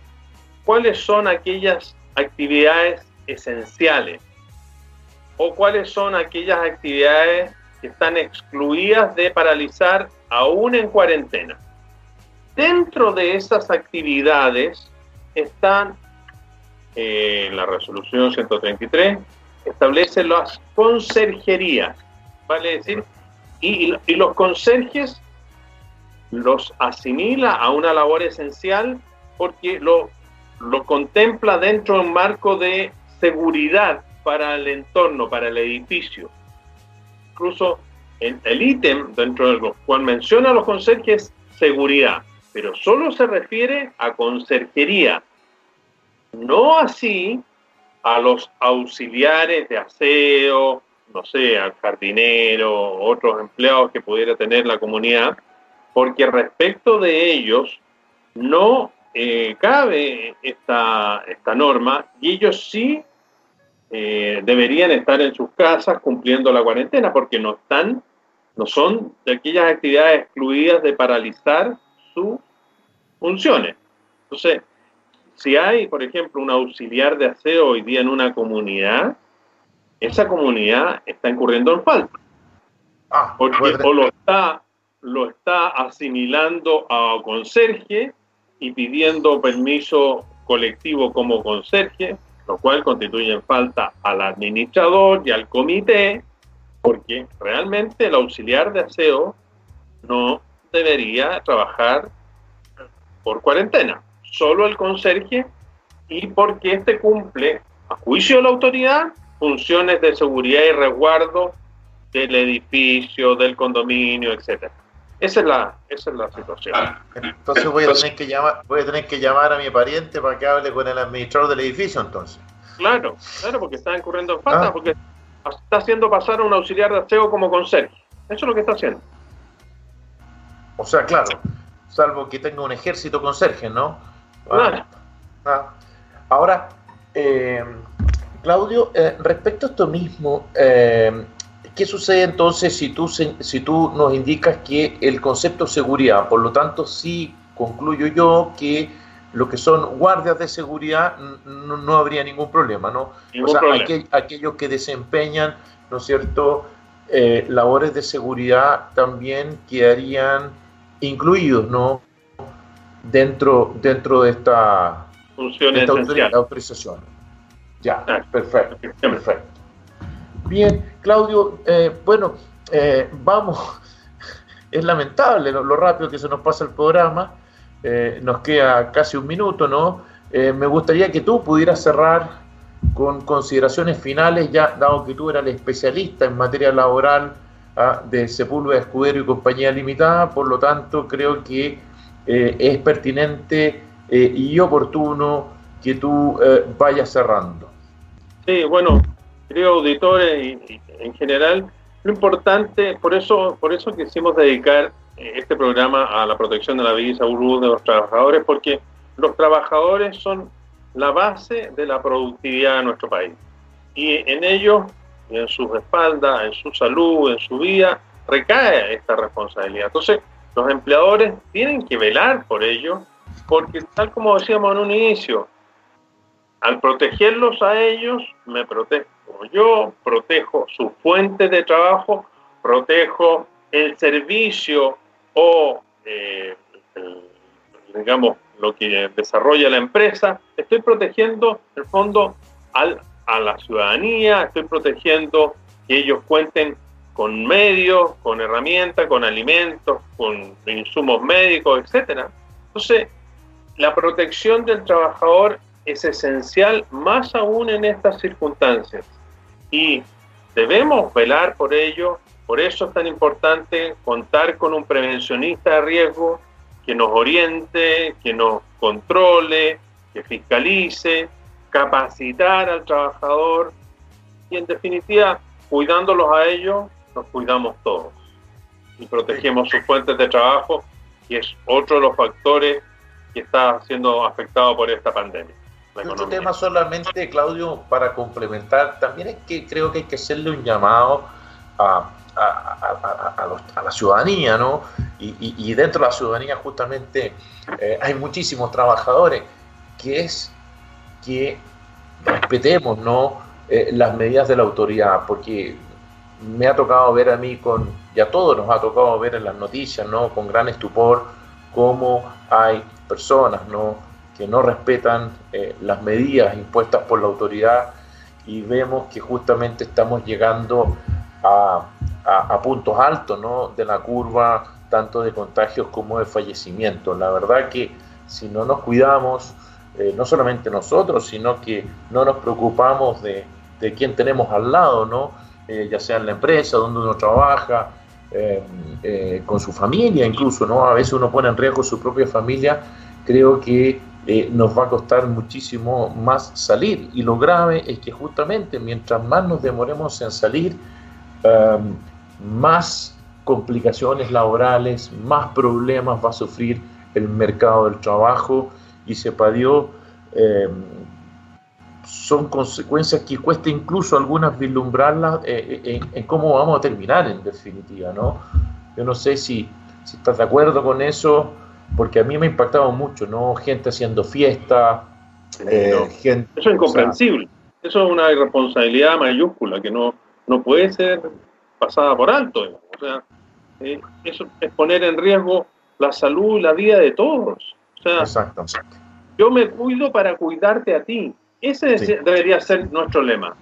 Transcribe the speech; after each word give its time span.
cuáles 0.68 0.97
son 0.99 1.30
aquellas 1.30 1.95
actividades 2.15 3.01
esenciales 3.26 4.22
o 5.38 5.55
cuáles 5.55 5.89
son 5.89 6.13
aquellas 6.13 6.59
actividades 6.59 7.53
que 7.80 7.88
están 7.88 8.18
excluidas 8.18 9.15
de 9.15 9.32
paralizar 9.32 10.09
aún 10.28 10.76
en 10.76 10.89
cuarentena. 10.89 11.57
Dentro 12.53 13.13
de 13.13 13.38
esas 13.38 13.72
actividades 13.72 14.91
están 15.36 15.95
eh, 16.97 17.49
la 17.53 17.65
resolución 17.65 18.34
133, 18.34 19.20
establece 19.63 20.26
las 20.26 20.59
conserjerías, 20.76 21.95
vale 22.45 22.80
decir, 22.80 23.05
y, 23.61 23.95
los 24.15 24.34
conserjes 24.34 25.22
los 26.32 26.74
asimila 26.78 27.53
a 27.53 27.70
una 27.70 27.93
labor 27.93 28.22
esencial 28.22 28.99
porque 29.38 29.80
lo, 29.80 30.09
lo 30.60 30.84
contempla 30.84 31.58
dentro 31.58 31.95
de 31.95 32.01
un 32.01 32.14
marco 32.14 32.58
de 32.58 32.91
seguridad 33.20 34.03
para 34.24 34.55
el 34.55 34.68
entorno, 34.68 35.30
para 35.30 35.47
el 35.47 35.58
edificio. 35.58 36.30
Incluso 37.32 37.80
el 38.20 38.62
ítem 38.62 39.14
dentro 39.14 39.49
del 39.49 39.74
cual 39.86 40.01
menciona 40.01 40.53
los 40.53 40.66
conserjes 40.66 41.34
seguridad, 41.58 42.24
pero 42.51 42.76
solo 42.76 43.12
se 43.12 43.28
refiere 43.28 43.91
a 43.97 44.14
conserjería, 44.14 45.22
no 46.34 46.78
así 46.80 47.39
a 48.03 48.20
los 48.20 48.49
auxiliares 48.60 49.70
de 49.70 49.78
aseo, 49.78 50.82
no 51.14 51.26
sé, 51.26 51.58
al 51.58 51.74
jardinero, 51.82 52.99
otros 52.99 53.39
empleados 53.39 53.91
que 53.91 54.01
pudiera 54.01 54.36
tener 54.36 54.66
la 54.66 54.80
comunidad, 54.80 55.38
porque 55.93 56.26
respecto 56.26 56.99
de 56.99 57.32
ellos 57.32 57.80
no 58.36 58.91
eh, 59.20 59.57
cabe 59.59 60.36
esta, 60.43 61.24
esta 61.28 61.55
norma 61.55 62.05
y 62.22 62.34
ellos 62.34 62.70
sí 62.70 63.01
eh, 63.89 64.41
deberían 64.43 64.91
estar 64.91 65.20
en 65.20 65.34
sus 65.34 65.49
casas 65.57 65.99
cumpliendo 66.01 66.53
la 66.53 66.61
cuarentena 66.61 67.11
porque 67.11 67.39
no 67.39 67.55
están, 67.55 68.03
no 68.55 68.68
son 68.68 69.15
de 69.26 69.34
aquellas 69.34 69.72
actividades 69.72 70.22
excluidas 70.22 70.84
de 70.84 70.93
paralizar 70.93 71.76
sus 72.13 72.38
funciones. 73.20 73.76
Entonces, 74.26 74.61
si 75.34 75.55
hay, 75.55 75.88
por 75.88 76.03
ejemplo, 76.03 76.39
un 76.39 76.51
auxiliar 76.51 77.18
de 77.18 77.26
aseo 77.26 77.70
hoy 77.70 77.82
día 77.82 78.01
en 78.01 78.09
una 78.09 78.36
comunidad, 78.36 79.18
esa 79.99 80.28
comunidad 80.28 81.01
está 81.07 81.30
incurriendo 81.30 81.74
en 81.74 81.82
falta. 81.82 82.20
Ah, 83.09 83.34
porque 83.36 83.78
o 83.84 83.93
lo 83.93 84.09
está, 84.09 84.61
lo 85.01 85.28
está 85.28 85.70
asimilando 85.70 86.86
a 86.88 87.20
conserje 87.24 88.13
y 88.60 88.72
pidiendo 88.72 89.41
permiso 89.41 90.26
colectivo 90.45 91.12
como 91.14 91.43
conserje, 91.43 92.18
lo 92.47 92.58
cual 92.58 92.84
constituye 92.84 93.39
falta 93.41 93.93
al 94.03 94.22
administrador 94.22 95.22
y 95.26 95.32
al 95.32 95.47
comité, 95.47 96.24
porque 96.82 97.28
realmente 97.39 98.05
el 98.05 98.16
auxiliar 98.16 98.72
de 98.72 98.82
aseo 98.82 99.36
no 100.08 100.41
debería 100.72 101.41
trabajar 101.43 102.10
por 103.24 103.41
cuarentena, 103.41 104.01
solo 104.24 104.66
el 104.66 104.78
conserje 104.78 105.45
y 106.08 106.28
porque 106.28 106.74
éste 106.74 106.99
cumple, 106.99 107.62
a 107.89 107.95
juicio 107.95 108.38
de 108.38 108.43
la 108.43 108.49
autoridad, 108.49 109.08
funciones 109.39 109.99
de 110.01 110.16
seguridad 110.16 110.62
y 110.64 110.72
resguardo 110.72 111.53
del 112.12 112.34
edificio, 112.36 113.36
del 113.36 113.55
condominio, 113.55 114.32
etcétera. 114.32 114.72
Esa 115.20 115.39
es 115.39 115.45
la, 115.45 115.76
esa 115.89 116.11
es 116.11 116.15
la 116.15 116.32
situación. 116.32 116.76
Ah, 116.78 117.01
entonces 117.15 117.65
voy 117.65 117.86
a 117.86 117.93
tener 117.93 118.15
que 118.15 118.28
llamar, 118.28 118.61
voy 118.68 118.82
a 118.82 118.86
tener 118.86 119.07
que 119.07 119.20
llamar 119.20 119.51
a 119.51 119.57
mi 119.57 119.70
pariente 119.70 120.22
para 120.22 120.38
que 120.38 120.45
hable 120.45 120.72
con 120.72 120.88
el 120.88 120.97
administrador 120.97 121.49
del 121.49 121.61
edificio 121.61 122.01
entonces. 122.01 122.39
Claro, 122.78 123.15
claro, 123.41 123.59
porque 123.59 123.78
está 123.78 123.97
incurriendo 123.97 124.36
en 124.36 124.41
falta, 124.43 124.68
ah. 124.68 124.74
porque 124.74 124.95
está 125.45 125.78
haciendo 125.78 126.09
pasar 126.09 126.39
a 126.39 126.43
un 126.43 126.53
auxiliar 126.53 126.91
de 126.91 126.99
aseo 126.99 127.32
como 127.32 127.49
conserje. 127.49 127.95
Eso 128.30 128.45
es 128.45 128.47
lo 128.47 128.53
que 128.53 128.59
está 128.59 128.74
haciendo. 128.74 128.99
O 130.78 130.86
sea, 130.86 131.05
claro, 131.05 131.39
salvo 131.89 132.30
que 132.30 132.38
tenga 132.38 132.61
un 132.61 132.72
ejército 132.72 133.20
conserje, 133.20 133.70
¿no? 133.70 133.97
Claro. 134.47 134.86
Ah. 135.45 135.70
Ahora, 136.30 136.70
eh, 137.15 137.63
Claudio, 138.43 138.91
eh, 138.93 139.18
respecto 139.20 139.65
a 139.65 139.70
esto 139.70 139.88
mismo, 139.88 140.47
eh, 140.53 141.26
¿qué 141.78 141.86
sucede 141.86 142.23
entonces 142.23 142.75
si 142.75 142.89
tú, 142.89 143.07
si 143.07 143.59
tú 143.61 143.93
nos 143.95 144.13
indicas 144.13 144.57
que 144.65 144.97
el 144.99 145.21
concepto 145.21 145.65
de 145.65 145.71
seguridad, 145.71 146.28
por 146.28 146.41
lo 146.41 146.51
tanto, 146.51 146.86
sí 146.86 147.34
concluyo 147.55 148.07
yo 148.07 148.51
que 148.57 148.89
lo 149.34 149.47
que 149.47 149.57
son 149.57 149.97
guardias 149.97 150.39
de 150.39 150.47
seguridad 150.47 151.17
no, 151.45 151.95
habría 151.95 152.23
ningún 152.23 152.49
problema, 152.49 152.89
¿no? 152.91 153.11
o 153.43 153.47
sea, 153.47 153.61
aquellos 154.11 154.55
que 154.55 154.67
desempeñan, 154.67 155.55
¿no 155.91 155.97
es 155.97 156.03
cierto?, 156.03 156.65
eh, 157.09 157.45
labores 157.47 157.93
de 157.93 158.01
seguridad 158.01 158.89
también 158.93 159.59
quedarían 159.69 160.51
incluidos, 160.99 161.69
¿no? 161.69 162.01
Dentro, 163.03 163.73
dentro 163.82 164.23
de 164.23 164.32
esta, 164.32 165.05
Funciones 165.38 165.88
autorización. 166.34 166.99
Ya, 167.82 168.03
perfecto, 168.30 168.78
perfecto. 168.99 169.57
Bien, 170.48 170.93
Claudio, 171.02 171.60
eh, 171.66 171.91
bueno, 172.06 172.36
eh, 172.72 173.10
vamos, 173.24 173.60
es 174.72 174.84
lamentable 174.84 175.52
lo, 175.52 175.76
rápido 175.76 176.10
que 176.10 176.18
se 176.18 176.30
nos 176.30 176.39
pasa 176.39 176.64
el 176.64 176.70
programa, 176.70 177.34
eh, 177.84 178.22
nos 178.24 178.39
queda 178.39 178.91
casi 178.91 179.18
un 179.18 179.28
minuto, 179.28 179.68
¿no? 179.68 180.18
me 180.30 180.68
gustaría 180.68 181.10
que 181.10 181.22
tú 181.22 181.41
pudieras 181.41 181.82
cerrar 181.82 182.30
con 182.93 183.22
consideraciones 183.22 183.98
finales, 183.98 184.52
ya 184.52 184.76
dado 184.78 185.06
que 185.06 185.14
tú 185.14 185.30
eras 185.30 185.43
el 185.43 185.56
especialista 185.56 186.26
en 186.26 186.36
materia 186.36 186.70
laboral 186.74 187.32
¿ah? 187.78 188.02
de 188.10 188.28
Sepúlveda 188.28 188.82
Escudero 188.82 189.22
y 189.22 189.26
Compañía 189.26 189.72
Limitada, 189.72 190.30
por 190.30 190.50
lo 190.50 190.60
tanto 190.60 191.08
creo 191.08 191.45
que 191.45 191.80
es 192.26 192.78
pertinente 192.80 193.84
y 194.10 194.60
oportuno 194.60 195.48
que 195.82 195.95
tú 195.95 196.38
vayas 196.78 197.10
cerrando. 197.10 197.70
Sí, 198.45 198.66
bueno, 198.66 199.02
queridos 199.48 199.78
auditores 199.78 200.45
y, 200.45 200.82
en 201.00 201.14
general, 201.14 201.72
lo 202.04 202.14
importante, 202.14 202.95
por 202.95 203.14
eso, 203.14 203.58
por 203.60 203.74
eso 203.74 203.91
quisimos 203.91 204.36
dedicar 204.36 204.91
eh, 205.18 205.34
este 205.36 205.56
programa 205.56 206.06
a 206.06 206.26
la 206.26 206.38
protección 206.38 206.78
de 206.78 206.84
la 206.84 206.93
vida 206.93 207.12
y 207.12 207.16
salud 207.16 207.62
de 207.62 207.68
los 207.68 207.84
trabajadores, 207.84 208.43
porque 208.45 208.80
los 209.18 209.36
trabajadores 209.36 210.18
son 210.18 210.50
la 210.93 211.12
base 211.12 211.72
de 211.76 211.86
la 211.86 212.02
productividad 212.02 212.78
de 212.78 212.84
nuestro 212.84 213.10
país. 213.10 213.34
Y 213.95 214.16
en 214.30 214.43
ellos, 214.43 214.86
en 215.30 215.48
sus 215.48 215.74
espaldas, 215.76 216.45
en 216.45 216.54
su 216.54 216.72
salud, 216.74 217.32
en 217.32 217.39
su 217.39 217.60
vida, 217.60 218.00
recae 218.28 218.93
esta 218.93 219.16
responsabilidad. 219.16 219.88
Entonces, 219.88 220.20
los 220.56 220.70
empleadores 220.70 221.34
tienen 221.52 221.86
que 221.86 221.98
velar 221.98 222.45
por 222.48 222.64
ello, 222.64 223.02
porque 223.48 223.82
tal 223.93 224.12
como 224.12 224.38
decíamos 224.38 224.72
en 224.72 224.78
un 224.80 224.91
inicio, 224.91 225.48
al 226.62 226.80
protegerlos 226.80 227.62
a 227.62 227.80
ellos, 227.80 228.24
me 228.45 228.66
protejo 228.66 229.06
yo, 229.51 229.93
protejo 230.03 230.65
su 230.75 230.89
fuente 231.01 231.49
de 231.49 231.63
trabajo, 231.63 232.25
protejo 232.61 233.47
el 233.71 233.97
servicio 233.97 234.97
o, 235.34 235.82
eh, 236.05 236.55
digamos, 237.93 238.38
lo 238.59 238.75
que 238.75 239.09
desarrolla 239.15 239.69
la 239.69 239.78
empresa. 239.78 240.39
Estoy 240.55 240.82
protegiendo, 240.82 241.59
en 241.75 241.84
el 241.84 241.89
fondo, 241.89 242.36
a 242.73 243.39
la 243.39 243.57
ciudadanía, 243.57 244.43
estoy 244.43 244.63
protegiendo 244.63 245.55
que 245.88 245.97
ellos 245.97 246.19
cuenten 246.28 246.78
con 247.13 247.45
medios, 247.45 248.13
con 248.21 248.39
herramientas, 248.41 249.07
con 249.07 249.23
alimentos, 249.23 250.01
con 250.15 250.55
insumos 250.67 251.21
médicos, 251.23 251.82
etcétera. 251.84 252.30
Entonces, 252.67 253.07
la 253.78 253.95
protección 253.95 254.65
del 254.65 254.84
trabajador 254.84 255.59
es 255.86 256.05
esencial 256.05 256.86
más 256.91 257.34
aún 257.34 257.69
en 257.69 257.86
estas 257.86 258.19
circunstancias 258.19 259.05
y 259.72 260.03
debemos 260.55 261.13
velar 261.13 261.55
por 261.55 261.74
ello 261.74 262.20
Por 262.45 262.59
eso 262.59 262.86
es 262.86 262.93
tan 262.93 263.05
importante 263.05 263.95
contar 264.05 264.57
con 264.57 264.74
un 264.74 264.86
prevencionista 264.86 265.72
de 265.76 265.82
riesgo 265.82 266.39
que 266.86 266.95
nos 266.95 267.09
oriente, 267.09 268.15
que 268.24 268.34
nos 268.34 268.61
controle, 268.80 269.80
que 270.13 270.24
fiscalice, 270.24 271.28
capacitar 271.70 272.70
al 272.70 272.86
trabajador 272.86 273.74
y 274.49 274.55
en 274.55 274.65
definitiva, 274.65 275.41
cuidándolos 275.70 276.32
a 276.32 276.45
ellos, 276.45 276.86
nos 277.13 277.26
cuidamos 277.26 277.76
todos 277.84 278.13
y 278.97 279.05
protegemos 279.05 279.70
sus 279.70 279.86
fuentes 279.86 280.18
de 280.18 280.30
trabajo 280.30 280.84
y 281.28 281.36
es 281.36 281.55
otro 281.65 281.97
de 281.97 282.03
los 282.03 282.15
factores 282.15 282.82
que 283.34 283.41
está 283.41 283.82
siendo 283.82 284.26
afectado 284.26 284.76
por 284.76 284.89
esta 284.89 285.13
pandemia. 285.13 285.53
Otro 286.06 286.28
tema 286.28 286.54
solamente, 286.54 287.30
Claudio, 287.30 287.82
para 287.89 288.14
complementar, 288.14 289.00
también 289.00 289.30
es 289.30 289.38
que 289.48 289.66
creo 289.66 289.91
que 289.91 290.00
hay 290.00 290.04
que 290.04 290.16
hacerle 290.16 290.52
un 290.52 290.64
llamado 290.64 291.26
a, 291.80 292.10
a, 292.36 293.82
la 293.84 293.91
ciudadanía, 293.91 294.58
¿no? 294.58 294.82
Y, 295.20 295.74
dentro 295.74 296.02
de 296.02 296.08
la 296.08 296.12
ciudadanía 296.12 296.56
justamente 296.58 297.34
eh, 297.80 298.00
hay 298.02 298.14
muchísimos 298.14 298.72
trabajadores, 298.72 299.43
que 299.98 300.20
es 300.22 300.52
que 301.26 301.58
respetemos, 302.24 302.98
¿no? 303.00 303.41
Eh, 303.68 303.89
las 303.93 304.16
medidas 304.16 304.48
de 304.48 304.56
la 304.56 304.64
autoridad, 304.64 305.24
porque 305.26 305.76
me 306.41 306.68
ha 306.68 306.76
tocado 306.76 307.12
ver 307.14 307.30
a 307.30 307.38
mí 307.38 307.58
con, 307.58 307.89
y 308.16 308.20
a 308.20 308.30
todos 308.30 308.56
nos 308.56 308.70
ha 308.70 308.80
tocado 308.80 309.18
ver 309.20 309.36
en 309.36 309.43
las 309.43 309.56
noticias, 309.56 310.08
¿no? 310.08 310.30
Con 310.30 310.48
gran 310.48 310.70
estupor, 310.70 311.26
cómo 311.74 312.24
hay 312.50 312.84
personas, 313.08 313.68
¿no? 313.68 314.07
Que 314.38 314.47
no 314.47 314.61
respetan 314.61 315.31
eh, 315.51 315.75
las 315.81 316.01
medidas 316.03 316.55
impuestas 316.55 317.03
por 317.03 317.19
la 317.19 317.27
autoridad 317.27 317.93
y 318.45 318.61
vemos 318.61 319.11
que 319.11 319.19
justamente 319.19 319.83
estamos 319.83 320.23
llegando 320.25 320.95
a, 321.43 321.85
a, 322.23 322.61
puntos 322.61 322.97
altos 322.99 323.39
¿no? 323.39 323.71
de 323.75 323.83
la 323.83 323.99
curva, 323.99 324.63
tanto 324.89 325.21
de 325.21 325.33
contagios 325.33 325.88
como 325.88 326.19
de 326.19 326.25
fallecimientos. 326.25 327.17
La 327.17 327.31
verdad 327.31 327.67
que 327.69 327.91
si 328.27 328.47
no 328.47 328.63
nos 328.63 328.81
cuidamos, 328.81 329.53
eh, 329.97 330.13
no 330.15 330.23
solamente 330.23 330.69
nosotros, 330.69 331.25
sino 331.25 331.59
que 331.59 331.85
no 332.11 332.23
nos 332.23 332.38
preocupamos 332.38 333.21
de, 333.21 333.43
de 333.79 333.93
quién 333.93 334.15
tenemos 334.15 334.51
al 334.51 334.71
lado, 334.71 335.05
¿no? 335.05 335.31
Eh, 335.67 335.89
ya 335.91 335.99
sea 335.99 336.17
en 336.17 336.27
la 336.27 336.33
empresa, 336.33 336.77
donde 336.77 336.99
uno 336.99 337.15
trabaja, 337.15 337.89
con 339.45 339.59
su 339.59 339.71
familia 339.71 340.25
incluso, 340.25 340.65
¿no? 340.65 340.85
A 340.85 340.93
veces 340.93 341.13
uno 341.13 341.31
pone 341.31 341.47
en 341.47 341.55
riesgo 341.55 341.81
su 341.81 341.99
propia 341.99 342.27
familia, 342.27 342.81
creo 343.25 343.59
que 343.59 344.01
nos 344.51 344.78
va 344.78 344.86
a 344.86 344.89
costar 344.89 345.28
muchísimo 345.28 346.09
más 346.09 346.51
salir. 346.53 347.09
Y 347.13 347.21
lo 347.23 347.38
grave 347.38 347.84
es 347.89 347.99
que 347.99 348.11
justamente 348.11 348.80
mientras 348.80 349.23
más 349.23 349.47
nos 349.47 349.61
demoremos 349.61 350.21
en 350.21 350.32
salir, 350.32 350.75
más 352.43 353.17
complicaciones 353.47 354.30
laborales, 354.30 355.09
más 355.23 355.47
problemas 355.55 356.23
va 356.23 356.30
a 356.32 356.34
sufrir 356.34 356.82
el 357.15 357.30
mercado 357.30 357.89
del 357.89 357.99
trabajo 357.99 358.69
y 359.05 359.15
se 359.15 359.32
padió, 359.32 359.89
em, 360.34 360.84
son 362.05 362.49
consecuencias 362.49 363.21
que 363.21 363.38
cuesta 363.38 363.69
incluso 363.69 364.17
algunas 364.17 364.59
vislumbrarlas 364.59 365.39
eh, 365.45 365.82
eh, 365.84 365.99
en, 366.13 366.23
cómo 366.23 366.53
vamos 366.53 366.78
a 366.78 366.82
terminar 366.82 367.28
en 367.28 367.41
definitiva, 367.43 368.11
¿no? 368.13 368.38
Yo 368.97 369.03
no 369.05 369.15
sé 369.15 369.38
si, 369.38 369.69
si 370.03 370.17
estás 370.17 370.38
de 370.38 370.43
acuerdo 370.43 370.84
con 370.84 371.01
eso, 371.01 371.51
porque 371.95 372.19
a 372.19 372.23
mí 372.23 372.38
me 372.38 372.47
ha 372.47 372.49
impactado 372.49 372.91
mucho, 372.91 373.25
¿no? 373.25 373.55
Gente 373.55 373.89
haciendo 373.89 374.23
fiesta, 374.23 375.03
eh, 375.69 375.93
gente... 376.19 376.49
Eso 376.55 376.69
es 376.69 376.75
incomprensible, 376.75 377.47
eso 377.81 378.05
es 378.05 378.11
una 378.11 378.31
irresponsabilidad 378.31 379.17
mayúscula 379.17 379.81
que 379.81 379.91
no, 379.91 380.13
no 380.47 380.61
puede 380.61 380.91
ser 380.91 381.21
pasada 381.79 382.15
por 382.15 382.29
alto. 382.29 382.81
O 382.95 382.99
sea, 382.99 383.23
eh, 383.79 383.99
eso 384.23 384.47
es 384.59 384.71
poner 384.71 385.03
en 385.03 385.17
riesgo 385.17 385.67
la 385.99 386.11
salud 386.11 386.57
y 386.57 386.61
la 386.61 386.73
vida 386.73 386.99
de 386.99 387.11
todos. 387.11 387.75
O 387.99 388.01
sea, 388.01 388.19
exacto, 388.19 388.65
Yo 389.38 389.49
me 389.49 389.69
cuido 389.69 390.11
para 390.11 390.35
cuidarte 390.35 390.95
a 390.95 391.03
ti. 391.03 391.33
Ese 391.61 392.21
debería 392.23 392.61
ser 392.61 392.91
nuestro 392.91 393.21
lema. 393.23 393.55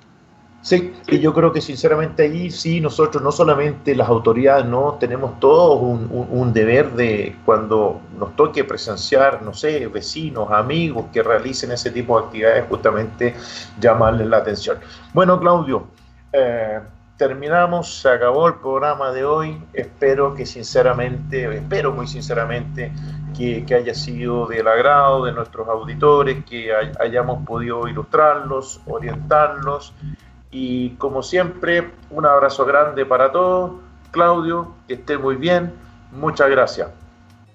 Sí, 0.66 0.95
y 1.05 1.20
yo 1.20 1.32
creo 1.32 1.53
que 1.53 1.61
sinceramente 1.61 2.24
ahí 2.24 2.49
sí 2.49 2.82
nosotros, 2.82 3.22
no 3.22 3.32
solamente 3.32 3.93
las 3.93 4.09
autoridades, 4.09 4.66
no 4.66 4.97
tenemos 4.99 5.39
todos 5.39 5.80
un, 5.80 6.53
deber 6.53 6.93
de 6.93 7.36
cuando 7.45 8.01
nos 8.18 8.36
toque 8.36 8.63
presenciar, 8.63 9.43
no 9.43 9.53
sé, 9.53 9.86
vecinos, 9.86 10.49
amigos 10.49 11.05
que 11.13 11.22
realicen 11.22 11.72
ese 11.72 11.91
tipo 11.91 12.20
de 12.20 12.26
actividades, 12.26 12.66
justamente 12.68 13.36
llamarles 13.80 14.26
la 14.26 14.38
atención. 14.38 14.80
Bueno, 15.13 15.39
Claudio, 15.39 15.86
eh, 16.34 16.80
terminamos, 17.16 18.01
se 18.01 18.09
acabó 18.09 18.47
el 18.47 18.55
programa 18.55 19.11
de 19.11 19.24
hoy. 19.24 19.61
Espero 19.72 20.34
que 20.34 20.47
sinceramente, 20.47 21.57
espero 21.57 21.91
muy 21.91 22.07
sinceramente 22.07 22.91
que, 23.38 23.63
haya 23.76 23.93
sido 23.93 24.47
del 24.47 24.68
agrado 24.68 25.26
de 25.26 25.32
nuestros 25.32 25.68
auditores, 25.68 26.43
que 26.45 26.72
hayamos 26.99 27.45
podido 27.45 27.88
ilustrarlos, 27.88 28.82
orientarlos. 28.88 29.93
Y 30.52 30.91
como 30.91 31.22
siempre, 31.24 31.91
un 32.10 32.26
abrazo 32.26 32.66
grande 32.66 33.06
para 33.06 33.32
todos. 33.32 33.72
Claudio, 34.12 34.74
que 34.88 34.93
esté 34.96 35.18
muy 35.18 35.36
bien. 35.36 35.74
Muchas 36.12 36.50
gracias. 36.50 36.89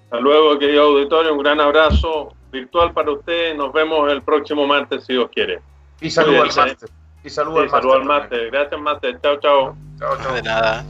Hasta 0.03 0.19
luego, 0.19 0.59
querido 0.59 0.83
auditorio. 0.83 1.33
Un 1.33 1.39
gran 1.39 1.59
abrazo 1.59 2.33
virtual 2.51 2.93
para 2.93 3.11
ustedes. 3.11 3.57
Nos 3.57 3.73
vemos 3.73 4.11
el 4.11 4.21
próximo 4.21 4.67
martes, 4.67 5.05
si 5.05 5.13
Dios 5.13 5.29
quiere. 5.33 5.61
Y 6.01 6.11
saludos 6.11 6.57
al 6.57 6.67
martes. 6.67 6.91
Y 7.23 7.29
saludos 7.29 7.73
al, 7.73 7.91
al 7.91 8.05
martes. 8.05 8.51
Gracias, 8.51 8.79
martes. 8.79 9.15
Chao, 9.21 9.39
chao. 9.39 9.75
Chao, 9.99 10.17
chao. 10.21 10.33
De 10.35 10.41
nada. 10.43 10.85